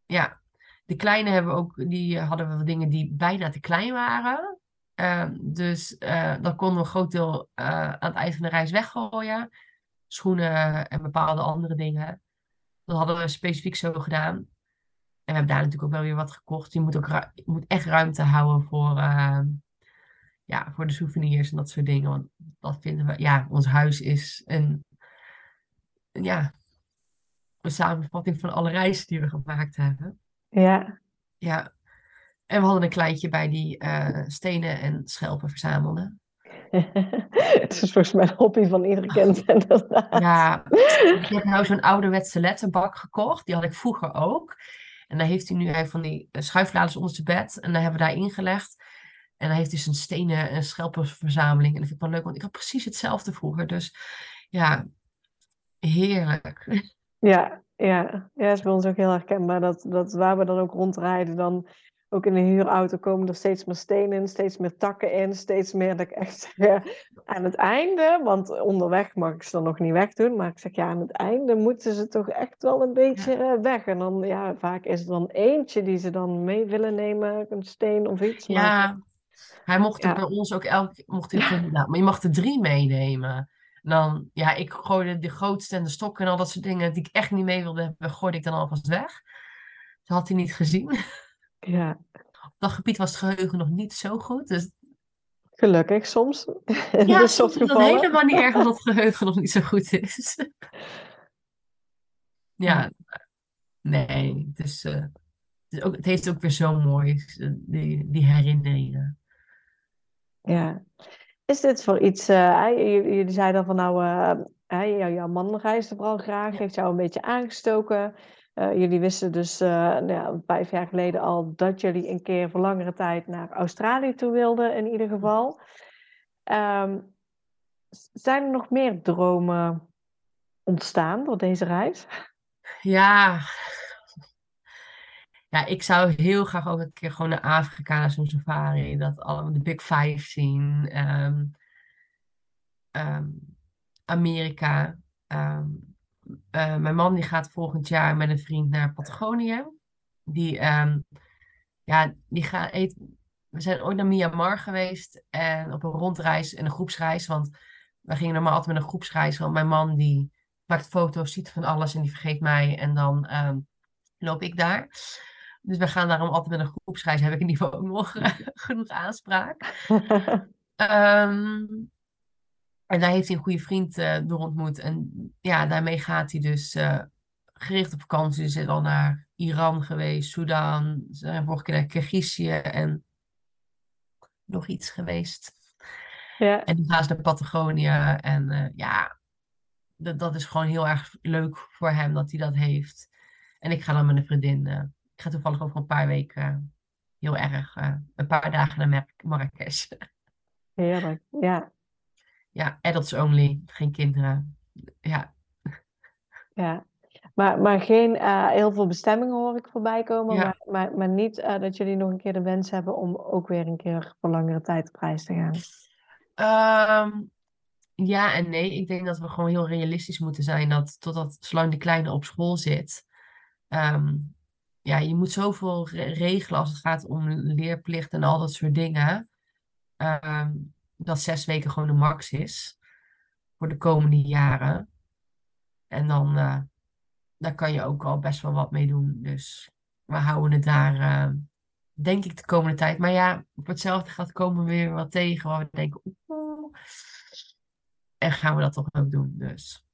ja. 0.07 0.41
De 0.85 0.97
kleine 0.97 1.31
hebben 1.31 1.53
we 1.53 1.59
ook, 1.59 1.75
die 1.77 2.19
eh, 2.19 2.29
hadden 2.29 2.49
we 2.49 2.57
wat 2.57 2.67
dingen 2.67 2.89
die 2.89 3.13
bijna 3.13 3.49
te 3.49 3.61
klein 3.61 3.93
waren. 3.93 4.59
Ehm, 4.95 5.37
dus 5.41 5.99
eh, 5.99 6.35
dan 6.41 6.57
konden 6.57 6.77
we 6.77 6.83
een 6.83 6.91
groot 6.91 7.11
deel 7.11 7.49
eh, 7.55 7.93
aan 7.93 8.09
het 8.09 8.15
eind 8.15 8.35
van 8.35 8.43
de 8.43 8.49
reis 8.49 8.71
weggooien. 8.71 9.51
Schoenen 10.07 10.89
en 10.89 11.03
bepaalde 11.03 11.43
andere 11.43 11.75
dingen. 11.75 12.21
Dat 12.87 12.97
hadden 12.97 13.19
we 13.19 13.29
specifiek 13.29 13.75
zo 13.75 13.93
gedaan. 13.93 14.37
En 14.37 14.45
we 15.25 15.33
hebben 15.33 15.47
daar 15.47 15.57
natuurlijk 15.57 15.83
ook 15.83 15.91
wel 15.91 16.03
weer 16.03 16.15
wat 16.15 16.33
gekocht. 16.33 16.73
Je 16.73 16.81
moet 16.81 16.97
ook 16.97 17.09
je 17.35 17.43
moet 17.45 17.65
echt 17.67 17.85
ruimte 17.85 18.23
houden 18.23 18.69
voor, 18.69 18.99
ehm, 18.99 19.47
ja, 20.45 20.73
voor 20.75 20.87
de 20.87 20.93
souvenirs 20.93 21.51
en 21.51 21.57
dat 21.57 21.71
soort 21.71 21.87
dingen. 21.87 22.11
Want 22.11 22.27
dat 22.61 22.81
vinden 22.81 23.07
we, 23.07 23.15
ja, 23.17 23.47
ons 23.51 23.67
huis 23.67 24.01
is 24.01 24.43
een, 24.45 24.85
ja, 26.13 26.53
een 27.61 27.71
samenvatting 27.71 28.41
van 28.41 28.53
alle 28.53 28.71
reizen 28.71 29.07
die 29.07 29.21
we 29.21 29.29
gemaakt 29.29 29.77
hebben. 29.77 30.21
Ja, 30.49 31.01
Ja, 31.39 31.73
en 32.47 32.61
we 32.61 32.67
hadden 32.67 32.83
een 32.83 32.89
kleintje 32.89 33.29
bij 33.29 33.49
die 33.49 33.79
eh, 33.79 34.25
stenen 34.27 34.81
en 34.81 35.03
schelpen 35.05 35.49
verzamelde. 35.49 36.15
het 37.63 37.73
is 37.73 37.93
volgens 37.93 38.13
mij 38.13 38.29
een 38.29 38.37
hobby 38.37 38.67
van 38.67 38.85
iedere 38.85 39.07
kind, 39.07 39.49
inderdaad. 39.49 40.21
Ja, 40.21 40.65
ik 41.21 41.27
heb 41.27 41.45
nou 41.45 41.65
zo'n 41.65 41.81
ouderwetse 41.81 42.41
letterbak 42.41 42.97
gekocht. 42.97 43.47
Die 43.47 43.55
had 43.55 43.65
ik 43.65 43.75
vroeger 43.75 44.15
ook. 44.15 44.57
En 45.07 45.19
daar 45.19 45.27
heeft 45.27 45.49
hij 45.49 45.59
nu 45.59 45.69
hij 45.69 45.87
van 45.87 46.03
die 46.03 46.29
schuifladers 46.33 46.97
onder 46.97 47.11
zijn 47.15 47.25
bed. 47.25 47.61
En 47.61 47.73
daar 47.73 47.83
hebben 47.83 48.01
we 48.01 48.07
daar 48.07 48.17
ingelegd. 48.17 48.85
En 49.37 49.49
hij 49.49 49.57
heeft 49.57 49.71
dus 49.71 49.87
een 49.87 49.95
stenen 49.95 50.51
en 50.51 50.63
schelpenverzameling. 50.63 51.75
En 51.75 51.81
dat 51.81 51.89
vind 51.89 52.03
ik 52.03 52.07
wel 52.07 52.15
leuk, 52.15 52.25
want 52.25 52.37
ik 52.37 52.43
had 52.43 52.51
precies 52.51 52.85
hetzelfde 52.85 53.33
vroeger. 53.33 53.67
Dus 53.67 53.97
ja, 54.49 54.87
heerlijk. 55.79 56.83
Ja, 57.19 57.63
ja. 57.77 58.31
ja, 58.35 58.53
is 58.53 58.63
bij 58.63 58.73
ons 58.73 58.87
ook 58.87 58.97
heel 58.97 59.11
herkenbaar. 59.11 59.61
Dat, 59.61 59.85
dat 59.89 60.13
waar 60.13 60.39
we 60.39 60.45
dan 60.45 60.59
ook 60.59 60.73
rondrijden, 60.73 61.37
dan 61.37 61.69
ook 62.09 62.27
in 62.27 62.35
de 62.35 62.41
huurauto 62.41 62.97
komen 62.97 63.29
er 63.29 63.35
steeds 63.35 63.65
meer 63.65 63.75
stenen 63.75 64.21
in, 64.21 64.29
steeds 64.29 64.57
meer 64.57 64.77
takken 64.77 65.13
in, 65.13 65.35
steeds 65.35 65.73
meer 65.73 65.97
dat 65.97 66.07
ik 66.07 66.11
echt 66.11 66.53
zeg, 66.57 66.83
aan 67.25 67.45
het 67.45 67.55
einde, 67.55 68.21
want 68.25 68.61
onderweg 68.61 69.15
mag 69.15 69.33
ik 69.33 69.43
ze 69.43 69.51
dan 69.51 69.63
nog 69.63 69.79
niet 69.79 69.93
wegdoen, 69.93 70.37
maar 70.37 70.49
ik 70.49 70.59
zeg 70.59 70.75
ja, 70.75 70.89
aan 70.89 71.01
het 71.01 71.11
einde 71.11 71.55
moeten 71.55 71.95
ze 71.95 72.09
toch 72.09 72.29
echt 72.29 72.63
wel 72.63 72.83
een 72.83 72.93
beetje 72.93 73.35
eh, 73.35 73.61
weg. 73.63 73.85
En 73.87 73.99
dan 73.99 74.21
ja, 74.21 74.55
vaak 74.59 74.85
is 74.85 75.01
er 75.01 75.07
dan 75.07 75.27
eentje 75.27 75.83
die 75.83 75.99
ze 75.99 76.11
dan 76.11 76.45
mee 76.45 76.65
willen 76.65 76.95
nemen, 76.95 77.47
een 77.49 77.63
steen 77.63 78.09
of 78.09 78.21
iets. 78.21 78.49
Maar... 78.49 78.63
Ja, 78.63 78.99
hij 79.65 79.79
mocht 79.79 80.05
er 80.05 80.15
bij 80.15 80.25
ons 80.25 80.53
ook 80.53 80.65
elk, 80.65 80.93
mocht 81.07 81.33
hij 81.33 81.43
ook, 81.43 81.71
nou, 81.71 81.89
maar 81.89 81.99
je 81.99 82.05
mag 82.05 82.23
er 82.23 82.33
drie 82.33 82.61
meenemen. 82.61 83.51
Dan, 83.83 84.31
ja, 84.33 84.55
ik 84.55 84.73
gooide 84.73 85.19
de 85.19 85.29
grootste 85.29 85.77
en 85.77 85.85
de 85.85 85.91
stokken 85.91 86.25
en 86.25 86.31
al 86.31 86.37
dat 86.37 86.51
soort 86.51 86.65
dingen 86.65 86.93
die 86.93 87.03
ik 87.03 87.15
echt 87.15 87.31
niet 87.31 87.45
mee 87.45 87.63
wilde 87.63 87.83
hebben, 87.83 88.11
gooide 88.11 88.39
ik 88.39 88.45
dan 88.45 88.53
alvast 88.53 88.87
weg. 88.87 89.23
Dat 90.05 90.19
had 90.19 90.29
hij 90.29 90.37
niet 90.37 90.55
gezien. 90.55 90.97
Ja. 91.67 91.99
Op 92.45 92.55
dat 92.59 92.71
gebied 92.71 92.97
was 92.97 93.11
het 93.11 93.19
geheugen 93.19 93.59
nog 93.59 93.69
niet 93.69 93.93
zo 93.93 94.19
goed. 94.19 94.49
Dus... 94.49 94.73
Gelukkig 95.51 96.07
soms. 96.07 96.47
Ja, 97.07 97.27
soms 97.27 97.57
is 97.57 97.69
het 97.69 97.79
helemaal 97.79 98.25
niet 98.25 98.37
erg 98.37 98.55
dat 98.55 98.67
het 98.67 98.83
geheugen 98.95 99.27
nog 99.27 99.37
niet 99.37 99.51
zo 99.51 99.61
goed 99.61 99.93
is. 99.93 100.39
ja, 102.55 102.91
nee, 103.81 104.53
uh, 104.55 104.65
is 104.65 104.87
ook, 105.83 105.97
het 105.97 106.05
heeft 106.05 106.29
ook 106.29 106.41
weer 106.41 106.51
zo 106.51 106.81
mooi, 106.81 107.25
die, 107.59 108.11
die 108.11 108.27
herinneringen. 108.27 109.19
Ja. 110.43 110.85
Is 111.45 111.61
dit 111.61 111.85
voor 111.85 112.01
iets, 112.01 112.31
uh, 112.31 112.69
jullie 112.77 113.31
zeiden 113.31 113.65
van 113.65 113.77
nou, 113.77 114.05
uh, 114.69 114.99
jouw 114.99 115.29
man 115.29 115.57
reisde 115.57 115.97
vooral 115.97 116.19
graag, 116.19 116.59
heeft 116.59 116.75
jou 116.75 116.91
een 116.91 116.97
beetje 116.97 117.23
aangestoken. 117.23 118.15
Uh, 118.59 118.73
jullie 118.73 119.01
wisten 119.01 119.33
dus 119.33 119.61
uh, 119.61 119.69
nou 119.69 120.13
ja, 120.13 120.41
vijf 120.47 120.71
jaar 120.71 120.87
geleden 120.87 121.21
al 121.21 121.53
dat 121.57 121.81
jullie 121.81 122.09
een 122.09 122.23
keer 122.23 122.51
voor 122.51 122.61
langere 122.61 122.93
tijd 122.93 123.27
naar 123.27 123.51
Australië 123.51 124.15
toe 124.15 124.33
wilden, 124.33 124.77
in 124.77 124.87
ieder 124.87 125.09
geval. 125.09 125.61
Um, 126.45 127.15
zijn 128.13 128.43
er 128.43 128.51
nog 128.51 128.71
meer 128.71 129.03
dromen 129.03 129.89
ontstaan 130.63 131.25
door 131.25 131.39
deze 131.39 131.65
reis? 131.65 132.07
Ja. 132.81 133.41
Ja, 135.49 135.67
ik 135.67 135.83
zou 135.83 136.11
heel 136.17 136.45
graag 136.45 136.69
ook 136.69 136.81
een 136.81 136.93
keer 136.93 137.13
gewoon 137.13 137.31
naar 137.31 137.41
Afrika, 137.41 137.99
naar 137.99 138.11
zo'n 138.11 138.27
safari. 138.27 138.97
Dat 138.97 139.21
allemaal 139.21 139.53
de 139.53 139.63
Big 139.63 139.83
Five 139.83 140.19
zien. 140.19 140.91
Um, 141.07 141.57
um, 142.91 143.57
Amerika. 144.05 144.97
Uh, 146.27 146.77
mijn 146.77 146.95
man 146.95 147.15
die 147.15 147.23
gaat 147.23 147.51
volgend 147.51 147.89
jaar 147.89 148.17
met 148.17 148.31
een 148.31 148.39
vriend 148.39 148.71
naar 148.71 148.93
Patagonië. 148.93 149.65
Die, 150.25 150.67
um, 150.67 151.05
ja, 151.85 152.15
die 152.29 152.43
gaat 152.43 152.73
eten. 152.73 153.19
We 153.49 153.61
zijn 153.61 153.83
ooit 153.83 153.97
naar 153.97 154.07
Myanmar 154.07 154.59
geweest 154.59 155.25
en 155.31 155.73
op 155.73 155.83
een 155.83 155.91
rondreis 155.91 156.55
en 156.55 156.65
een 156.65 156.71
groepsreis. 156.71 157.27
Want 157.27 157.59
we 158.01 158.17
gingen 158.17 158.35
normaal 158.35 158.55
altijd 158.55 158.75
met 158.75 158.83
een 158.83 158.89
groepsreis. 158.89 159.39
Want 159.39 159.53
mijn 159.53 159.69
man 159.69 159.97
die 159.97 160.31
maakt 160.65 160.89
foto's, 160.89 161.33
ziet 161.33 161.51
van 161.51 161.65
alles 161.65 161.95
en 161.95 162.03
die 162.03 162.11
vergeet 162.11 162.41
mij. 162.41 162.79
En 162.79 162.95
dan 162.95 163.33
um, 163.33 163.67
loop 164.19 164.43
ik 164.43 164.57
daar. 164.57 164.89
Dus 165.63 165.79
we 165.79 165.89
gaan 165.89 166.09
daarom 166.09 166.29
altijd 166.29 166.57
met 166.59 166.61
een 166.67 166.75
groepsreis. 166.83 167.21
Heb 167.21 167.33
ik 167.33 167.41
in 167.41 167.49
ieder 167.49 167.65
geval 167.65 167.81
ook 167.81 167.87
nog 167.87 168.17
genoeg 168.67 168.89
aanspraak. 168.89 169.87
um, 170.77 171.91
En 172.87 173.01
daar 173.01 173.11
heeft 173.11 173.29
hij 173.29 173.37
een 173.37 173.43
goede 173.43 173.59
vriend 173.59 173.99
uh, 173.99 174.19
door 174.25 174.39
ontmoet. 174.39 174.79
En 174.79 175.11
ja, 175.41 175.67
daarmee 175.67 175.99
gaat 175.99 176.33
hij 176.33 176.41
dus 176.41 176.75
uh, 176.75 177.01
gericht 177.53 177.93
op 177.93 178.01
vakantie. 178.01 178.49
Ze 178.49 178.61
is 178.61 178.67
al 178.67 178.81
naar 178.81 179.27
Iran 179.37 179.83
geweest, 179.83 180.31
Sudan. 180.31 181.05
Ze 181.11 181.19
zijn 181.19 181.45
vorige 181.45 181.63
keer 181.65 181.75
naar 181.75 181.87
Kirgizië 181.87 182.51
en 182.51 183.05
nog 184.45 184.67
iets 184.67 184.91
geweest. 184.91 185.53
Ja. 186.39 186.65
En 186.65 186.77
die 186.77 186.93
gaat 186.93 187.09
naar 187.09 187.21
Patagonië. 187.21 188.17
En 188.21 188.53
uh, 188.53 188.67
ja, 188.75 189.19
dat, 189.97 190.19
dat 190.19 190.35
is 190.35 190.45
gewoon 190.45 190.67
heel 190.67 190.89
erg 190.89 191.17
leuk 191.23 191.59
voor 191.59 191.91
hem 191.91 192.15
dat 192.15 192.31
hij 192.31 192.41
dat 192.41 192.55
heeft. 192.55 193.09
En 193.59 193.71
ik 193.71 193.83
ga 193.83 193.93
dan 193.93 194.07
met 194.07 194.17
een 194.17 194.27
vriendin. 194.27 194.67
ik 195.15 195.23
ga 195.23 195.31
toevallig 195.31 195.63
over 195.63 195.77
een 195.77 195.87
paar 195.87 196.07
weken 196.07 196.75
heel 197.19 197.37
erg, 197.37 197.77
een 198.15 198.27
paar 198.27 198.51
dagen 198.51 198.89
naar 198.89 199.15
Marrakesh. 199.25 199.87
Heerlijk, 200.75 201.23
ja 201.31 201.75
ja, 202.57 202.79
adults 202.81 203.13
only, 203.13 203.61
geen 203.67 203.93
kinderen. 203.93 204.57
Ja. 205.01 205.35
Ja, 206.55 206.87
maar, 207.35 207.61
maar 207.61 207.81
geen 207.81 208.15
uh, 208.15 208.49
heel 208.49 208.73
veel 208.73 208.87
bestemmingen 208.87 209.35
hoor 209.35 209.57
ik 209.57 209.69
voorbij 209.69 210.03
komen. 210.03 210.35
Ja. 210.35 210.43
Maar, 210.43 210.57
maar, 210.67 210.97
maar 210.97 211.09
niet 211.09 211.39
uh, 211.39 211.59
dat 211.59 211.77
jullie 211.77 211.97
nog 211.97 212.11
een 212.11 212.21
keer 212.21 212.33
de 212.33 212.43
wens 212.43 212.71
hebben 212.71 212.97
om 212.97 213.17
ook 213.17 213.49
weer 213.49 213.67
een 213.67 213.77
keer 213.77 214.15
voor 214.21 214.31
langere 214.31 214.61
tijd 214.61 214.89
op 214.89 215.01
reis 215.01 215.25
te 215.25 215.35
gaan. 215.35 215.55
Um, 217.05 217.31
ja 217.95 218.33
en 218.35 218.51
nee. 218.51 218.75
Ik 218.75 218.87
denk 218.87 219.07
dat 219.07 219.19
we 219.19 219.29
gewoon 219.29 219.51
heel 219.51 219.69
realistisch 219.69 220.19
moeten 220.19 220.43
zijn. 220.43 220.69
Dat 220.69 221.01
totdat, 221.01 221.37
zolang 221.41 221.71
die 221.71 221.81
kleine 221.81 222.13
op 222.13 222.25
school 222.25 222.57
zit. 222.57 223.05
Um, 223.69 224.35
ja, 224.83 224.99
je 224.99 225.15
moet 225.15 225.31
zoveel 225.31 225.89
regelen 225.91 226.61
als 226.61 226.69
het 226.69 226.79
gaat 226.79 227.07
om 227.07 227.31
leerplicht 227.31 228.13
en 228.13 228.23
al 228.23 228.39
dat 228.39 228.53
soort 228.53 228.75
dingen. 228.75 229.29
Um, 229.97 230.75
dat 230.97 231.21
zes 231.21 231.45
weken 231.45 231.71
gewoon 231.71 231.89
de 231.89 231.95
max 231.95 232.33
is 232.33 232.79
voor 233.59 233.69
de 233.69 233.77
komende 233.77 234.21
jaren. 234.21 234.91
En 235.89 236.07
dan 236.09 236.39
uh, 236.39 236.59
daar 237.37 237.55
kan 237.55 237.73
je 237.73 237.83
ook 237.83 238.05
al 238.05 238.19
best 238.19 238.41
wel 238.41 238.53
wat 238.53 238.71
mee 238.71 238.87
doen. 238.87 239.19
Dus 239.23 239.71
we 240.05 240.17
houden 240.17 240.53
het 240.53 240.65
daar, 240.65 240.95
uh, 240.95 241.35
denk 241.93 242.25
ik, 242.25 242.37
de 242.37 242.45
komende 242.45 242.77
tijd. 242.77 242.99
Maar 242.99 243.11
ja, 243.11 243.45
voor 243.55 243.69
hetzelfde 243.69 244.11
gaat 244.11 244.33
komen 244.33 244.65
we 244.65 244.71
weer 244.71 244.91
wat 244.91 245.11
tegen 245.11 245.51
waar 245.51 245.61
we 245.61 245.69
denken, 245.71 246.01
oeh. 246.29 246.77
En 248.19 248.33
gaan 248.33 248.57
we 248.57 248.63
dat 248.63 248.73
toch 248.73 248.89
ook 248.93 249.11
doen. 249.11 249.33
Dus 249.35 249.87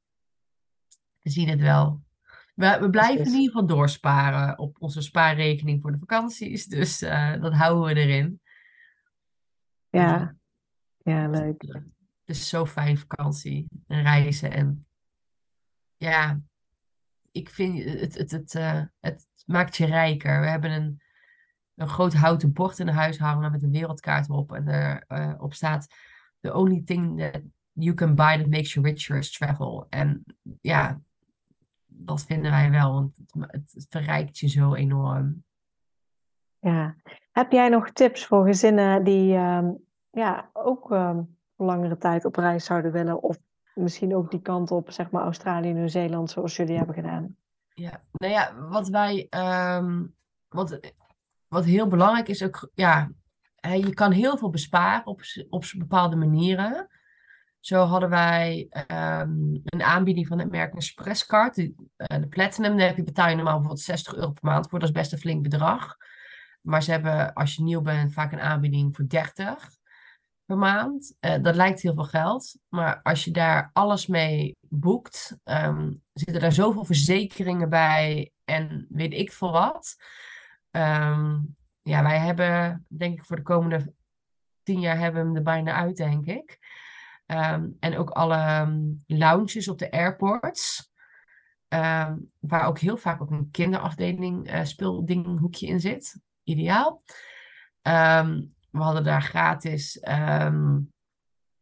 we 1.21 1.31
zien 1.31 1.49
het 1.49 1.61
wel. 1.61 2.03
We, 2.55 2.79
we 2.81 2.91
blijven 2.91 3.27
in 3.27 3.33
ieder 3.33 3.51
geval 3.51 3.67
doorsparen 3.67 4.59
op 4.59 4.77
onze 4.81 5.01
spaarrekening 5.01 5.83
voor 5.83 5.93
de 5.93 5.99
vakanties. 5.99 6.67
Dus 6.67 7.03
uh, 7.03 7.41
dat 7.41 7.53
houden 7.53 7.95
we 7.95 8.01
erin. 8.01 8.41
Ja, 9.89 10.37
ja, 11.03 11.29
leuk. 11.29 11.63
Het 12.25 12.37
is 12.37 12.49
zo 12.49 12.67
fijn 12.67 12.99
vakantie 12.99 13.67
en 13.87 14.03
reizen. 14.03 14.51
En 14.51 14.87
ja, 15.97 16.41
ik 17.33 17.51
vind 17.51 17.85
het, 17.85 18.19
het, 18.19 18.31
het, 18.31 18.55
uh, 18.55 18.83
het 19.01 19.29
maakt 19.47 19.77
je 19.77 19.87
rijker. 19.87 20.41
We 20.41 20.47
hebben 20.47 20.71
een, 20.71 21.01
een 21.75 21.89
groot 21.89 22.15
houten 22.15 22.53
bord 22.53 22.79
in 22.79 22.89
huis 22.89 23.19
hangen 23.19 23.53
met 23.53 23.63
een 23.63 23.71
wereldkaart 23.71 24.29
erop. 24.29 24.53
En 24.53 24.65
erop 24.65 25.05
uh, 25.09 25.35
op 25.39 25.55
staat: 25.55 25.87
The 26.41 26.55
only 26.55 26.83
thing 26.85 27.19
that 27.19 27.43
you 27.73 27.95
can 27.95 28.15
buy 28.15 28.37
that 28.37 28.51
makes 28.51 28.73
you 28.73 28.87
richer 28.87 29.17
is 29.17 29.33
travel. 29.33 29.87
En 29.89 30.25
ja, 30.61 31.01
dat 31.87 32.25
vinden 32.25 32.51
wij 32.51 32.71
wel, 32.71 32.93
want 32.93 33.17
het, 33.39 33.73
het 33.73 33.87
verrijkt 33.89 34.39
je 34.39 34.49
zo 34.49 34.75
enorm. 34.75 35.45
Ja. 36.59 36.97
Heb 37.33 37.53
jij 37.53 37.69
nog 37.69 37.91
tips 37.91 38.27
voor 38.27 38.47
gezinnen 38.47 39.05
die 39.05 39.37
um, 39.37 39.85
ja, 40.13 40.51
ook 40.53 40.87
voor 41.57 41.67
langere 41.67 41.99
tijd 41.99 42.25
op 42.25 42.37
reis 42.37 42.65
zouden 42.65 42.93
willen. 42.93 43.23
Of 43.23 43.39
misschien 43.75 44.17
ook 44.17 44.31
die 44.31 44.43
kant 44.43 44.71
op, 44.71 44.91
zeg 44.91 45.11
maar 45.11 45.23
Australië, 45.23 45.73
Nieuw-Zeeland, 45.73 46.31
zoals 46.31 46.57
jullie 46.57 46.77
hebben 46.77 46.95
gedaan. 46.95 47.37
Ja, 47.75 48.01
nou 48.13 48.33
ja, 48.33 48.55
wat 48.69 48.89
wij, 48.89 49.27
um, 49.77 50.15
wat, 50.49 50.81
wat 51.49 51.65
heel 51.65 51.89
belangrijk 51.89 52.29
is 52.29 52.43
ook, 52.43 52.71
ja, 52.75 53.11
je 53.61 53.95
kan 53.95 54.13
heel 54.13 54.37
veel 54.37 54.51
besparen 54.51 55.07
op, 55.07 55.23
op 55.49 55.65
bepaalde 55.77 56.17
manieren. 56.17 56.89
Zo 57.61 57.85
hadden 57.85 58.09
wij 58.09 58.69
um, 58.71 59.61
een 59.65 59.83
aanbieding 59.83 60.27
van 60.27 60.39
het 60.39 60.51
merk 60.51 60.75
Expresscard, 60.75 61.55
de, 61.55 61.75
uh, 61.97 62.21
de 62.21 62.29
Platinum. 62.29 62.77
Daar 62.77 62.95
betaal 62.95 63.29
je 63.29 63.35
normaal 63.35 63.53
bijvoorbeeld 63.53 63.85
60 63.85 64.15
euro 64.15 64.31
per 64.31 64.45
maand 64.45 64.69
voor. 64.69 64.79
Dat 64.79 64.89
is 64.89 64.95
best 64.95 65.13
een 65.13 65.19
flink 65.19 65.43
bedrag. 65.43 65.97
Maar 66.63 66.83
ze 66.83 66.91
hebben, 66.91 67.33
als 67.33 67.55
je 67.55 67.63
nieuw 67.63 67.81
bent, 67.81 68.13
vaak 68.13 68.33
een 68.33 68.41
aanbieding 68.41 68.97
voor 68.97 69.09
30 69.09 69.81
per 70.53 70.61
maand. 70.61 71.17
Uh, 71.21 71.37
dat 71.43 71.55
lijkt 71.55 71.83
heel 71.83 71.95
veel 71.95 72.05
geld. 72.05 72.57
Maar 72.69 73.01
als 73.03 73.25
je 73.25 73.31
daar 73.31 73.71
alles 73.73 74.07
mee 74.07 74.57
boekt, 74.69 75.37
um, 75.45 76.03
zitten 76.13 76.43
daar 76.43 76.53
zoveel 76.53 76.85
verzekeringen 76.85 77.69
bij 77.69 78.33
en 78.45 78.87
weet 78.89 79.13
ik 79.13 79.33
veel 79.33 79.53
wat. 79.53 79.97
Um, 80.71 81.57
ja, 81.83 82.03
wij 82.03 82.19
hebben, 82.19 82.87
denk 82.89 83.19
ik, 83.19 83.25
voor 83.25 83.37
de 83.37 83.43
komende 83.43 83.93
tien 84.63 84.81
jaar 84.81 84.99
hebben 84.99 85.21
we 85.21 85.27
hem 85.27 85.37
er 85.37 85.43
bijna 85.43 85.73
uit, 85.73 85.97
denk 85.97 86.27
ik. 86.27 86.59
Um, 87.27 87.77
en 87.81 87.97
ook 87.99 88.11
alle 88.11 88.69
lounges 89.07 89.69
op 89.69 89.79
de 89.79 89.91
airports. 89.91 90.91
ehm, 91.69 92.17
waar 92.39 92.67
ook 92.67 92.79
heel 92.79 92.97
vaak 92.97 93.23
ook 93.23 93.31
een 93.31 93.51
kinderafdeling 93.51 94.53
uh, 94.53 94.65
speeldinghoekje 94.65 95.67
in 95.67 95.81
zit. 95.81 96.21
Ideaal. 96.45 97.03
Ehm, 97.83 98.43
we 98.73 98.83
hadden 98.83 99.05
daar 99.05 99.23
gratis 99.23 100.07
um, 100.09 100.93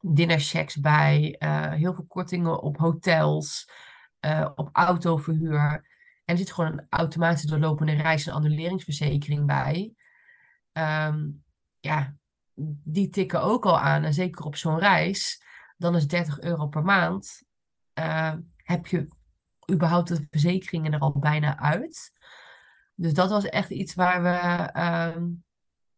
dinnerchecks 0.00 0.76
bij, 0.76 1.36
uh, 1.38 1.72
heel 1.72 1.94
veel 1.94 2.06
kortingen 2.08 2.62
op 2.62 2.76
hotels, 2.78 3.70
uh, 4.20 4.48
op 4.54 4.68
autoverhuur. 4.72 5.88
En 6.24 6.34
er 6.34 6.36
zit 6.36 6.52
gewoon 6.52 6.72
een 6.72 6.86
automatisch 6.88 7.42
doorlopende 7.42 7.92
reis- 7.92 8.26
en 8.26 8.32
annuleringsverzekering 8.32 9.46
bij. 9.46 9.94
ja, 11.80 12.14
die 12.84 13.08
tikken 13.08 13.42
ook 13.42 13.66
al 13.66 13.78
aan. 13.78 14.04
En 14.04 14.14
zeker 14.14 14.44
op 14.44 14.56
zo'n 14.56 14.78
reis, 14.78 15.42
dan 15.76 15.96
is 15.96 16.06
30 16.06 16.40
euro 16.40 16.66
per 16.66 16.82
maand. 16.82 17.42
Uh, 17.94 18.34
heb 18.56 18.86
je 18.86 19.08
überhaupt 19.72 20.08
de 20.08 20.26
verzekeringen 20.30 20.92
er 20.92 21.00
al 21.00 21.18
bijna 21.18 21.58
uit. 21.58 22.12
Dus 22.94 23.14
dat 23.14 23.30
was 23.30 23.44
echt 23.44 23.70
iets 23.70 23.94
waar 23.94 24.22
we 24.22 24.70
uh, 24.80 25.22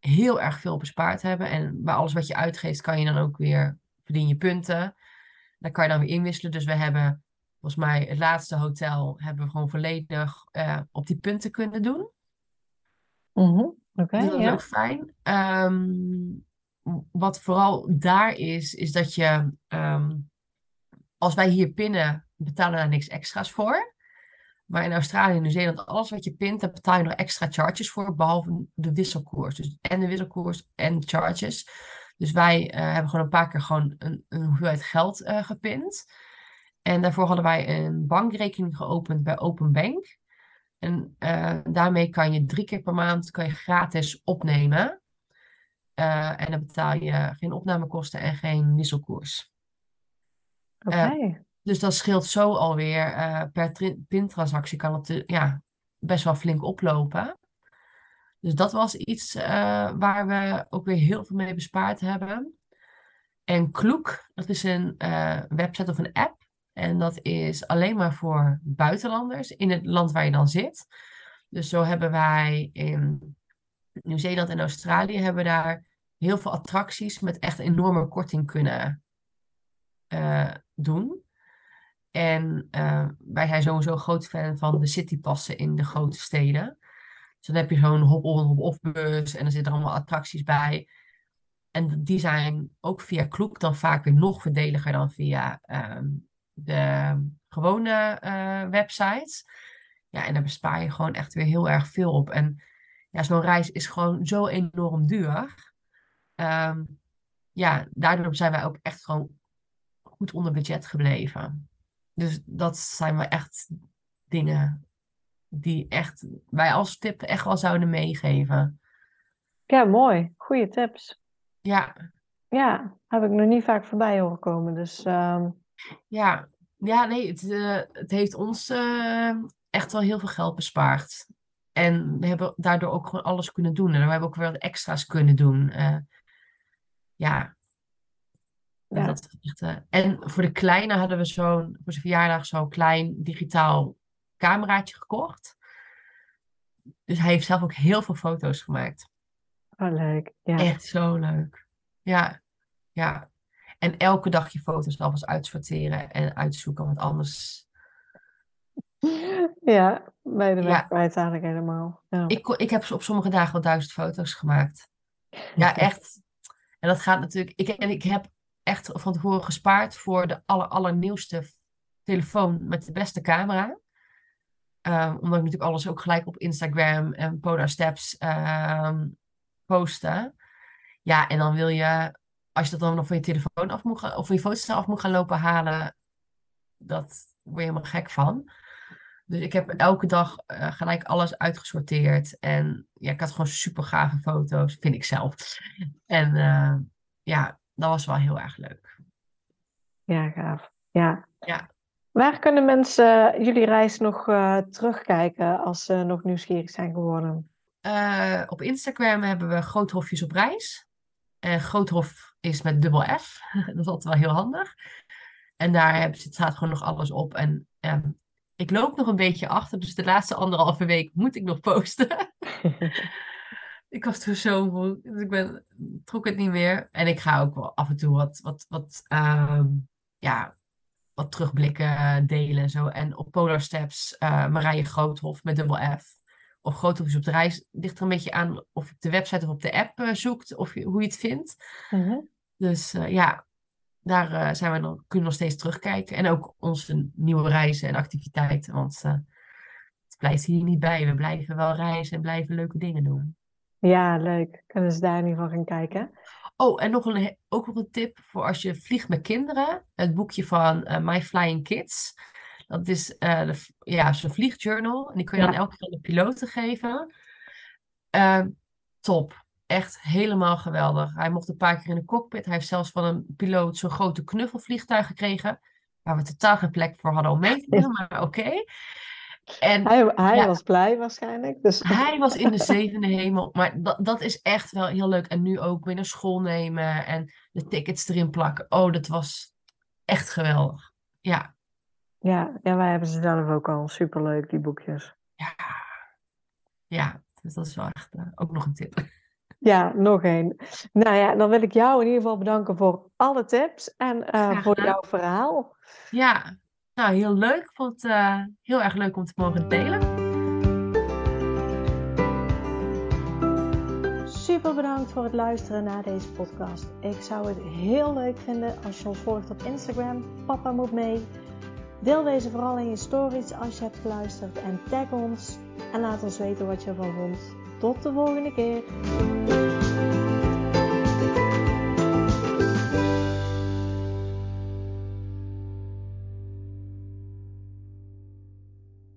heel 0.07 0.40
erg 0.40 0.61
veel 0.61 0.76
bespaard 0.76 1.22
hebben. 1.22 1.50
En 1.50 1.82
bij 1.82 1.94
alles 1.94 2.12
wat 2.12 2.26
je 2.26 2.34
uitgeeft, 2.34 2.80
kan 2.80 2.98
je 2.98 3.05
dan 3.05 3.16
ook 3.16 3.36
weer 3.36 3.78
verdien 4.05 4.28
je 4.28 4.36
punten. 4.36 4.94
Daar 5.59 5.70
kan 5.70 5.84
je 5.84 5.90
dan 5.90 6.00
weer 6.00 6.09
inwisselen. 6.09 6.53
Dus 6.53 6.64
we 6.64 6.72
hebben, 6.72 7.24
volgens 7.61 7.84
mij, 7.84 8.05
het 8.09 8.18
laatste 8.18 8.57
hotel 8.57 9.14
hebben 9.16 9.44
we 9.44 9.50
gewoon 9.50 9.70
volledig 9.70 10.44
uh, 10.53 10.78
op 10.90 11.07
die 11.07 11.18
punten 11.18 11.50
kunnen 11.50 11.82
doen. 11.82 12.09
Mm 13.32 13.57
-hmm. 13.57 13.74
Oké. 13.94 14.18
dus 14.18 14.30
dat 14.30 14.38
is 14.38 14.44
ja. 14.44 14.53
ook 14.53 14.62
fijn. 14.62 15.14
Um, 15.22 16.44
wat 17.12 17.40
vooral 17.40 17.86
daar 17.90 18.32
is, 18.32 18.74
is 18.74 18.92
dat 18.92 19.14
je, 19.14 19.53
um, 19.68 20.30
als 21.18 21.34
wij 21.34 21.48
hier 21.48 21.68
pinnen, 21.68 22.26
betalen 22.36 22.78
daar 22.78 22.88
niks 22.88 23.09
extra's 23.09 23.50
voor. 23.50 23.91
Maar 24.72 24.84
in 24.84 24.92
Australië 24.92 25.36
en 25.36 25.42
Nieuw-Zeeland, 25.42 25.86
alles 25.86 26.10
wat 26.10 26.24
je 26.24 26.34
pint, 26.34 26.60
daar 26.60 26.70
betaal 26.70 26.96
je 26.96 27.02
nog 27.02 27.12
extra 27.12 27.46
charges 27.50 27.90
voor, 27.90 28.14
behalve 28.14 28.64
de 28.74 28.92
wisselkoers. 28.92 29.54
Dus 29.54 29.78
en 29.80 30.00
de 30.00 30.06
wisselkoers 30.06 30.68
en 30.74 31.02
charges. 31.06 31.68
Dus 32.16 32.32
wij 32.32 32.74
uh, 32.74 32.80
hebben 32.92 33.10
gewoon 33.10 33.24
een 33.24 33.30
paar 33.30 33.48
keer 33.48 33.60
gewoon 33.60 33.94
een, 33.98 34.24
hoeveelheid 34.28 34.82
geld 34.82 35.20
uh, 35.20 35.42
gepind. 35.42 36.04
En 36.82 37.02
daarvoor 37.02 37.26
hadden 37.26 37.44
wij 37.44 37.84
een 37.84 38.06
bankrekening 38.06 38.76
geopend 38.76 39.22
bij 39.22 39.38
Open 39.38 39.72
Bank. 39.72 40.18
En 40.78 41.16
uh, 41.18 41.58
daarmee 41.70 42.08
kan 42.08 42.32
je 42.32 42.44
drie 42.44 42.64
keer 42.64 42.82
per 42.82 42.94
maand 42.94 43.30
kan 43.30 43.44
je 43.44 43.54
gratis 43.54 44.20
opnemen. 44.24 45.00
En 45.94 46.50
dan 46.50 46.66
betaal 46.66 46.94
je 46.94 47.34
geen 47.36 47.52
opnamekosten 47.52 48.20
en 48.20 48.34
geen 48.34 48.74
wisselkoers. 48.74 49.52
Oké. 50.78 51.44
Dus 51.62 51.78
dat 51.78 51.94
scheelt 51.94 52.24
zo 52.24 52.52
alweer. 52.52 53.16
Uh, 53.16 53.42
per 53.52 53.96
pintransactie 54.08 54.78
kan 54.78 54.94
het 54.94 55.22
ja, 55.26 55.62
best 55.98 56.24
wel 56.24 56.34
flink 56.34 56.62
oplopen. 56.62 57.38
Dus 58.40 58.54
dat 58.54 58.72
was 58.72 58.94
iets 58.94 59.34
waar 59.34 60.26
we 60.26 60.66
ook 60.70 60.86
weer 60.86 60.96
heel 60.96 61.24
veel 61.24 61.36
mee 61.36 61.54
bespaard 61.54 62.00
hebben. 62.00 62.58
En 63.44 63.70
Kloek, 63.70 64.28
dat 64.34 64.48
is 64.48 64.62
een 64.62 64.94
website 65.48 65.90
of 65.90 65.98
een 65.98 66.12
app. 66.12 66.44
En 66.72 66.98
dat 66.98 67.18
is 67.22 67.66
alleen 67.66 67.96
maar 67.96 68.14
voor 68.14 68.58
buitenlanders 68.62 69.50
in 69.50 69.70
het 69.70 69.86
land 69.86 70.12
waar 70.12 70.24
je 70.24 70.30
dan 70.30 70.48
zit. 70.48 70.84
Dus 71.48 71.68
zo 71.68 71.82
hebben 71.82 72.10
wij 72.10 72.70
in 72.72 73.36
Nieuw-Zeeland 73.92 74.48
en 74.48 74.60
Australië 74.60 75.18
hebben 75.18 75.44
daar 75.44 75.84
heel 76.18 76.38
veel 76.38 76.52
attracties 76.52 77.20
met 77.20 77.38
echt 77.38 77.58
enorme 77.58 78.08
korting 78.08 78.46
kunnen 78.46 79.02
doen. 80.74 81.22
En 82.12 82.68
uh, 82.70 83.08
wij 83.18 83.46
zijn 83.46 83.62
sowieso 83.62 83.96
groot 83.96 84.28
fan 84.28 84.58
van 84.58 84.80
de 84.80 84.86
citypassen 84.86 85.56
in 85.56 85.74
de 85.74 85.84
grote 85.84 86.18
steden. 86.18 86.76
Dus 87.38 87.46
dan 87.46 87.56
heb 87.56 87.70
je 87.70 87.78
zo'n 87.78 88.00
hop-on, 88.00 88.46
hop-off 88.46 88.80
bus 88.80 89.34
en 89.34 89.44
er 89.44 89.52
zitten 89.52 89.72
allemaal 89.72 89.94
attracties 89.94 90.42
bij. 90.42 90.88
En 91.70 92.04
die 92.04 92.18
zijn 92.18 92.70
ook 92.80 93.00
via 93.00 93.26
Kloek 93.26 93.60
dan 93.60 93.76
vaak 93.76 94.04
weer 94.04 94.14
nog 94.14 94.42
voordeliger 94.42 94.92
dan 94.92 95.10
via 95.10 95.60
um, 95.66 96.28
de 96.52 97.16
gewone 97.48 98.20
uh, 98.24 98.68
websites. 98.68 99.44
Ja, 100.08 100.26
en 100.26 100.34
daar 100.34 100.42
bespaar 100.42 100.82
je 100.82 100.90
gewoon 100.90 101.14
echt 101.14 101.34
weer 101.34 101.44
heel 101.44 101.68
erg 101.68 101.88
veel 101.88 102.12
op. 102.12 102.30
En 102.30 102.62
ja, 103.10 103.22
zo'n 103.22 103.40
reis 103.40 103.70
is 103.70 103.86
gewoon 103.86 104.26
zo 104.26 104.46
enorm 104.46 105.06
duur. 105.06 105.72
Um, 106.34 107.00
ja, 107.52 107.86
daardoor 107.90 108.36
zijn 108.36 108.52
wij 108.52 108.64
ook 108.64 108.78
echt 108.82 109.04
gewoon 109.04 109.28
goed 110.02 110.32
onder 110.32 110.52
budget 110.52 110.86
gebleven. 110.86 111.68
Dus 112.14 112.40
dat 112.44 112.78
zijn 112.78 113.16
wel 113.16 113.26
echt 113.26 113.68
dingen 114.28 114.86
die 115.48 115.86
echt 115.88 116.26
wij 116.50 116.72
als 116.72 116.98
tip 116.98 117.22
echt 117.22 117.44
wel 117.44 117.56
zouden 117.56 117.90
meegeven. 117.90 118.80
Ja, 119.66 119.84
mooi. 119.84 120.32
Goeie 120.36 120.68
tips. 120.68 121.20
Ja. 121.60 122.10
Ja, 122.48 122.96
heb 123.08 123.22
ik 123.22 123.30
nog 123.30 123.46
niet 123.46 123.64
vaak 123.64 123.84
voorbij 123.84 124.20
horen 124.20 124.38
komen. 124.38 124.74
Dus, 124.74 125.04
um... 125.06 125.62
ja. 126.08 126.48
ja, 126.76 127.04
nee, 127.04 127.28
het, 127.28 127.42
uh, 127.42 127.80
het 127.92 128.10
heeft 128.10 128.34
ons 128.34 128.70
uh, 128.70 129.36
echt 129.70 129.92
wel 129.92 130.00
heel 130.00 130.18
veel 130.18 130.28
geld 130.28 130.54
bespaard. 130.54 131.26
En 131.72 132.18
we 132.20 132.26
hebben 132.26 132.54
daardoor 132.56 132.90
ook 132.90 133.06
gewoon 133.06 133.24
alles 133.24 133.52
kunnen 133.52 133.74
doen. 133.74 133.92
En 133.94 134.04
we 134.04 134.10
hebben 134.10 134.28
ook 134.28 134.34
wel 134.34 134.54
extra's 134.54 135.06
kunnen 135.06 135.36
doen. 135.36 135.72
Uh, 135.76 135.96
ja. 137.16 137.56
Ja. 138.95 139.07
Dat, 139.07 139.28
echt, 139.40 139.61
uh, 139.61 139.76
en 139.90 140.18
voor 140.20 140.43
de 140.43 140.53
kleine 140.53 140.95
hadden 140.95 141.18
we 141.18 141.24
zo'n, 141.24 141.76
voor 141.84 141.93
zijn 141.93 142.05
verjaardag 142.05 142.47
zo'n 142.47 142.68
klein 142.68 143.22
digitaal 143.22 143.97
cameraatje 144.36 144.97
gekocht. 144.97 145.57
Dus 147.05 147.18
hij 147.18 147.30
heeft 147.30 147.47
zelf 147.47 147.62
ook 147.62 147.72
heel 147.72 148.03
veel 148.03 148.14
foto's 148.14 148.62
gemaakt. 148.62 149.11
Oh, 149.76 149.93
leuk. 149.93 150.32
Ja. 150.43 150.59
Echt 150.59 150.84
zo 150.84 151.14
leuk. 151.14 151.66
Ja, 152.03 152.40
ja. 152.90 153.30
En 153.78 153.97
elke 153.97 154.30
dag 154.30 154.53
je 154.53 154.59
foto's 154.59 155.01
alvast 155.01 155.26
uitsorteren 155.26 156.11
en 156.11 156.36
uitzoeken, 156.36 156.84
want 156.84 156.99
anders... 156.99 157.66
Ja, 159.64 160.12
bij 160.22 160.55
de 160.55 160.62
weg 160.62 160.88
Ja. 160.88 160.97
eigenlijk 160.97 161.43
helemaal. 161.43 162.03
Ja. 162.09 162.24
Ik, 162.26 162.49
ik 162.49 162.70
heb 162.70 162.90
op 162.90 163.03
sommige 163.03 163.28
dagen 163.28 163.53
wel 163.53 163.62
duizend 163.62 163.93
foto's 163.93 164.34
gemaakt. 164.34 164.90
Ja, 165.57 165.76
echt. 165.76 166.20
En 166.78 166.88
dat 166.88 167.01
gaat 167.01 167.20
natuurlijk... 167.20 167.57
Ik, 167.57 167.68
en 167.68 167.90
ik 167.90 168.03
heb 168.03 168.26
echt 168.62 168.90
van 168.92 169.12
tevoren 169.12 169.44
gespaard 169.44 169.96
voor 169.96 170.26
de 170.26 170.42
aller, 170.46 170.66
allernieuwste 170.66 171.44
telefoon 172.02 172.68
met 172.68 172.84
de 172.84 172.92
beste 172.92 173.20
camera. 173.20 173.78
Ehm, 174.80 175.10
omdat 175.10 175.38
ik 175.38 175.44
natuurlijk 175.44 175.62
alles 175.62 175.88
ook 175.88 176.00
gelijk 176.00 176.26
op 176.26 176.36
Instagram 176.36 177.12
en 177.12 177.40
Polar 177.40 177.68
Steps 177.68 178.16
ehm, 178.16 179.06
posten. 179.66 180.36
Ja, 181.02 181.28
en 181.28 181.38
dan 181.38 181.54
wil 181.54 181.68
je, 181.68 182.18
als 182.52 182.64
je 182.64 182.70
dat 182.70 182.80
dan 182.80 182.94
nog 182.94 183.06
van 183.06 183.16
je 183.16 183.22
telefoon 183.22 183.70
af 183.70 183.82
moet 183.82 183.98
gaan, 183.98 184.16
of 184.16 184.26
van 184.26 184.36
je 184.36 184.42
foto's 184.42 184.70
af 184.70 184.86
moet 184.86 185.00
gaan 185.00 185.10
lopen 185.10 185.38
halen, 185.38 185.96
dat 186.76 187.26
word 187.42 187.56
je 187.56 187.60
helemaal 187.60 187.90
gek 187.90 188.10
van. 188.10 188.50
Dus 189.26 189.40
ik 189.40 189.52
heb 189.52 189.68
elke 189.68 190.06
dag 190.06 190.36
eh, 190.46 190.72
gelijk 190.72 191.04
alles 191.04 191.38
uitgesorteerd. 191.38 192.38
En 192.38 192.86
ja, 192.92 193.12
ik 193.12 193.20
had 193.20 193.30
gewoon 193.30 193.46
super 193.46 193.82
gave 193.82 194.18
foto's, 194.18 194.76
vind 194.80 194.94
ik 194.94 195.04
zelf. 195.04 195.58
En 196.06 196.36
eh, 196.36 196.76
ja, 197.22 197.60
dat 197.74 197.88
was 197.88 198.06
wel 198.06 198.16
heel 198.16 198.40
erg 198.40 198.56
leuk. 198.56 199.00
Ja, 200.04 200.30
gaaf. 200.30 200.70
Ja. 200.90 201.28
Ja. 201.40 201.70
Waar 202.10 202.38
kunnen 202.38 202.64
mensen 202.64 203.34
eh, 203.34 203.44
jullie 203.44 203.64
reis 203.64 203.98
nog 203.98 204.28
eh, 204.28 204.58
terugkijken 204.58 205.64
als 205.64 205.84
ze 205.84 205.94
nog 205.94 206.22
nieuwsgierig 206.22 206.70
zijn 206.70 206.92
geworden? 206.92 207.50
Eh, 207.80 208.42
op 208.46 208.62
Instagram 208.62 209.22
hebben 209.22 209.48
we 209.48 209.62
Groothofjes 209.62 210.22
op 210.22 210.32
reis. 210.32 210.86
En 211.38 211.60
Groothof 211.60 212.34
is 212.40 212.62
met 212.62 212.82
dubbel 212.82 213.02
F. 213.02 213.40
dat 213.66 213.78
is 213.78 213.86
altijd 213.86 214.04
wel 214.14 214.22
heel 214.22 214.40
handig. 214.40 214.74
En 215.56 215.72
daar 215.72 216.00
heb, 216.00 216.14
staat 216.14 216.54
gewoon 216.54 216.72
nog 216.72 216.82
alles 216.82 217.10
op. 217.10 217.34
En 217.34 217.66
ik 218.56 218.70
loop 218.70 218.96
nog 218.96 219.06
een 219.06 219.16
beetje 219.16 219.48
achter, 219.48 219.80
dus 219.80 219.94
de 219.94 220.04
laatste 220.04 220.34
anderhalve 220.34 220.84
week 220.84 221.10
moet 221.14 221.36
ik 221.36 221.42
nog 221.42 221.60
posten. 221.60 222.08
ik 223.93 224.05
was 224.05 224.18
toen 224.18 224.34
zo 224.34 224.70
moe, 224.70 224.99
dus 225.03 225.22
ik 225.22 225.28
ben, 225.28 225.64
trok 226.05 226.26
het 226.26 226.36
niet 226.36 226.51
meer. 226.51 226.88
En 226.93 227.07
ik 227.07 227.20
ga 227.20 227.40
ook 227.40 227.55
wel 227.55 227.76
af 227.76 227.88
en 227.88 227.97
toe 227.97 228.14
wat, 228.14 228.40
wat, 228.43 228.66
wat, 228.68 229.03
ehm, 229.07 229.66
ja, 230.18 230.55
wat 231.14 231.32
terugblikken 231.32 232.26
delen 232.26 232.62
en 232.62 232.70
zo. 232.70 232.86
En 232.86 233.16
op 233.16 233.30
Polar 233.30 233.61
Steps, 233.61 234.16
eh, 234.18 234.49
Marije 234.49 234.84
Groothof 234.84 235.45
met 235.45 235.57
dubbel 235.57 235.76
F. 235.99 236.14
Of 236.61 236.74
Groothof 236.74 237.07
is 237.07 237.16
op 237.16 237.22
de 237.22 237.30
reis. 237.30 237.66
Ligt 237.70 237.97
er 237.97 238.03
een 238.03 238.09
beetje 238.09 238.32
aan 238.32 238.64
of 238.72 238.88
je 238.88 238.95
op 238.95 239.01
de 239.01 239.11
website 239.11 239.47
of 239.47 239.53
op 239.53 239.62
de 239.62 239.72
app 239.72 239.99
eh, 239.99 240.14
zoekt, 240.14 240.57
of 240.57 240.74
je, 240.74 240.84
hoe 240.84 241.01
je 241.01 241.07
het 241.07 241.16
vindt. 241.16 241.64
Mhm. 241.90 242.18
Dus 242.57 242.95
eh, 242.95 243.09
ja, 243.09 243.47
daar 244.01 244.57
zijn 244.57 244.72
we 244.72 244.78
nog, 244.78 244.95
kunnen 244.95 245.07
we 245.09 245.18
nog 245.18 245.32
steeds 245.32 245.57
terugkijken. 245.57 246.16
En 246.16 246.26
ook 246.26 246.55
onze 246.59 247.11
nieuwe 247.14 247.49
reizen 247.49 247.88
en 247.88 247.95
activiteiten. 247.95 248.74
Want 248.74 249.03
het 249.03 250.16
blijft 250.18 250.45
hier 250.45 250.62
niet 250.62 250.78
bij. 250.78 251.07
We 251.07 251.14
blijven 251.14 251.57
wel 251.57 251.74
reizen 251.74 252.16
en 252.16 252.22
blijven 252.22 252.55
leuke 252.55 252.78
dingen 252.78 253.05
doen. 253.05 253.36
Ja, 253.88 254.16
leuk. 254.16 254.62
Kunnen 254.66 254.92
ze 254.92 255.00
daar 255.00 255.18
in 255.18 255.26
ieder 255.26 255.42
geval 255.42 255.56
gaan 255.56 255.64
kijken? 255.64 256.10
Oh, 256.56 256.82
en 256.82 256.90
nog 256.90 257.04
een, 257.04 257.36
ook 257.48 257.66
nog 257.66 257.76
een 257.76 257.90
tip 257.90 258.18
voor 258.22 258.46
als 258.46 258.62
je 258.62 258.74
vliegt 258.74 259.08
met 259.08 259.20
kinderen. 259.20 259.84
Het 259.94 260.14
boekje 260.14 260.46
van 260.46 260.84
eh, 260.84 260.98
My 260.98 261.22
Flying 261.22 261.64
Kids. 261.64 262.14
Dat 262.66 262.88
is 262.88 263.16
uh, 263.18 263.46
de, 263.46 263.66
ja, 263.78 264.12
zijn 264.12 264.32
vliegjournal. 264.32 265.10
En 265.10 265.16
die 265.16 265.24
kun 265.24 265.38
je 265.38 265.44
dan 265.44 265.54
elke 265.54 265.76
keer 265.76 265.86
aan 265.86 266.00
de 266.00 266.08
piloten 266.08 266.48
geven. 266.48 267.14
Uh, 268.16 268.42
top. 269.00 269.44
Echt 269.66 270.02
helemaal 270.02 270.56
geweldig. 270.56 271.14
Hij 271.14 271.30
mocht 271.30 271.48
een 271.48 271.56
paar 271.56 271.76
keer 271.76 271.88
in 271.88 272.00
de 272.00 272.04
cockpit. 272.04 272.44
Hij 272.44 272.54
heeft 272.54 272.66
zelfs 272.66 272.90
van 272.90 273.04
een 273.04 273.24
piloot 273.36 273.76
zo'n 273.76 273.90
grote 273.90 274.24
knuffelvliegtuig 274.24 275.06
gekregen. 275.06 275.60
Waar 276.02 276.16
we 276.16 276.22
totaal 276.22 276.56
geen 276.56 276.70
plek 276.70 277.00
voor 277.00 277.12
hadden 277.12 277.32
om 277.32 277.40
mee 277.40 277.56
te 277.56 277.80
doen, 277.80 277.92
maar 278.08 278.22
oké. 278.22 278.64
En, 279.61 279.86
hij 279.86 280.12
hij 280.14 280.47
was 280.47 280.62
blij 280.62 280.99
waarschijnlijk. 280.99 281.62
Dus... 281.62 281.80
Hij 282.05 282.18
was 282.18 282.36
in 282.36 282.51
de 282.51 282.59
zevende 282.59 283.07
hemel. 283.07 283.49
Maar 283.53 283.82
dat, 283.82 284.05
dat 284.05 284.20
is 284.20 284.40
echt 284.43 284.70
wel 284.70 284.86
heel 284.86 285.09
leuk. 285.09 285.26
En 285.26 285.43
nu 285.43 285.61
ook 285.61 285.84
weer 285.84 285.95
naar 285.95 286.05
school 286.05 286.40
nemen 286.40 287.07
en 287.07 287.32
de 287.53 287.62
tickets 287.62 288.09
erin 288.09 288.30
plakken. 288.30 288.66
Oh, 288.68 288.93
dat 288.93 289.07
was 289.07 289.55
echt 290.05 290.30
geweldig. 290.30 290.93
Ja. 291.20 291.55
Ja, 292.18 292.59
ja 292.62 292.76
wij 292.76 292.90
hebben 292.90 293.09
ze 293.09 293.20
zelf 293.20 293.49
ook 293.49 293.68
al. 293.68 293.88
Superleuk, 293.88 294.51
die 294.51 294.59
boekjes. 294.59 295.16
Ja. 295.34 295.55
Ja, 296.86 297.22
dus 297.40 297.55
dat 297.55 297.66
is 297.66 297.74
wel 297.74 297.88
echt 297.93 298.14
uh, 298.14 298.22
ook 298.34 298.53
nog 298.53 298.64
een 298.64 298.74
tip. 298.74 298.95
Ja, 299.59 299.93
nog 299.95 300.22
één. 300.22 300.57
Nou 300.93 301.16
ja, 301.16 301.34
dan 301.34 301.51
wil 301.51 301.62
ik 301.62 301.72
jou 301.72 302.01
in 302.01 302.07
ieder 302.07 302.22
geval 302.22 302.38
bedanken 302.38 302.76
voor 302.76 303.11
alle 303.16 303.45
tips 303.45 303.97
en 303.97 304.24
uh, 304.34 304.62
voor 304.62 304.80
jouw 304.80 305.03
verhaal. 305.07 305.76
Ja, 306.11 306.59
nou 306.95 307.14
heel 307.14 307.34
leuk. 307.34 307.62
Ik 307.62 307.70
vond 307.72 308.03
het 308.03 308.11
uh, 308.11 308.38
heel 308.62 308.82
erg 308.82 308.95
leuk 308.95 309.16
om 309.16 309.24
te 309.24 309.32
mogen 309.36 309.68
delen. 309.68 310.01
Super 314.28 314.74
bedankt 314.74 315.12
voor 315.12 315.24
het 315.24 315.32
luisteren 315.32 315.84
naar 315.84 316.03
deze 316.03 316.32
podcast. 316.32 316.86
Ik 317.01 317.20
zou 317.20 317.49
het 317.49 317.59
heel 317.62 318.14
leuk 318.14 318.38
vinden 318.38 318.74
als 318.84 319.03
je 319.03 319.09
ons 319.09 319.18
volgt 319.18 319.51
op 319.51 319.62
Instagram. 319.62 320.24
Papa 320.47 320.72
moet 320.72 320.93
mee. 320.93 321.26
Deel 322.01 322.22
deze 322.22 322.51
vooral 322.51 322.78
in 322.78 322.88
je 322.88 322.97
stories 322.97 323.53
als 323.53 323.78
je 323.78 323.84
hebt 323.84 323.99
geluisterd 323.99 324.62
en 324.62 324.80
tag 324.90 325.11
ons 325.11 325.57
en 325.93 326.01
laat 326.01 326.22
ons 326.22 326.38
weten 326.38 326.66
wat 326.66 326.82
je 326.82 326.90
ervan 326.90 327.14
vond. 327.14 327.38
Tot 327.78 328.03
de 328.03 328.12
volgende 328.12 328.55
keer. 328.55 328.82